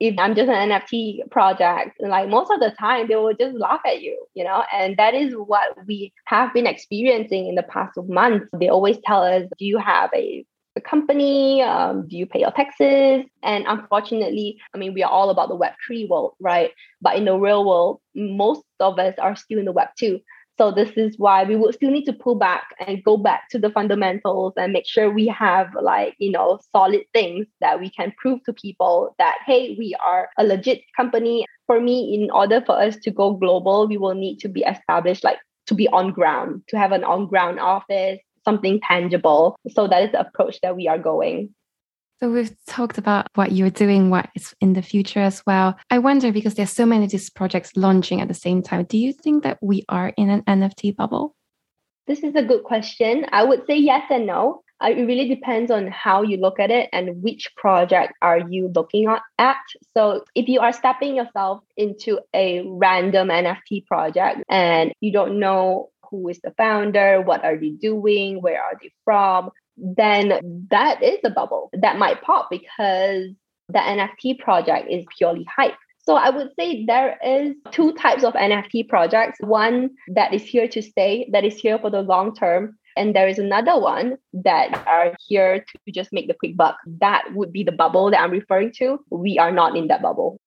if 0.00 0.16
I'm 0.18 0.34
just 0.34 0.48
an 0.48 0.70
NFT 0.70 1.28
project, 1.30 2.00
like 2.00 2.28
most 2.28 2.50
of 2.50 2.60
the 2.60 2.70
time 2.78 3.08
they 3.08 3.16
will 3.16 3.34
just 3.34 3.56
laugh 3.56 3.80
at 3.84 4.00
you, 4.00 4.26
you 4.34 4.44
know, 4.44 4.62
and 4.72 4.96
that 4.96 5.14
is 5.14 5.34
what 5.34 5.76
we 5.86 6.12
have 6.26 6.54
been 6.54 6.66
experiencing 6.66 7.48
in 7.48 7.56
the 7.56 7.64
past 7.64 7.98
months. 8.06 8.46
They 8.58 8.68
always 8.68 8.98
tell 9.04 9.22
us, 9.22 9.44
do 9.58 9.64
you 9.64 9.78
have 9.78 10.10
a 10.14 10.44
a 10.78 10.80
company? 10.80 11.60
Um, 11.62 12.08
do 12.08 12.16
you 12.16 12.24
pay 12.24 12.40
your 12.40 12.52
taxes? 12.52 13.24
And 13.42 13.64
unfortunately, 13.66 14.58
I 14.74 14.78
mean, 14.78 14.94
we 14.94 15.02
are 15.02 15.10
all 15.10 15.28
about 15.28 15.50
the 15.50 15.58
Web3 15.58 16.08
world, 16.08 16.34
right? 16.40 16.70
But 17.02 17.16
in 17.16 17.26
the 17.26 17.36
real 17.36 17.66
world, 17.66 18.00
most 18.14 18.62
of 18.80 18.98
us 18.98 19.14
are 19.18 19.36
still 19.36 19.58
in 19.58 19.66
the 19.66 19.74
Web2. 19.74 20.22
So 20.58 20.72
this 20.72 20.90
is 20.96 21.16
why 21.18 21.44
we 21.44 21.54
would 21.54 21.74
still 21.74 21.90
need 21.90 22.06
to 22.06 22.12
pull 22.12 22.34
back 22.34 22.64
and 22.84 23.04
go 23.04 23.16
back 23.16 23.48
to 23.50 23.60
the 23.60 23.70
fundamentals 23.70 24.54
and 24.56 24.72
make 24.72 24.88
sure 24.88 25.08
we 25.08 25.28
have 25.28 25.68
like, 25.80 26.16
you 26.18 26.32
know, 26.32 26.58
solid 26.72 27.02
things 27.12 27.46
that 27.60 27.78
we 27.78 27.90
can 27.90 28.12
prove 28.16 28.42
to 28.44 28.52
people 28.52 29.14
that, 29.18 29.38
hey, 29.46 29.76
we 29.78 29.94
are 30.04 30.28
a 30.36 30.42
legit 30.42 30.80
company. 30.96 31.46
For 31.66 31.80
me, 31.80 32.12
in 32.14 32.30
order 32.32 32.60
for 32.64 32.80
us 32.80 32.96
to 33.02 33.10
go 33.12 33.34
global, 33.34 33.86
we 33.86 33.98
will 33.98 34.14
need 34.14 34.40
to 34.40 34.48
be 34.48 34.62
established, 34.62 35.22
like 35.22 35.38
to 35.66 35.74
be 35.74 35.86
on 35.88 36.10
ground, 36.10 36.62
to 36.68 36.78
have 36.78 36.90
an 36.90 37.04
on 37.04 37.28
ground 37.28 37.60
office, 37.60 38.18
something 38.48 38.80
tangible. 38.80 39.56
So 39.70 39.86
that 39.88 40.02
is 40.04 40.12
the 40.12 40.20
approach 40.20 40.60
that 40.62 40.74
we 40.74 40.88
are 40.88 40.98
going. 40.98 41.54
So 42.20 42.28
we've 42.30 42.56
talked 42.66 42.98
about 42.98 43.28
what 43.34 43.52
you're 43.52 43.70
doing, 43.70 44.10
what 44.10 44.28
is 44.34 44.54
in 44.60 44.72
the 44.72 44.82
future 44.82 45.20
as 45.20 45.42
well. 45.46 45.78
I 45.88 45.98
wonder 45.98 46.32
because 46.32 46.54
there's 46.54 46.72
so 46.72 46.84
many 46.84 47.04
of 47.04 47.12
these 47.12 47.30
projects 47.30 47.76
launching 47.76 48.20
at 48.20 48.26
the 48.26 48.34
same 48.34 48.60
time. 48.60 48.86
Do 48.86 48.98
you 48.98 49.12
think 49.12 49.44
that 49.44 49.58
we 49.62 49.84
are 49.88 50.12
in 50.16 50.28
an 50.28 50.42
NFT 50.42 50.96
bubble? 50.96 51.36
This 52.08 52.24
is 52.24 52.34
a 52.34 52.42
good 52.42 52.64
question. 52.64 53.26
I 53.30 53.44
would 53.44 53.66
say 53.66 53.76
yes 53.76 54.02
and 54.10 54.26
no. 54.26 54.62
Uh, 54.80 54.90
it 54.90 55.04
really 55.04 55.28
depends 55.28 55.70
on 55.70 55.88
how 55.88 56.22
you 56.22 56.36
look 56.36 56.58
at 56.60 56.70
it 56.70 56.88
and 56.92 57.22
which 57.22 57.48
project 57.56 58.12
are 58.22 58.38
you 58.48 58.70
looking 58.74 59.08
at. 59.38 59.56
So 59.94 60.24
if 60.34 60.48
you 60.48 60.60
are 60.60 60.72
stepping 60.72 61.16
yourself 61.16 61.62
into 61.76 62.20
a 62.34 62.62
random 62.66 63.28
NFT 63.28 63.86
project 63.86 64.42
and 64.48 64.92
you 65.00 65.12
don't 65.12 65.40
know 65.40 65.90
who 66.10 66.28
is 66.28 66.40
the 66.42 66.52
founder, 66.56 67.20
what 67.20 67.44
are 67.44 67.56
they 67.56 67.70
doing, 67.70 68.40
where 68.42 68.62
are 68.62 68.74
they 68.80 68.90
from, 69.04 69.50
then 69.76 70.66
that 70.70 71.02
is 71.02 71.18
a 71.24 71.30
bubble 71.30 71.70
that 71.72 71.98
might 71.98 72.22
pop 72.22 72.48
because 72.50 73.30
the 73.68 73.78
NFT 73.78 74.38
project 74.38 74.88
is 74.90 75.04
purely 75.16 75.44
hype. 75.44 75.74
So 76.00 76.16
I 76.16 76.30
would 76.30 76.50
say 76.58 76.86
there 76.86 77.18
is 77.22 77.54
two 77.70 77.92
types 77.92 78.24
of 78.24 78.32
NFT 78.32 78.88
projects. 78.88 79.38
One 79.40 79.90
that 80.08 80.32
is 80.32 80.42
here 80.42 80.66
to 80.68 80.80
stay, 80.80 81.28
that 81.32 81.44
is 81.44 81.56
here 81.56 81.78
for 81.78 81.90
the 81.90 82.00
long 82.00 82.34
term, 82.34 82.78
and 82.96 83.14
there 83.14 83.28
is 83.28 83.38
another 83.38 83.78
one 83.78 84.16
that 84.32 84.84
are 84.86 85.14
here 85.28 85.64
to 85.64 85.92
just 85.92 86.12
make 86.12 86.26
the 86.26 86.34
quick 86.34 86.56
buck. 86.56 86.76
That 87.00 87.24
would 87.34 87.52
be 87.52 87.62
the 87.62 87.72
bubble 87.72 88.10
that 88.10 88.20
I'm 88.20 88.30
referring 88.30 88.72
to. 88.78 88.98
We 89.10 89.38
are 89.38 89.52
not 89.52 89.76
in 89.76 89.88
that 89.88 90.02
bubble. 90.02 90.40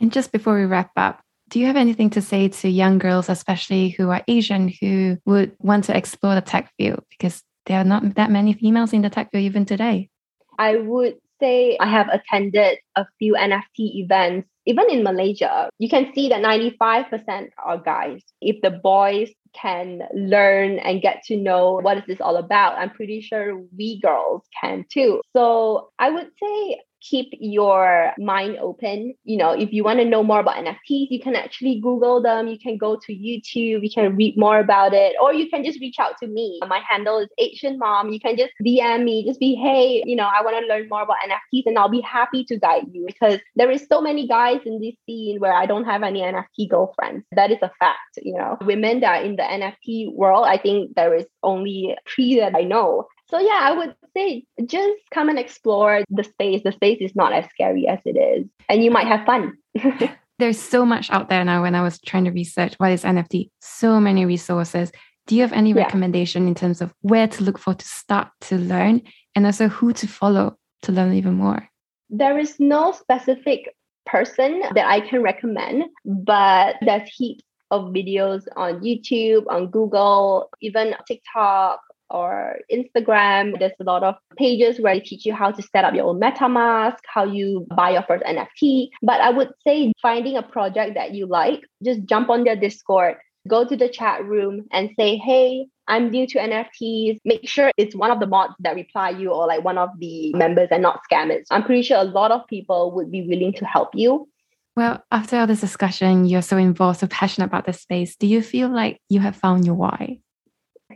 And 0.00 0.10
just 0.10 0.32
before 0.32 0.56
we 0.56 0.64
wrap 0.64 0.90
up, 0.96 1.20
do 1.48 1.60
you 1.60 1.66
have 1.66 1.76
anything 1.76 2.10
to 2.10 2.22
say 2.22 2.48
to 2.48 2.68
young 2.68 2.98
girls, 2.98 3.28
especially 3.28 3.90
who 3.90 4.10
are 4.10 4.22
Asian, 4.28 4.68
who 4.68 5.18
would 5.26 5.56
want 5.58 5.84
to 5.84 5.96
explore 5.96 6.34
the 6.34 6.40
tech 6.40 6.72
field? 6.76 7.04
Because 7.10 7.42
there 7.66 7.78
are 7.78 7.84
not 7.84 8.14
that 8.14 8.30
many 8.30 8.52
females 8.52 8.92
in 8.92 9.02
the 9.02 9.10
tech 9.10 9.30
field 9.30 9.44
even 9.44 9.64
today. 9.64 10.10
I 10.58 10.76
would 10.76 11.16
say 11.40 11.76
I 11.80 11.86
have 11.86 12.08
attended 12.08 12.78
a 12.96 13.06
few 13.18 13.34
NFT 13.34 13.96
events, 13.96 14.48
even 14.66 14.90
in 14.90 15.02
Malaysia. 15.02 15.68
You 15.78 15.88
can 15.88 16.12
see 16.14 16.28
that 16.28 16.42
95% 16.42 17.48
are 17.62 17.78
guys. 17.78 18.22
If 18.40 18.60
the 18.62 18.70
boys 18.70 19.30
can 19.52 20.02
learn 20.14 20.78
and 20.80 21.02
get 21.02 21.22
to 21.24 21.36
know 21.36 21.80
what 21.80 21.98
is 21.98 22.04
this 22.06 22.20
all 22.20 22.36
about, 22.36 22.78
I'm 22.78 22.90
pretty 22.90 23.20
sure 23.20 23.60
we 23.76 24.00
girls 24.00 24.42
can 24.60 24.84
too. 24.90 25.20
So 25.34 25.90
I 25.98 26.10
would 26.10 26.30
say 26.42 26.80
keep 27.08 27.28
your 27.38 28.12
mind 28.18 28.56
open. 28.58 29.14
You 29.24 29.36
know, 29.36 29.50
if 29.50 29.72
you 29.72 29.84
want 29.84 29.98
to 29.98 30.04
know 30.04 30.22
more 30.22 30.40
about 30.40 30.56
NFTs, 30.56 31.08
you 31.10 31.20
can 31.20 31.36
actually 31.36 31.80
Google 31.80 32.22
them. 32.22 32.48
You 32.48 32.58
can 32.58 32.78
go 32.78 32.96
to 32.96 33.12
YouTube. 33.12 33.82
You 33.82 33.90
can 33.92 34.16
read 34.16 34.36
more 34.36 34.58
about 34.58 34.94
it, 34.94 35.14
or 35.20 35.32
you 35.34 35.48
can 35.48 35.64
just 35.64 35.80
reach 35.80 35.98
out 35.98 36.18
to 36.18 36.26
me. 36.26 36.60
My 36.66 36.80
handle 36.88 37.18
is 37.18 37.28
Asian 37.38 37.78
Mom. 37.78 38.10
You 38.10 38.20
can 38.20 38.36
just 38.36 38.52
DM 38.64 39.04
me, 39.04 39.24
just 39.26 39.40
be, 39.40 39.54
hey, 39.54 40.02
you 40.06 40.16
know, 40.16 40.28
I 40.28 40.42
want 40.42 40.58
to 40.58 40.66
learn 40.66 40.88
more 40.88 41.02
about 41.02 41.16
NFTs, 41.28 41.64
and 41.66 41.78
I'll 41.78 41.88
be 41.88 42.00
happy 42.00 42.44
to 42.44 42.58
guide 42.58 42.86
you 42.90 43.04
because 43.06 43.40
there 43.56 43.70
is 43.70 43.86
so 43.88 44.00
many 44.00 44.26
guys 44.26 44.60
in 44.64 44.80
this 44.80 44.94
scene 45.06 45.40
where 45.40 45.52
I 45.52 45.66
don't 45.66 45.84
have 45.84 46.02
any 46.02 46.20
NFT 46.20 46.68
girlfriends. 46.68 47.24
That 47.32 47.50
is 47.50 47.58
a 47.62 47.70
fact. 47.78 48.18
You 48.22 48.34
know, 48.34 48.56
women 48.62 49.00
that 49.00 49.20
are 49.20 49.24
in 49.24 49.36
the 49.36 49.42
NFT 49.42 50.14
world, 50.14 50.46
I 50.48 50.58
think 50.58 50.94
there 50.94 51.14
is 51.14 51.26
only 51.42 51.96
three 52.08 52.40
that 52.40 52.54
I 52.54 52.62
know 52.62 53.06
so 53.34 53.38
yeah, 53.38 53.58
I 53.62 53.72
would 53.72 53.96
say 54.16 54.44
just 54.64 54.98
come 55.12 55.28
and 55.28 55.38
explore 55.38 56.04
the 56.10 56.24
space. 56.24 56.62
The 56.62 56.72
space 56.72 56.98
is 57.00 57.14
not 57.14 57.32
as 57.32 57.44
scary 57.50 57.86
as 57.86 57.98
it 58.04 58.18
is, 58.18 58.46
and 58.68 58.82
you 58.82 58.90
might 58.90 59.06
have 59.06 59.26
fun. 59.26 59.56
There's 60.38 60.60
so 60.60 60.84
much 60.84 61.10
out 61.10 61.28
there 61.28 61.44
now. 61.44 61.62
When 61.62 61.74
I 61.74 61.82
was 61.82 62.00
trying 62.00 62.24
to 62.24 62.30
research 62.30 62.74
what 62.78 62.92
is 62.92 63.04
NFT, 63.04 63.50
so 63.60 64.00
many 64.00 64.26
resources. 64.26 64.90
Do 65.26 65.34
you 65.34 65.42
have 65.42 65.54
any 65.54 65.70
yeah. 65.70 65.82
recommendation 65.84 66.46
in 66.46 66.54
terms 66.54 66.82
of 66.82 66.92
where 67.00 67.26
to 67.26 67.44
look 67.44 67.58
for 67.58 67.72
to 67.72 67.84
start 67.86 68.28
to 68.42 68.56
learn, 68.56 69.02
and 69.34 69.46
also 69.46 69.68
who 69.68 69.92
to 69.94 70.06
follow 70.06 70.56
to 70.82 70.92
learn 70.92 71.14
even 71.14 71.34
more? 71.34 71.68
There 72.10 72.38
is 72.38 72.60
no 72.60 72.92
specific 72.92 73.74
person 74.06 74.62
that 74.74 74.86
I 74.86 75.00
can 75.00 75.22
recommend, 75.22 75.84
but 76.04 76.76
there's 76.82 77.08
heaps 77.08 77.42
of 77.70 77.86
videos 77.92 78.44
on 78.56 78.80
YouTube, 78.80 79.44
on 79.48 79.70
Google, 79.70 80.50
even 80.60 80.94
TikTok, 81.08 81.80
or 82.10 82.58
Instagram. 82.72 83.58
There's 83.58 83.72
a 83.80 83.84
lot 83.84 84.02
of 84.02 84.14
pages 84.36 84.80
where 84.80 84.94
they 84.94 85.00
teach 85.00 85.26
you 85.26 85.34
how 85.34 85.50
to 85.50 85.62
set 85.62 85.84
up 85.84 85.94
your 85.94 86.06
own 86.06 86.20
MetaMask, 86.20 86.98
how 87.06 87.24
you 87.24 87.66
buy 87.74 87.90
your 87.90 88.02
first 88.02 88.24
NFT. 88.24 88.88
But 89.02 89.20
I 89.20 89.30
would 89.30 89.52
say 89.66 89.92
finding 90.00 90.36
a 90.36 90.42
project 90.42 90.94
that 90.94 91.14
you 91.14 91.26
like, 91.26 91.62
just 91.82 92.04
jump 92.04 92.30
on 92.30 92.44
their 92.44 92.56
Discord, 92.56 93.16
go 93.48 93.66
to 93.66 93.76
the 93.76 93.88
chat 93.88 94.24
room 94.24 94.66
and 94.72 94.90
say, 94.98 95.16
hey, 95.16 95.66
I'm 95.86 96.10
new 96.10 96.26
to 96.28 96.38
NFTs. 96.38 97.18
Make 97.24 97.48
sure 97.48 97.70
it's 97.76 97.94
one 97.94 98.10
of 98.10 98.20
the 98.20 98.26
mods 98.26 98.54
that 98.60 98.74
reply 98.74 99.10
you 99.10 99.30
or 99.30 99.46
like 99.46 99.64
one 99.64 99.78
of 99.78 99.90
the 99.98 100.32
members 100.34 100.68
and 100.70 100.82
not 100.82 101.00
scammers. 101.10 101.44
I'm 101.50 101.62
pretty 101.62 101.82
sure 101.82 101.98
a 101.98 102.04
lot 102.04 102.30
of 102.30 102.46
people 102.46 102.92
would 102.92 103.10
be 103.10 103.22
willing 103.22 103.52
to 103.54 103.66
help 103.66 103.90
you. 103.94 104.28
Well, 104.76 105.04
after 105.12 105.36
all 105.36 105.46
this 105.46 105.60
discussion, 105.60 106.24
you're 106.24 106.42
so 106.42 106.56
involved, 106.56 107.00
so 107.00 107.06
passionate 107.06 107.46
about 107.46 107.64
this 107.64 107.80
space. 107.80 108.16
Do 108.16 108.26
you 108.26 108.42
feel 108.42 108.68
like 108.68 108.98
you 109.08 109.20
have 109.20 109.36
found 109.36 109.64
your 109.64 109.76
why? 109.76 110.18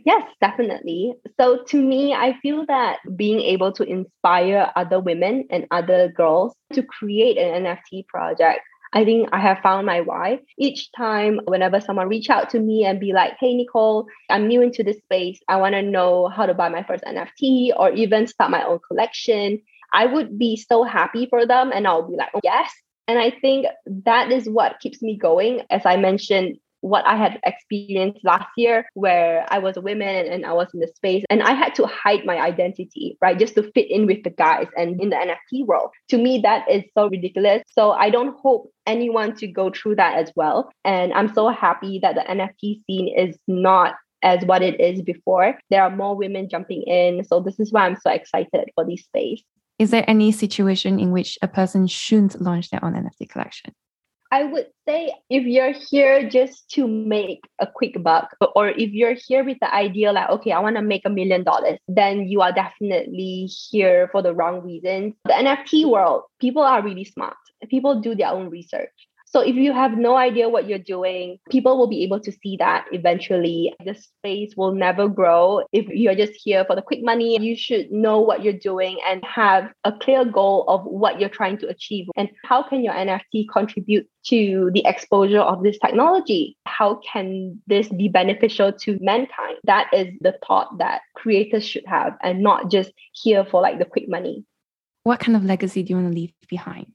Yes, 0.04 0.22
definitely. 0.40 1.14
So 1.40 1.64
to 1.68 1.82
me, 1.82 2.14
I 2.14 2.34
feel 2.40 2.66
that 2.66 2.98
being 3.16 3.40
able 3.40 3.72
to 3.72 3.82
inspire 3.84 4.70
other 4.76 5.00
women 5.00 5.46
and 5.50 5.66
other 5.70 6.08
girls 6.14 6.54
to 6.74 6.82
create 6.82 7.38
an 7.38 7.64
NFT 7.64 8.04
project 8.08 8.60
I 8.94 9.04
think 9.04 9.28
I 9.32 9.38
have 9.40 9.58
found 9.62 9.84
my 9.84 10.00
why. 10.00 10.38
Each 10.58 10.90
time, 10.96 11.40
whenever 11.44 11.78
someone 11.78 12.08
reach 12.08 12.30
out 12.30 12.48
to 12.50 12.58
me 12.58 12.86
and 12.86 12.98
be 12.98 13.12
like, 13.12 13.34
"Hey, 13.38 13.54
Nicole, 13.54 14.06
I'm 14.30 14.48
new 14.48 14.62
into 14.62 14.82
this 14.82 14.96
space. 15.00 15.38
I 15.46 15.56
want 15.58 15.74
to 15.74 15.82
know 15.82 16.28
how 16.28 16.46
to 16.46 16.54
buy 16.54 16.70
my 16.70 16.82
first 16.84 17.04
NFT 17.04 17.70
or 17.76 17.90
even 17.92 18.26
start 18.26 18.50
my 18.50 18.64
own 18.66 18.78
collection," 18.88 19.60
I 19.92 20.06
would 20.06 20.38
be 20.38 20.56
so 20.56 20.84
happy 20.84 21.26
for 21.26 21.44
them, 21.44 21.70
and 21.70 21.86
I'll 21.86 22.08
be 22.08 22.16
like, 22.16 22.30
oh, 22.32 22.40
"Yes." 22.42 22.72
And 23.06 23.18
I 23.18 23.30
think 23.30 23.66
that 24.06 24.32
is 24.32 24.48
what 24.48 24.80
keeps 24.80 25.02
me 25.02 25.18
going. 25.18 25.62
As 25.68 25.84
I 25.84 25.96
mentioned, 25.98 26.56
what 26.80 27.06
I 27.06 27.16
had 27.16 27.40
experienced 27.44 28.20
last 28.24 28.48
year, 28.56 28.86
where 28.94 29.46
I 29.48 29.58
was 29.58 29.76
a 29.76 29.80
woman 29.80 30.26
and 30.26 30.46
I 30.46 30.52
was 30.52 30.68
in 30.72 30.80
the 30.80 30.88
space 30.88 31.24
and 31.30 31.42
I 31.42 31.52
had 31.52 31.74
to 31.76 31.86
hide 31.86 32.24
my 32.24 32.38
identity, 32.38 33.16
right? 33.20 33.38
Just 33.38 33.54
to 33.56 33.70
fit 33.72 33.90
in 33.90 34.06
with 34.06 34.22
the 34.22 34.30
guys 34.30 34.66
and 34.76 35.00
in 35.00 35.10
the 35.10 35.16
NFT 35.16 35.66
world. 35.66 35.90
To 36.08 36.18
me, 36.18 36.40
that 36.42 36.70
is 36.70 36.84
so 36.96 37.08
ridiculous. 37.08 37.62
So 37.68 37.92
I 37.92 38.10
don't 38.10 38.36
hope 38.38 38.72
anyone 38.86 39.34
to 39.36 39.46
go 39.46 39.70
through 39.70 39.96
that 39.96 40.18
as 40.18 40.32
well. 40.36 40.70
And 40.84 41.12
I'm 41.12 41.32
so 41.34 41.48
happy 41.48 41.98
that 42.02 42.14
the 42.14 42.22
NFT 42.22 42.84
scene 42.84 43.14
is 43.16 43.36
not 43.46 43.94
as 44.22 44.44
what 44.44 44.62
it 44.62 44.80
is 44.80 45.02
before. 45.02 45.58
There 45.70 45.82
are 45.82 45.94
more 45.94 46.16
women 46.16 46.48
jumping 46.48 46.82
in. 46.82 47.24
So 47.24 47.40
this 47.40 47.60
is 47.60 47.72
why 47.72 47.86
I'm 47.86 47.96
so 47.96 48.10
excited 48.10 48.70
for 48.74 48.84
this 48.84 49.04
space. 49.04 49.42
Is 49.78 49.90
there 49.90 50.04
any 50.08 50.32
situation 50.32 50.98
in 50.98 51.12
which 51.12 51.38
a 51.40 51.48
person 51.48 51.86
shouldn't 51.86 52.40
launch 52.40 52.70
their 52.70 52.84
own 52.84 52.94
NFT 52.94 53.28
collection? 53.28 53.72
I 54.30 54.44
would 54.44 54.66
say 54.86 55.12
if 55.30 55.44
you're 55.44 55.72
here 55.72 56.28
just 56.28 56.70
to 56.72 56.86
make 56.86 57.40
a 57.58 57.66
quick 57.66 58.02
buck, 58.02 58.36
or 58.54 58.68
if 58.68 58.92
you're 58.92 59.14
here 59.14 59.42
with 59.42 59.58
the 59.60 59.74
idea 59.74 60.12
like, 60.12 60.28
okay, 60.28 60.52
I 60.52 60.60
want 60.60 60.76
to 60.76 60.82
make 60.82 61.02
a 61.06 61.10
million 61.10 61.44
dollars, 61.44 61.78
then 61.88 62.28
you 62.28 62.42
are 62.42 62.52
definitely 62.52 63.48
here 63.70 64.08
for 64.12 64.22
the 64.22 64.34
wrong 64.34 64.60
reasons. 64.62 65.14
The 65.24 65.32
NFT 65.32 65.88
world, 65.90 66.24
people 66.40 66.62
are 66.62 66.82
really 66.82 67.04
smart. 67.04 67.36
People 67.70 68.00
do 68.00 68.14
their 68.14 68.28
own 68.28 68.50
research. 68.50 69.07
So 69.30 69.40
if 69.40 69.56
you 69.56 69.74
have 69.74 69.98
no 69.98 70.16
idea 70.16 70.48
what 70.48 70.66
you're 70.66 70.78
doing, 70.78 71.38
people 71.50 71.76
will 71.76 71.86
be 71.86 72.02
able 72.02 72.18
to 72.20 72.32
see 72.32 72.56
that 72.58 72.86
eventually. 72.92 73.74
The 73.84 73.94
space 73.94 74.54
will 74.56 74.72
never 74.72 75.06
grow. 75.06 75.64
If 75.70 75.86
you're 75.88 76.14
just 76.14 76.32
here 76.42 76.64
for 76.64 76.74
the 76.74 76.80
quick 76.80 77.02
money, 77.02 77.38
you 77.38 77.54
should 77.54 77.92
know 77.92 78.20
what 78.20 78.42
you're 78.42 78.54
doing 78.54 78.98
and 79.06 79.22
have 79.24 79.70
a 79.84 79.92
clear 79.92 80.24
goal 80.24 80.64
of 80.66 80.84
what 80.84 81.20
you're 81.20 81.28
trying 81.28 81.58
to 81.58 81.68
achieve 81.68 82.06
and 82.16 82.30
how 82.42 82.62
can 82.62 82.82
your 82.82 82.94
NFT 82.94 83.46
contribute 83.52 84.08
to 84.28 84.70
the 84.72 84.82
exposure 84.86 85.40
of 85.40 85.62
this 85.62 85.78
technology? 85.78 86.56
How 86.64 87.00
can 87.12 87.60
this 87.66 87.88
be 87.88 88.08
beneficial 88.08 88.72
to 88.72 88.98
mankind? 89.02 89.58
That 89.64 89.90
is 89.92 90.08
the 90.22 90.38
thought 90.46 90.78
that 90.78 91.02
creators 91.14 91.66
should 91.66 91.84
have 91.86 92.16
and 92.22 92.42
not 92.42 92.70
just 92.70 92.92
here 93.12 93.44
for 93.44 93.60
like 93.60 93.78
the 93.78 93.84
quick 93.84 94.08
money. 94.08 94.46
What 95.02 95.20
kind 95.20 95.36
of 95.36 95.44
legacy 95.44 95.82
do 95.82 95.90
you 95.90 95.96
want 95.96 96.08
to 96.08 96.14
leave 96.14 96.32
behind? 96.48 96.92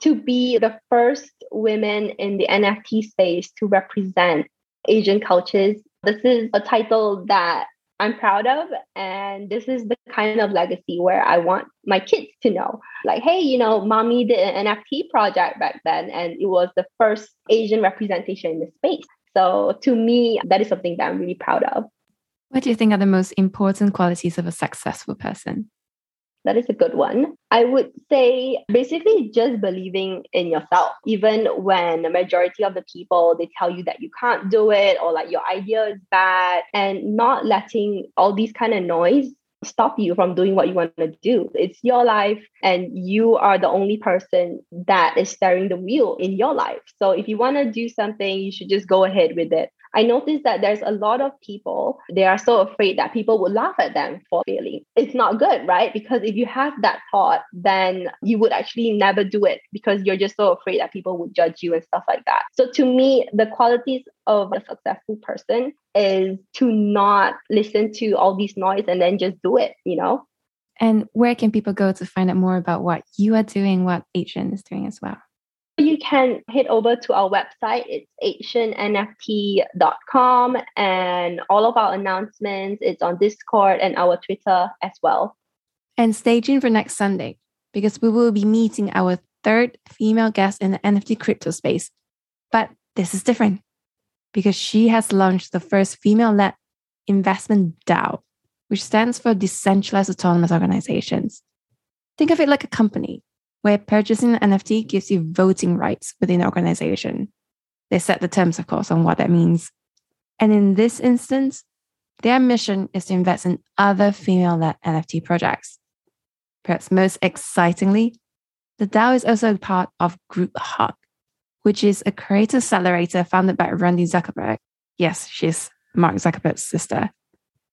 to 0.00 0.14
be 0.14 0.58
the 0.58 0.78
first 0.90 1.30
women 1.50 2.10
in 2.10 2.38
the 2.38 2.46
NFT 2.48 3.04
space 3.04 3.50
to 3.58 3.66
represent 3.66 4.46
Asian 4.86 5.20
cultures. 5.20 5.76
This 6.02 6.20
is 6.24 6.50
a 6.54 6.60
title 6.60 7.24
that 7.26 7.66
I'm 8.00 8.16
proud 8.16 8.46
of. 8.46 8.68
And 8.94 9.50
this 9.50 9.64
is 9.64 9.86
the 9.86 9.96
kind 10.10 10.40
of 10.40 10.52
legacy 10.52 11.00
where 11.00 11.22
I 11.22 11.38
want 11.38 11.68
my 11.84 12.00
kids 12.00 12.28
to 12.42 12.50
know 12.50 12.80
like, 13.04 13.22
hey, 13.22 13.40
you 13.40 13.58
know, 13.58 13.84
mommy 13.84 14.24
did 14.24 14.38
an 14.38 14.66
NFT 14.66 15.10
project 15.10 15.58
back 15.58 15.80
then, 15.84 16.10
and 16.10 16.40
it 16.40 16.46
was 16.46 16.68
the 16.76 16.86
first 16.98 17.30
Asian 17.48 17.82
representation 17.82 18.52
in 18.52 18.60
the 18.60 18.70
space. 18.76 19.06
So 19.36 19.78
to 19.82 19.94
me, 19.94 20.40
that 20.44 20.60
is 20.60 20.68
something 20.68 20.96
that 20.98 21.08
I'm 21.08 21.18
really 21.18 21.34
proud 21.34 21.62
of. 21.64 21.84
What 22.48 22.62
do 22.62 22.70
you 22.70 22.76
think 22.76 22.92
are 22.92 22.98
the 22.98 23.06
most 23.06 23.32
important 23.32 23.94
qualities 23.94 24.38
of 24.38 24.46
a 24.46 24.52
successful 24.52 25.14
person? 25.14 25.70
That 26.44 26.56
is 26.56 26.66
a 26.68 26.72
good 26.72 26.94
one. 26.94 27.34
I 27.50 27.64
would 27.64 27.90
say 28.10 28.64
basically 28.68 29.30
just 29.34 29.60
believing 29.60 30.24
in 30.32 30.46
yourself, 30.46 30.92
even 31.04 31.46
when 31.46 32.02
the 32.02 32.10
majority 32.10 32.64
of 32.64 32.74
the 32.74 32.84
people 32.90 33.34
they 33.38 33.48
tell 33.58 33.70
you 33.70 33.82
that 33.84 34.00
you 34.00 34.10
can't 34.18 34.50
do 34.50 34.70
it 34.70 34.98
or 35.02 35.12
like 35.12 35.30
your 35.30 35.42
idea 35.46 35.86
is 35.88 35.98
bad, 36.10 36.62
and 36.72 37.16
not 37.16 37.44
letting 37.44 38.06
all 38.16 38.32
these 38.32 38.52
kind 38.52 38.72
of 38.72 38.84
noise 38.84 39.26
stop 39.64 39.98
you 39.98 40.14
from 40.14 40.36
doing 40.36 40.54
what 40.54 40.68
you 40.68 40.74
want 40.74 40.96
to 40.96 41.08
do. 41.20 41.50
It's 41.54 41.80
your 41.82 42.04
life, 42.04 42.42
and 42.62 42.96
you 42.96 43.34
are 43.34 43.58
the 43.58 43.68
only 43.68 43.96
person 43.96 44.60
that 44.86 45.18
is 45.18 45.30
steering 45.30 45.68
the 45.68 45.76
wheel 45.76 46.16
in 46.20 46.32
your 46.32 46.54
life. 46.54 46.80
So 46.96 47.10
if 47.10 47.26
you 47.26 47.36
want 47.36 47.56
to 47.56 47.70
do 47.70 47.88
something, 47.88 48.38
you 48.38 48.52
should 48.52 48.68
just 48.68 48.86
go 48.86 49.04
ahead 49.04 49.34
with 49.34 49.52
it. 49.52 49.70
I 49.94 50.02
noticed 50.02 50.44
that 50.44 50.60
there's 50.60 50.82
a 50.82 50.90
lot 50.90 51.20
of 51.20 51.32
people, 51.40 51.98
they 52.12 52.24
are 52.24 52.38
so 52.38 52.60
afraid 52.60 52.98
that 52.98 53.12
people 53.12 53.38
would 53.40 53.52
laugh 53.52 53.74
at 53.78 53.94
them 53.94 54.20
for 54.28 54.42
failing. 54.46 54.84
It's 54.96 55.14
not 55.14 55.38
good, 55.38 55.66
right? 55.66 55.92
Because 55.92 56.22
if 56.22 56.34
you 56.34 56.46
have 56.46 56.74
that 56.82 57.00
thought, 57.10 57.42
then 57.52 58.10
you 58.22 58.38
would 58.38 58.52
actually 58.52 58.92
never 58.92 59.24
do 59.24 59.44
it 59.44 59.60
because 59.72 60.02
you're 60.02 60.16
just 60.16 60.36
so 60.36 60.52
afraid 60.52 60.80
that 60.80 60.92
people 60.92 61.18
would 61.18 61.34
judge 61.34 61.62
you 61.62 61.74
and 61.74 61.82
stuff 61.84 62.04
like 62.08 62.24
that. 62.26 62.42
So 62.52 62.70
to 62.72 62.84
me, 62.84 63.28
the 63.32 63.46
qualities 63.46 64.04
of 64.26 64.52
a 64.52 64.60
successful 64.68 65.16
person 65.22 65.72
is 65.94 66.38
to 66.54 66.70
not 66.70 67.34
listen 67.50 67.92
to 67.94 68.12
all 68.12 68.36
these 68.36 68.56
noise 68.56 68.84
and 68.88 69.00
then 69.00 69.18
just 69.18 69.36
do 69.42 69.56
it, 69.56 69.74
you 69.84 69.96
know? 69.96 70.24
And 70.80 71.08
where 71.12 71.34
can 71.34 71.50
people 71.50 71.72
go 71.72 71.92
to 71.92 72.06
find 72.06 72.30
out 72.30 72.36
more 72.36 72.56
about 72.56 72.82
what 72.82 73.02
you 73.16 73.34
are 73.34 73.42
doing, 73.42 73.84
what 73.84 74.04
8SIAN 74.16 74.54
is 74.54 74.62
doing 74.62 74.86
as 74.86 75.00
well? 75.02 75.16
You 75.78 75.96
can 75.98 76.42
head 76.50 76.66
over 76.66 76.96
to 76.96 77.14
our 77.14 77.30
website. 77.30 77.84
It's 77.86 78.10
asiannft.com 78.52 80.56
and 80.76 81.40
all 81.48 81.66
of 81.66 81.76
our 81.76 81.94
announcements, 81.94 82.82
it's 82.82 83.00
on 83.00 83.16
Discord 83.18 83.78
and 83.80 83.94
our 83.96 84.16
Twitter 84.16 84.70
as 84.82 84.90
well. 85.02 85.36
And 85.96 86.16
stay 86.16 86.40
tuned 86.40 86.62
for 86.62 86.70
next 86.70 86.96
Sunday 86.96 87.38
because 87.72 88.02
we 88.02 88.08
will 88.08 88.32
be 88.32 88.44
meeting 88.44 88.90
our 88.92 89.20
third 89.44 89.78
female 89.88 90.32
guest 90.32 90.60
in 90.60 90.72
the 90.72 90.80
NFT 90.80 91.16
crypto 91.18 91.52
space. 91.52 91.92
But 92.50 92.70
this 92.96 93.14
is 93.14 93.22
different 93.22 93.60
because 94.32 94.56
she 94.56 94.88
has 94.88 95.12
launched 95.12 95.52
the 95.52 95.60
first 95.60 95.98
female 95.98 96.32
led 96.32 96.54
investment 97.06 97.76
DAO, 97.86 98.22
which 98.66 98.82
stands 98.82 99.20
for 99.20 99.32
Decentralized 99.32 100.10
Autonomous 100.10 100.50
Organizations. 100.50 101.44
Think 102.16 102.32
of 102.32 102.40
it 102.40 102.48
like 102.48 102.64
a 102.64 102.68
company 102.68 103.22
where 103.62 103.78
purchasing 103.78 104.34
an 104.34 104.52
NFT 104.52 104.86
gives 104.86 105.10
you 105.10 105.24
voting 105.32 105.76
rights 105.76 106.14
within 106.20 106.40
the 106.40 106.46
organization. 106.46 107.32
They 107.90 107.98
set 107.98 108.20
the 108.20 108.28
terms, 108.28 108.58
of 108.58 108.66
course, 108.66 108.90
on 108.90 109.04
what 109.04 109.18
that 109.18 109.30
means. 109.30 109.70
And 110.38 110.52
in 110.52 110.74
this 110.74 111.00
instance, 111.00 111.64
their 112.22 112.38
mission 112.40 112.88
is 112.92 113.06
to 113.06 113.14
invest 113.14 113.46
in 113.46 113.60
other 113.76 114.12
female 114.12 114.56
led 114.56 114.76
NFT 114.84 115.24
projects. 115.24 115.78
Perhaps 116.64 116.90
most 116.90 117.18
excitingly, 117.22 118.14
the 118.78 118.86
DAO 118.86 119.14
is 119.14 119.24
also 119.24 119.56
part 119.56 119.90
of 119.98 120.18
Group 120.28 120.52
Hug, 120.56 120.94
which 121.62 121.82
is 121.82 122.02
a 122.06 122.12
creator 122.12 122.58
accelerator 122.58 123.24
founded 123.24 123.56
by 123.56 123.70
Randi 123.70 124.04
Zuckerberg. 124.04 124.58
Yes, 124.98 125.28
she's 125.28 125.70
Mark 125.94 126.16
Zuckerberg's 126.16 126.64
sister, 126.64 127.10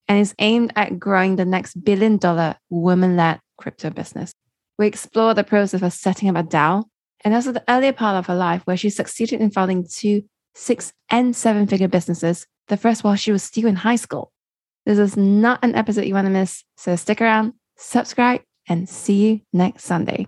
and 0.08 0.20
is 0.20 0.34
aimed 0.40 0.74
at 0.76 1.00
growing 1.00 1.36
the 1.36 1.46
next 1.46 1.76
billion 1.84 2.18
dollar 2.18 2.56
woman 2.70 3.16
led 3.18 3.40
crypto 3.58 3.90
business. 3.90 4.34
We 4.78 4.88
explore 4.88 5.34
the 5.34 5.44
process 5.44 5.82
of 5.82 5.94
setting 5.94 6.30
up 6.30 6.36
a 6.36 6.48
DAO 6.48 6.86
and 7.24 7.34
also 7.34 7.52
the 7.52 7.64
earlier 7.70 7.94
part 7.94 8.18
of 8.18 8.28
her 8.28 8.36
life 8.36 8.62
where 8.66 8.78
she 8.78 8.90
succeeded 8.90 9.42
in 9.42 9.52
founding 9.52 9.88
two 9.90 10.24
six 10.54 10.94
and 11.10 11.36
seven 11.36 11.68
figure 11.68 11.88
businesses, 11.88 12.48
the 12.68 12.78
first 12.78 13.04
while 13.04 13.16
she 13.16 13.32
was 13.32 13.44
still 13.44 13.68
in 13.68 13.76
high 13.76 13.96
school. 13.96 14.32
This 14.86 15.00
is 15.00 15.18
not 15.18 15.60
an 15.64 15.76
episode 15.76 16.06
you 16.06 16.14
want 16.14 16.26
to 16.28 16.32
miss, 16.32 16.64
so 16.78 16.96
stick 16.96 17.22
around, 17.22 17.54
subscribe, 17.78 18.42
and 18.68 18.88
see 18.88 19.28
you 19.28 19.42
next 19.52 19.84
Sunday. 19.84 20.28